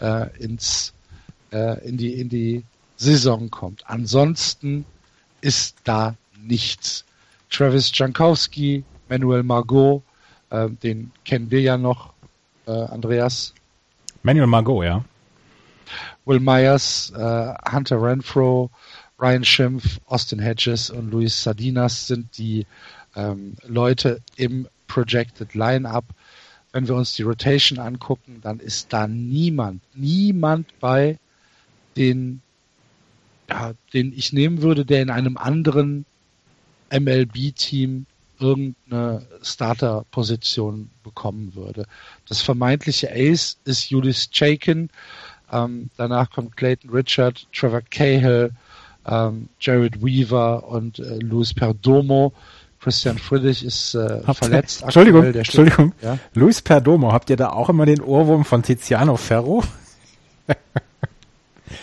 [0.00, 0.92] äh, ins
[1.52, 2.64] äh, in die in die
[2.96, 3.82] Saison kommt.
[3.86, 4.84] Ansonsten
[5.40, 7.04] ist da nichts.
[7.50, 10.02] Travis Jankowski, Manuel Margot,
[10.50, 12.12] äh, den kennen wir ja noch,
[12.66, 13.54] äh, Andreas.
[14.22, 15.04] Manuel Margot, ja.
[16.24, 18.70] Will Myers, äh, Hunter Renfro,
[19.18, 22.66] Ryan Schimpf, Austin Hedges und Luis Sardinas sind die
[23.14, 26.04] ähm, Leute im Projected Lineup.
[26.72, 31.18] Wenn wir uns die Rotation angucken, dann ist da niemand, niemand bei,
[31.96, 32.42] den,
[33.48, 36.04] ja, den ich nehmen würde, der in einem anderen
[36.92, 38.06] MLB-Team
[38.38, 41.86] irgendeine Starter-Position bekommen würde.
[42.28, 44.90] Das vermeintliche Ace ist Julius Chaikin,
[45.52, 48.50] ähm, danach kommt Clayton Richard, Trevor Cahill,
[49.06, 52.32] ähm, Jared Weaver und äh, Luis Perdomo.
[52.80, 54.82] Christian Friedrich ist äh, verletzt.
[54.82, 55.92] Entschuldigung, aktuell, Entschuldigung.
[56.02, 56.18] Ja?
[56.34, 59.64] Luis Perdomo, habt ihr da auch immer den Ohrwurm von Tiziano Ferro?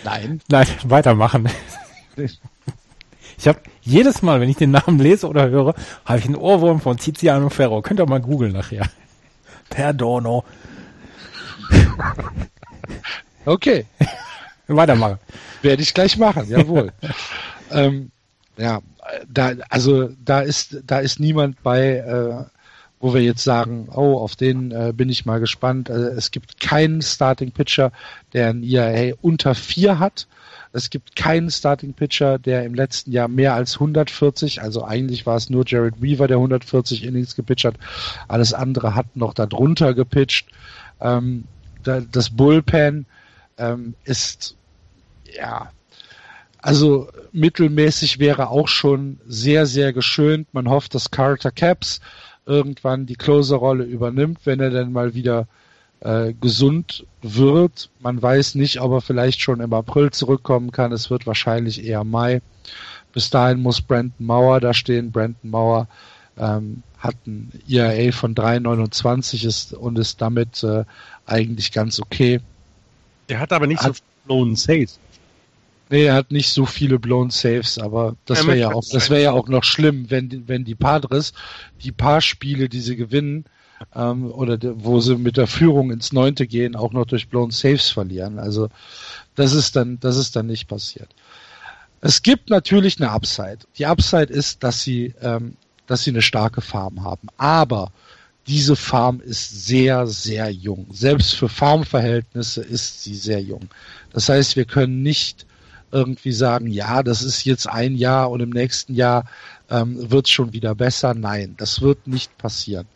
[0.04, 0.42] Nein.
[0.50, 1.50] Nein, weitermachen.
[3.38, 5.74] Ich habe jedes Mal, wenn ich den Namen lese oder höre,
[6.06, 7.82] habe ich einen Ohrwurm von Tiziano Ferro.
[7.82, 8.90] Könnt ihr mal googeln nachher.
[9.70, 10.44] Perdono.
[13.46, 13.86] Okay.
[14.68, 15.20] Weitermachen.
[15.62, 16.94] Werde ich gleich machen, jawohl.
[17.72, 18.12] ähm,
[18.58, 18.80] ja,
[19.28, 22.46] da, also da ist, da ist niemand bei, äh,
[23.04, 25.92] wo wir jetzt sagen, oh, auf den äh, bin ich mal gespannt.
[25.92, 27.92] Also, es gibt keinen Starting Pitcher,
[28.32, 30.26] der ein ERA unter vier hat.
[30.72, 35.36] Es gibt keinen Starting Pitcher, der im letzten Jahr mehr als 140, also eigentlich war
[35.36, 37.76] es nur Jared Weaver, der 140 Innings gepitcht hat.
[38.30, 40.48] Alles andere hat noch darunter gepitcht.
[41.02, 41.44] Ähm,
[41.84, 43.06] da, das Bullpen
[43.58, 44.56] ähm, ist
[45.38, 45.72] ja,
[46.60, 50.54] also mittelmäßig wäre auch schon sehr, sehr geschönt.
[50.54, 52.00] Man hofft, dass Carter Caps
[52.46, 55.48] irgendwann die Closer-Rolle übernimmt, wenn er dann mal wieder
[56.02, 57.90] äh, gesund wird.
[58.02, 60.92] Man weiß nicht, ob er vielleicht schon im April zurückkommen kann.
[60.92, 62.42] Es wird wahrscheinlich eher Mai.
[63.14, 65.12] Bis dahin muss Brandon Mauer da stehen.
[65.12, 65.88] Brandon Mauer
[66.38, 70.84] ähm, hat ein ERA von 3,29 ist und ist damit äh,
[71.26, 72.40] eigentlich ganz okay.
[73.30, 75.00] Der hat aber nicht so Hat- viel blown Saves.
[75.90, 79.22] Nee, er hat nicht so viele blown Saves, aber das wäre ja auch, das wäre
[79.22, 81.34] ja auch noch schlimm, wenn die, wenn die Padres
[81.84, 83.46] die paar Spiele, die sie gewinnen,
[83.96, 87.52] ähm, oder de, wo sie mit der Führung ins Neunte gehen, auch noch durch blown
[87.52, 88.40] Saves verlieren.
[88.40, 88.70] Also
[89.36, 91.10] das ist dann, das ist dann nicht passiert.
[92.02, 93.60] Es gibt natürlich eine Upside.
[93.78, 95.56] Die Upside ist, dass sie, ähm,
[95.88, 97.28] dass sie eine starke Farm haben.
[97.38, 97.92] Aber
[98.48, 100.88] diese Farm ist sehr, sehr jung.
[100.92, 103.70] Selbst für Farmverhältnisse ist sie sehr jung.
[104.12, 105.46] Das heißt, wir können nicht
[105.94, 109.26] irgendwie sagen, ja, das ist jetzt ein Jahr und im nächsten Jahr
[109.70, 111.14] ähm, wird es schon wieder besser.
[111.14, 112.88] Nein, das wird nicht passieren.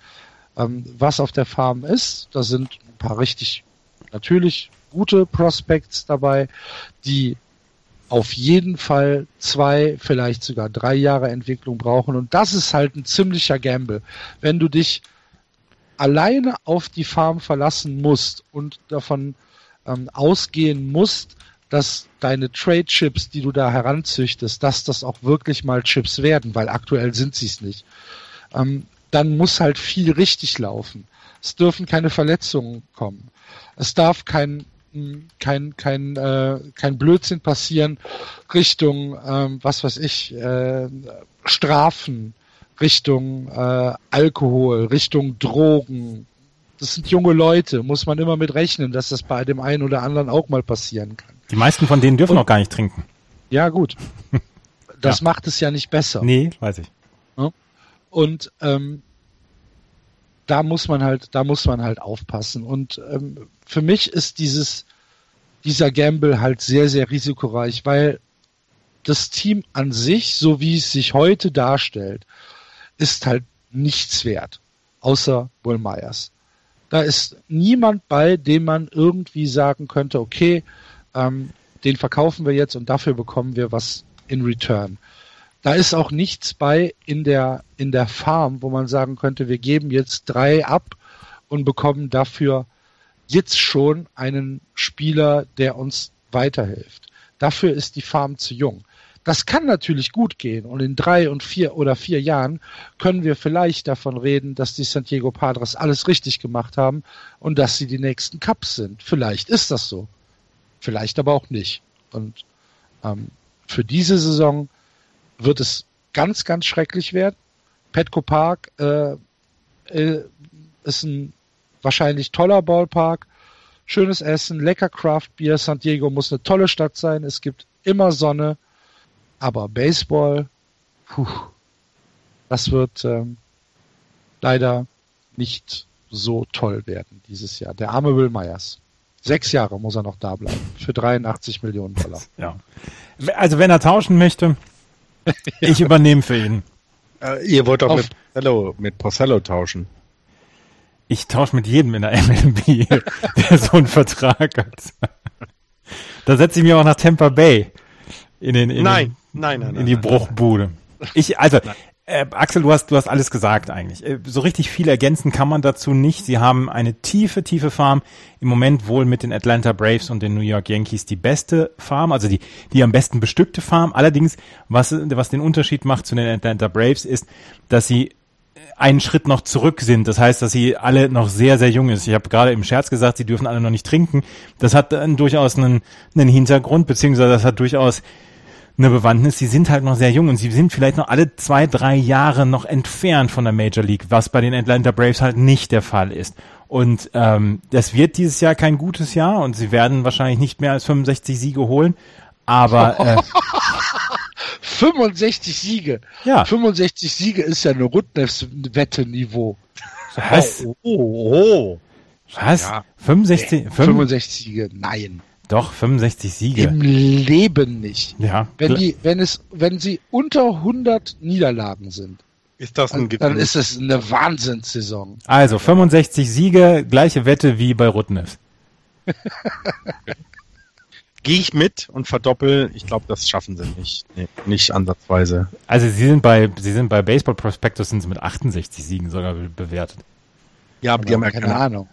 [0.57, 3.63] Ähm, was auf der Farm ist, da sind ein paar richtig
[4.11, 6.47] natürlich gute Prospects dabei,
[7.05, 7.37] die
[8.09, 12.15] auf jeden Fall zwei, vielleicht sogar drei Jahre Entwicklung brauchen.
[12.15, 14.01] Und das ist halt ein ziemlicher Gamble.
[14.41, 15.01] Wenn du dich
[15.97, 19.35] alleine auf die Farm verlassen musst und davon
[19.85, 21.36] ähm, ausgehen musst,
[21.69, 26.69] dass deine Trade-Chips, die du da heranzüchtest, dass das auch wirklich mal Chips werden, weil
[26.69, 27.85] aktuell sind sie es nicht.
[28.53, 31.07] Ähm, dann muss halt viel richtig laufen.
[31.41, 33.29] Es dürfen keine Verletzungen kommen.
[33.75, 34.65] Es darf kein
[35.39, 37.99] kein kein äh, kein Blödsinn passieren
[38.51, 40.87] Richtung ähm, was weiß ich äh,
[41.43, 42.33] Strafen
[42.81, 46.25] Richtung äh, Alkohol Richtung Drogen
[46.79, 50.03] das sind junge Leute, muss man immer mit rechnen, dass das bei dem einen oder
[50.03, 51.36] anderen auch mal passieren kann.
[51.51, 53.03] Die meisten von denen dürfen Und, auch gar nicht trinken.
[53.49, 53.95] Ja, gut.
[54.99, 55.25] Das ja.
[55.25, 56.23] macht es ja nicht besser.
[56.23, 56.91] Nee, weiß ich.
[58.09, 59.03] Und ähm,
[60.47, 62.63] da muss man halt, da muss man halt aufpassen.
[62.63, 64.85] Und ähm, für mich ist dieses,
[65.63, 68.19] dieser Gamble halt sehr, sehr risikoreich, weil
[69.03, 72.25] das Team an sich, so wie es sich heute darstellt,
[72.97, 74.59] ist halt nichts wert,
[75.01, 76.31] außer Will Myers.
[76.89, 80.63] Da ist niemand bei, dem man irgendwie sagen könnte, okay,
[81.17, 81.49] ähm,
[81.83, 84.97] den verkaufen wir jetzt und dafür bekommen wir was in Return.
[85.61, 89.57] Da ist auch nichts bei in der, in der Farm, wo man sagen könnte, wir
[89.57, 90.95] geben jetzt drei ab
[91.49, 92.65] und bekommen dafür
[93.27, 97.07] jetzt schon einen Spieler, der uns weiterhilft.
[97.39, 98.83] Dafür ist die Farm zu jung.
[99.23, 102.61] Das kann natürlich gut gehen und in drei und vier oder vier Jahren
[102.97, 107.03] können wir vielleicht davon reden, dass die San Diego Padres alles richtig gemacht haben
[107.39, 109.03] und dass sie die nächsten Cups sind.
[109.03, 110.07] Vielleicht ist das so.
[110.79, 111.81] Vielleicht aber auch nicht.
[112.11, 112.45] Und
[113.03, 113.29] ähm,
[113.67, 114.69] für diese Saison
[115.37, 117.35] wird es ganz, ganz schrecklich werden.
[117.91, 119.15] Petco Park äh,
[119.85, 120.23] äh,
[120.83, 121.33] ist ein
[121.81, 123.27] wahrscheinlich toller Ballpark,
[123.85, 125.57] schönes Essen, lecker Craft Beer.
[125.57, 127.23] San Diego muss eine tolle Stadt sein.
[127.23, 128.57] Es gibt immer Sonne,
[129.39, 130.47] aber Baseball,
[131.07, 131.27] puh,
[132.49, 133.37] das wird ähm,
[134.41, 134.85] leider
[135.35, 137.73] nicht so toll werden dieses Jahr.
[137.73, 138.79] Der arme Will Myers.
[139.27, 140.59] Sechs Jahre muss er noch da bleiben.
[140.79, 142.21] Für 83 Millionen Dollar.
[142.37, 142.55] Ja.
[143.35, 144.55] Also wenn er tauschen möchte,
[145.59, 146.63] ich übernehme für ihn.
[147.21, 149.87] Äh, ihr wollt doch mit Porcello, mit Porcello tauschen.
[151.09, 152.87] Ich tausche mit jedem in der MLB,
[153.49, 154.93] der so einen Vertrag hat.
[156.25, 157.71] Da setze ich mich auch nach Tampa Bay
[158.39, 160.69] in den, in nein, den, nein, nein, in die Bruchbude.
[161.13, 161.59] Ich, also,
[162.07, 164.03] äh, Axel, du hast, du hast alles gesagt eigentlich.
[164.03, 166.25] Äh, so richtig viel ergänzen kann man dazu nicht.
[166.25, 168.01] Sie haben eine tiefe, tiefe Farm.
[168.39, 172.13] Im Moment wohl mit den Atlanta Braves und den New York Yankees die beste Farm,
[172.13, 172.39] also die,
[172.71, 173.91] die am besten bestückte Farm.
[173.93, 174.37] Allerdings,
[174.69, 177.27] was, was den Unterschied macht zu den Atlanta Braves ist,
[177.67, 178.11] dass sie
[178.77, 180.07] einen Schritt noch zurück sind.
[180.07, 182.07] Das heißt, dass sie alle noch sehr, sehr jung ist.
[182.07, 184.23] Ich habe gerade im Scherz gesagt, sie dürfen alle noch nicht trinken.
[184.59, 185.81] Das hat dann durchaus einen,
[186.15, 188.01] einen Hintergrund, beziehungsweise das hat durchaus
[188.77, 189.37] eine Bewandtnis.
[189.37, 192.45] Sie sind halt noch sehr jung und sie sind vielleicht noch alle zwei, drei Jahre
[192.45, 196.11] noch entfernt von der Major League, was bei den Atlanta Braves halt nicht der Fall
[196.11, 196.35] ist.
[196.67, 200.73] Und ähm, das wird dieses Jahr kein gutes Jahr und sie werden wahrscheinlich nicht mehr
[200.73, 201.95] als 65 Siege holen.
[202.45, 203.21] Aber äh,
[204.61, 206.01] 65 Siege.
[206.23, 206.45] Ja.
[206.45, 209.57] 65 Siege ist ja eine Rudnevs-Wette-Niveau.
[210.15, 210.65] Was?
[210.65, 211.79] Oh, oh, oh.
[212.33, 212.63] Was?
[212.63, 212.83] Ja.
[212.97, 214.69] 65, 65 Siege?
[214.73, 215.21] Nein.
[215.47, 216.63] Doch, 65 Siege.
[216.63, 218.15] Im Leben nicht.
[218.19, 218.47] Ja.
[218.57, 222.19] Wenn die, wenn es, wenn sie unter 100 Niederlagen sind,
[222.57, 225.19] ist das ein dann, dann ist es eine Wahnsinnssaison.
[225.25, 228.37] Also 65 Siege, gleiche Wette wie bei Rutnev.
[231.23, 232.71] Gehe ich mit und verdoppel.
[232.73, 234.05] Ich glaube, das schaffen sie nicht.
[234.15, 235.47] Nee, nicht ansatzweise.
[235.67, 239.33] Also sie sind bei, sie sind bei Baseball Prospectus sind sie mit 68 Siegen sogar
[239.33, 239.99] bewertet.
[240.81, 241.89] Ja, aber die haben ja keine, keine Ahnung.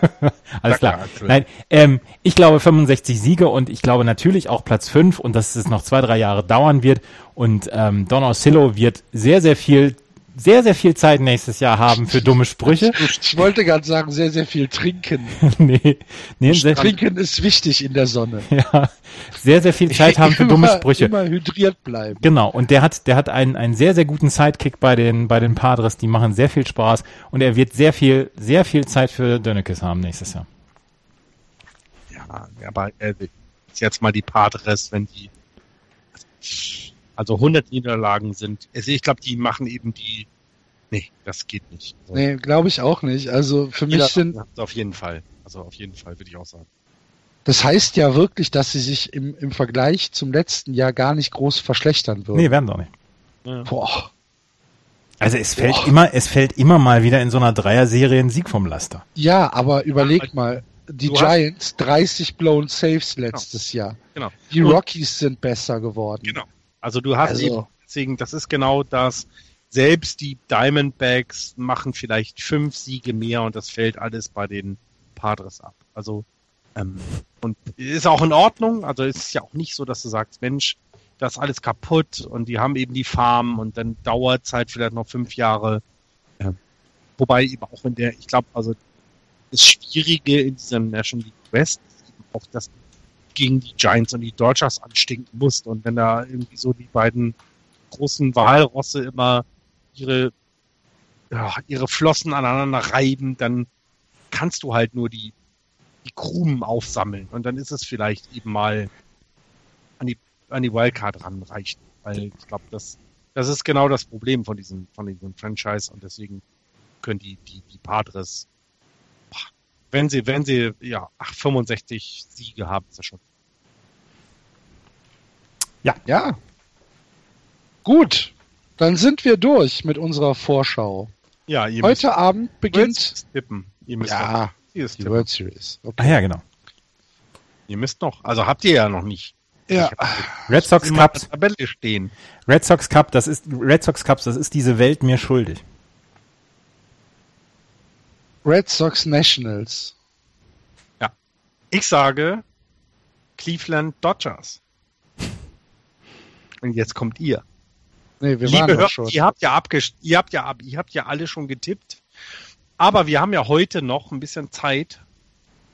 [0.62, 1.00] Alles klar.
[1.26, 5.54] Nein, ähm, ich glaube 65 Siege und ich glaube natürlich auch Platz 5 und dass
[5.54, 7.00] es noch zwei, drei Jahre dauern wird.
[7.34, 9.96] Und ähm, Don Orsillo wird sehr, sehr viel
[10.38, 12.92] sehr, sehr viel Zeit nächstes Jahr haben für dumme Sprüche.
[13.22, 15.26] Ich wollte gerade sagen, sehr, sehr viel trinken.
[15.58, 15.98] nee,
[16.38, 18.42] nee trinken ist wichtig in der Sonne.
[18.56, 18.90] Ja,
[19.38, 21.06] sehr, sehr viel Zeit haben für immer, dumme Sprüche.
[21.06, 22.18] Immer hydriert bleiben.
[22.20, 25.40] Genau, und der hat, der hat einen, einen sehr, sehr guten Sidekick bei den, bei
[25.40, 29.10] den Padres, die machen sehr viel Spaß und er wird sehr viel, sehr viel Zeit
[29.10, 30.46] für Dönekes haben nächstes Jahr.
[32.10, 33.14] Ja, aber äh,
[33.74, 35.30] jetzt mal die Padres, wenn die
[37.16, 38.68] also 100 Niederlagen sind.
[38.74, 40.26] Also ich glaube, die machen eben die.
[40.90, 41.96] Nee, das geht nicht.
[42.02, 43.28] Also nee, glaube ich auch nicht.
[43.28, 44.36] Also für mich sind.
[44.56, 45.22] Auf jeden Fall.
[45.44, 46.66] Also auf jeden Fall würde ich auch sagen.
[47.44, 51.30] Das heißt ja wirklich, dass sie sich im, im Vergleich zum letzten Jahr gar nicht
[51.30, 52.38] groß verschlechtern würden.
[52.38, 52.90] Nee, werden doch nicht.
[53.44, 53.62] Ja.
[53.62, 54.10] Boah.
[55.18, 55.86] Also es fällt Boah.
[55.86, 59.04] immer, es fällt immer mal wieder in so einer Dreier-Serie ein Sieg vom Laster.
[59.14, 63.84] Ja, aber überleg ja, mal, die Giants 30 blown Saves letztes genau.
[63.84, 63.96] Jahr.
[64.14, 64.30] Genau.
[64.52, 66.22] Die Rockies sind besser geworden.
[66.24, 66.44] Genau.
[66.80, 67.46] Also du hast also.
[67.46, 69.26] eben, deswegen, das ist genau das.
[69.68, 74.78] Selbst die Diamondbacks machen vielleicht fünf Siege mehr und das fällt alles bei den
[75.14, 75.74] Padres ab.
[75.94, 76.24] Also
[76.76, 76.96] ähm,
[77.40, 78.84] und ist auch in Ordnung.
[78.84, 80.76] Also es ist ja auch nicht so, dass du sagst, Mensch,
[81.18, 84.70] das ist alles kaputt und die haben eben die Farm und dann dauert es halt
[84.70, 85.82] vielleicht noch fünf Jahre.
[86.40, 86.54] Ja.
[87.18, 88.74] Wobei eben auch in der, ich glaube, also
[89.50, 92.70] das Schwierige in diesem National League West ist eben auch, dass
[93.36, 95.68] gegen die Giants und die Dodgers anstinken musst.
[95.68, 97.34] Und wenn da irgendwie so die beiden
[97.90, 99.44] großen Wahlrosse immer
[99.94, 100.32] ihre,
[101.30, 103.66] ja, ihre Flossen aneinander reiben, dann
[104.30, 105.32] kannst du halt nur die,
[106.04, 108.88] die Krumen aufsammeln und dann ist es vielleicht eben mal
[109.98, 110.18] an die,
[110.48, 111.80] an die Wildcard ranreichen.
[112.02, 112.98] Weil ich glaube, das,
[113.34, 116.42] das ist genau das Problem von diesem, von diesem Franchise und deswegen
[117.02, 118.48] können die, die, die Padres,
[119.96, 123.18] wenn sie, wenn sie, ja, ach, 65 Siege haben, ist das schon.
[125.82, 125.94] Ja.
[126.04, 126.36] Ja.
[127.82, 128.34] Gut.
[128.76, 131.08] Dann sind wir durch mit unserer Vorschau.
[131.46, 133.24] Ja, ihr Heute Abend beginnt.
[133.32, 133.64] Tippen.
[133.86, 135.12] Ihr müsst ja, die tippen.
[135.12, 135.80] World Series.
[135.82, 135.94] Okay.
[135.96, 136.42] Ah ja, genau.
[137.68, 138.22] Ihr müsst noch.
[138.22, 139.34] Also habt ihr ja noch nicht.
[139.68, 139.90] Ja.
[140.50, 141.14] Red Sox Cup.
[141.14, 142.10] Tabelle stehen.
[142.46, 145.64] Red Sox Cup, das ist Red Sox Cups, das ist diese Welt mir schuldig.
[148.46, 149.96] Red Sox Nationals.
[151.00, 151.10] Ja.
[151.70, 152.44] Ich sage
[153.36, 154.62] Cleveland Dodgers.
[156.60, 157.42] Und jetzt kommt ihr.
[158.20, 159.08] Nee, wir waren Hör, schon.
[159.08, 162.02] Ihr habt ja abgest ihr habt ja ab, ihr habt ja alle schon getippt.
[162.78, 165.00] Aber wir haben ja heute noch ein bisschen Zeit.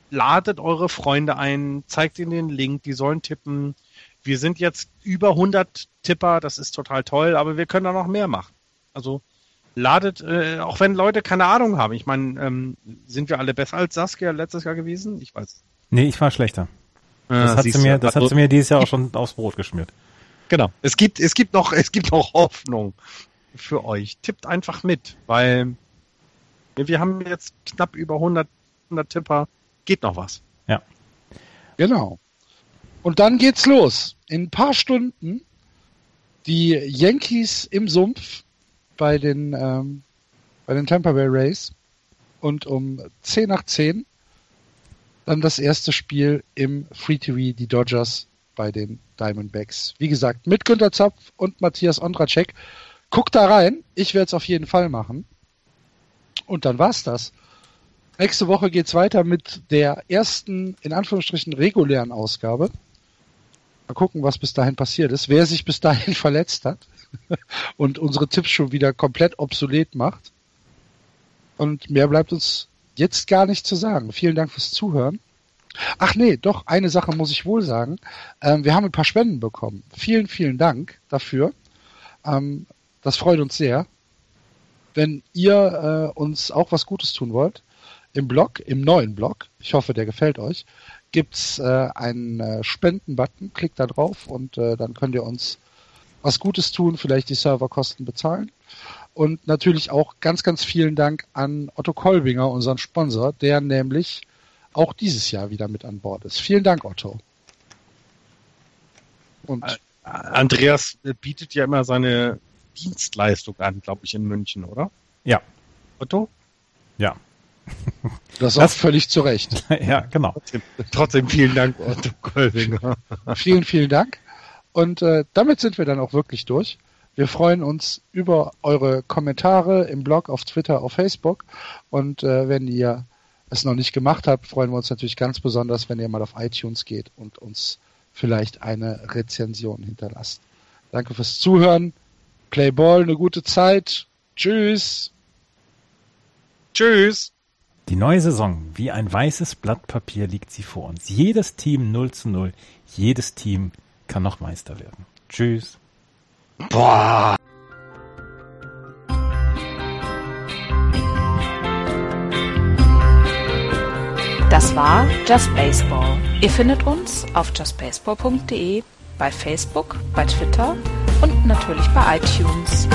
[0.08, 3.74] Ladet eure Freunde ein, zeigt ihnen den Link, die sollen tippen.
[4.22, 8.06] Wir sind jetzt über 100 Tipper, das ist total toll, aber wir können da noch
[8.06, 8.54] mehr machen.
[8.94, 9.20] Also
[9.74, 11.92] ladet, äh, auch wenn Leute keine Ahnung haben.
[11.94, 12.76] Ich meine, ähm,
[13.06, 15.20] sind wir alle besser als Saskia letztes Jahr gewesen?
[15.20, 15.62] Ich weiß.
[15.90, 16.68] Nee, ich war schlechter.
[17.28, 19.56] Das, ah, hat, sie mir, das hat sie mir dieses Jahr auch schon aufs Brot
[19.56, 19.92] geschmiert.
[20.48, 20.70] Genau.
[20.82, 22.92] Es gibt, es gibt noch, es gibt noch Hoffnung
[23.54, 24.18] für euch.
[24.20, 25.74] Tippt einfach mit, weil
[26.76, 28.48] wir haben jetzt knapp über 100,
[28.90, 29.48] 100 Tipper.
[29.84, 30.42] Geht noch was.
[30.66, 30.82] Ja.
[31.76, 32.18] Genau.
[33.02, 34.16] Und dann geht's los.
[34.28, 35.42] In ein paar Stunden
[36.46, 38.44] die Yankees im Sumpf
[39.02, 40.04] bei den, ähm,
[40.64, 41.72] bei den Tampa Bay Rays
[42.40, 44.06] und um 10 nach 10
[45.26, 49.94] dann das erste Spiel im Free TV, die Dodgers bei den Diamondbacks.
[49.98, 52.54] Wie gesagt, mit Günter Zapf und Matthias Ondracek.
[53.10, 53.82] Guckt da rein.
[53.96, 55.24] Ich werde es auf jeden Fall machen.
[56.46, 57.32] Und dann war's das.
[58.20, 62.70] Nächste Woche geht's weiter mit der ersten, in Anführungsstrichen, regulären Ausgabe.
[63.92, 65.28] Mal gucken, was bis dahin passiert ist.
[65.28, 66.78] Wer sich bis dahin verletzt hat
[67.76, 70.32] und unsere Tipps schon wieder komplett obsolet macht.
[71.58, 74.10] Und mehr bleibt uns jetzt gar nicht zu sagen.
[74.10, 75.20] Vielen Dank fürs Zuhören.
[75.98, 77.98] Ach nee, doch, eine Sache muss ich wohl sagen.
[78.40, 79.82] Ähm, wir haben ein paar Spenden bekommen.
[79.94, 81.52] Vielen, vielen Dank dafür.
[82.24, 82.66] Ähm,
[83.02, 83.86] das freut uns sehr.
[84.94, 87.62] Wenn ihr äh, uns auch was Gutes tun wollt,
[88.14, 90.64] im Blog, im neuen Blog, ich hoffe, der gefällt euch,
[91.12, 93.52] gibt's äh, einen äh, Spenden-Button.
[93.54, 95.58] Klickt da drauf und äh, dann könnt ihr uns
[96.22, 98.50] was Gutes tun, vielleicht die Serverkosten bezahlen.
[99.14, 104.22] Und natürlich auch ganz, ganz vielen Dank an Otto Kolbinger, unseren Sponsor, der nämlich
[104.72, 106.40] auch dieses Jahr wieder mit an Bord ist.
[106.40, 107.18] Vielen Dank, Otto.
[109.44, 112.38] Und Andreas bietet ja immer seine
[112.76, 114.90] Dienstleistung an, glaube ich, in München, oder?
[115.24, 115.42] Ja.
[115.98, 116.28] Otto?
[116.98, 117.16] Ja.
[118.38, 119.64] Das, das auch völlig zu Recht.
[119.86, 120.32] ja, genau.
[120.32, 122.96] Trotzdem, trotzdem vielen Dank, Otto Kolbinger.
[123.34, 124.18] vielen, vielen Dank.
[124.72, 126.78] Und äh, damit sind wir dann auch wirklich durch.
[127.14, 131.44] Wir freuen uns über eure Kommentare im Blog, auf Twitter, auf Facebook.
[131.90, 133.04] Und äh, wenn ihr
[133.50, 136.34] es noch nicht gemacht habt, freuen wir uns natürlich ganz besonders, wenn ihr mal auf
[136.38, 137.78] iTunes geht und uns
[138.12, 140.40] vielleicht eine Rezension hinterlasst.
[140.90, 141.92] Danke fürs Zuhören.
[142.50, 144.06] Play Ball, eine gute Zeit.
[144.36, 145.10] Tschüss.
[146.74, 147.31] Tschüss.
[147.88, 151.08] Die neue Saison, wie ein weißes Blatt Papier liegt sie vor uns.
[151.08, 152.52] Jedes Team 0 zu 0.
[152.96, 153.72] Jedes Team
[154.06, 155.06] kann noch Meister werden.
[155.28, 155.78] Tschüss.
[156.70, 157.36] Boah.
[164.50, 166.18] Das war Just Baseball.
[166.42, 168.82] Ihr findet uns auf justbaseball.de,
[169.16, 170.76] bei Facebook, bei Twitter
[171.22, 172.86] und natürlich bei iTunes.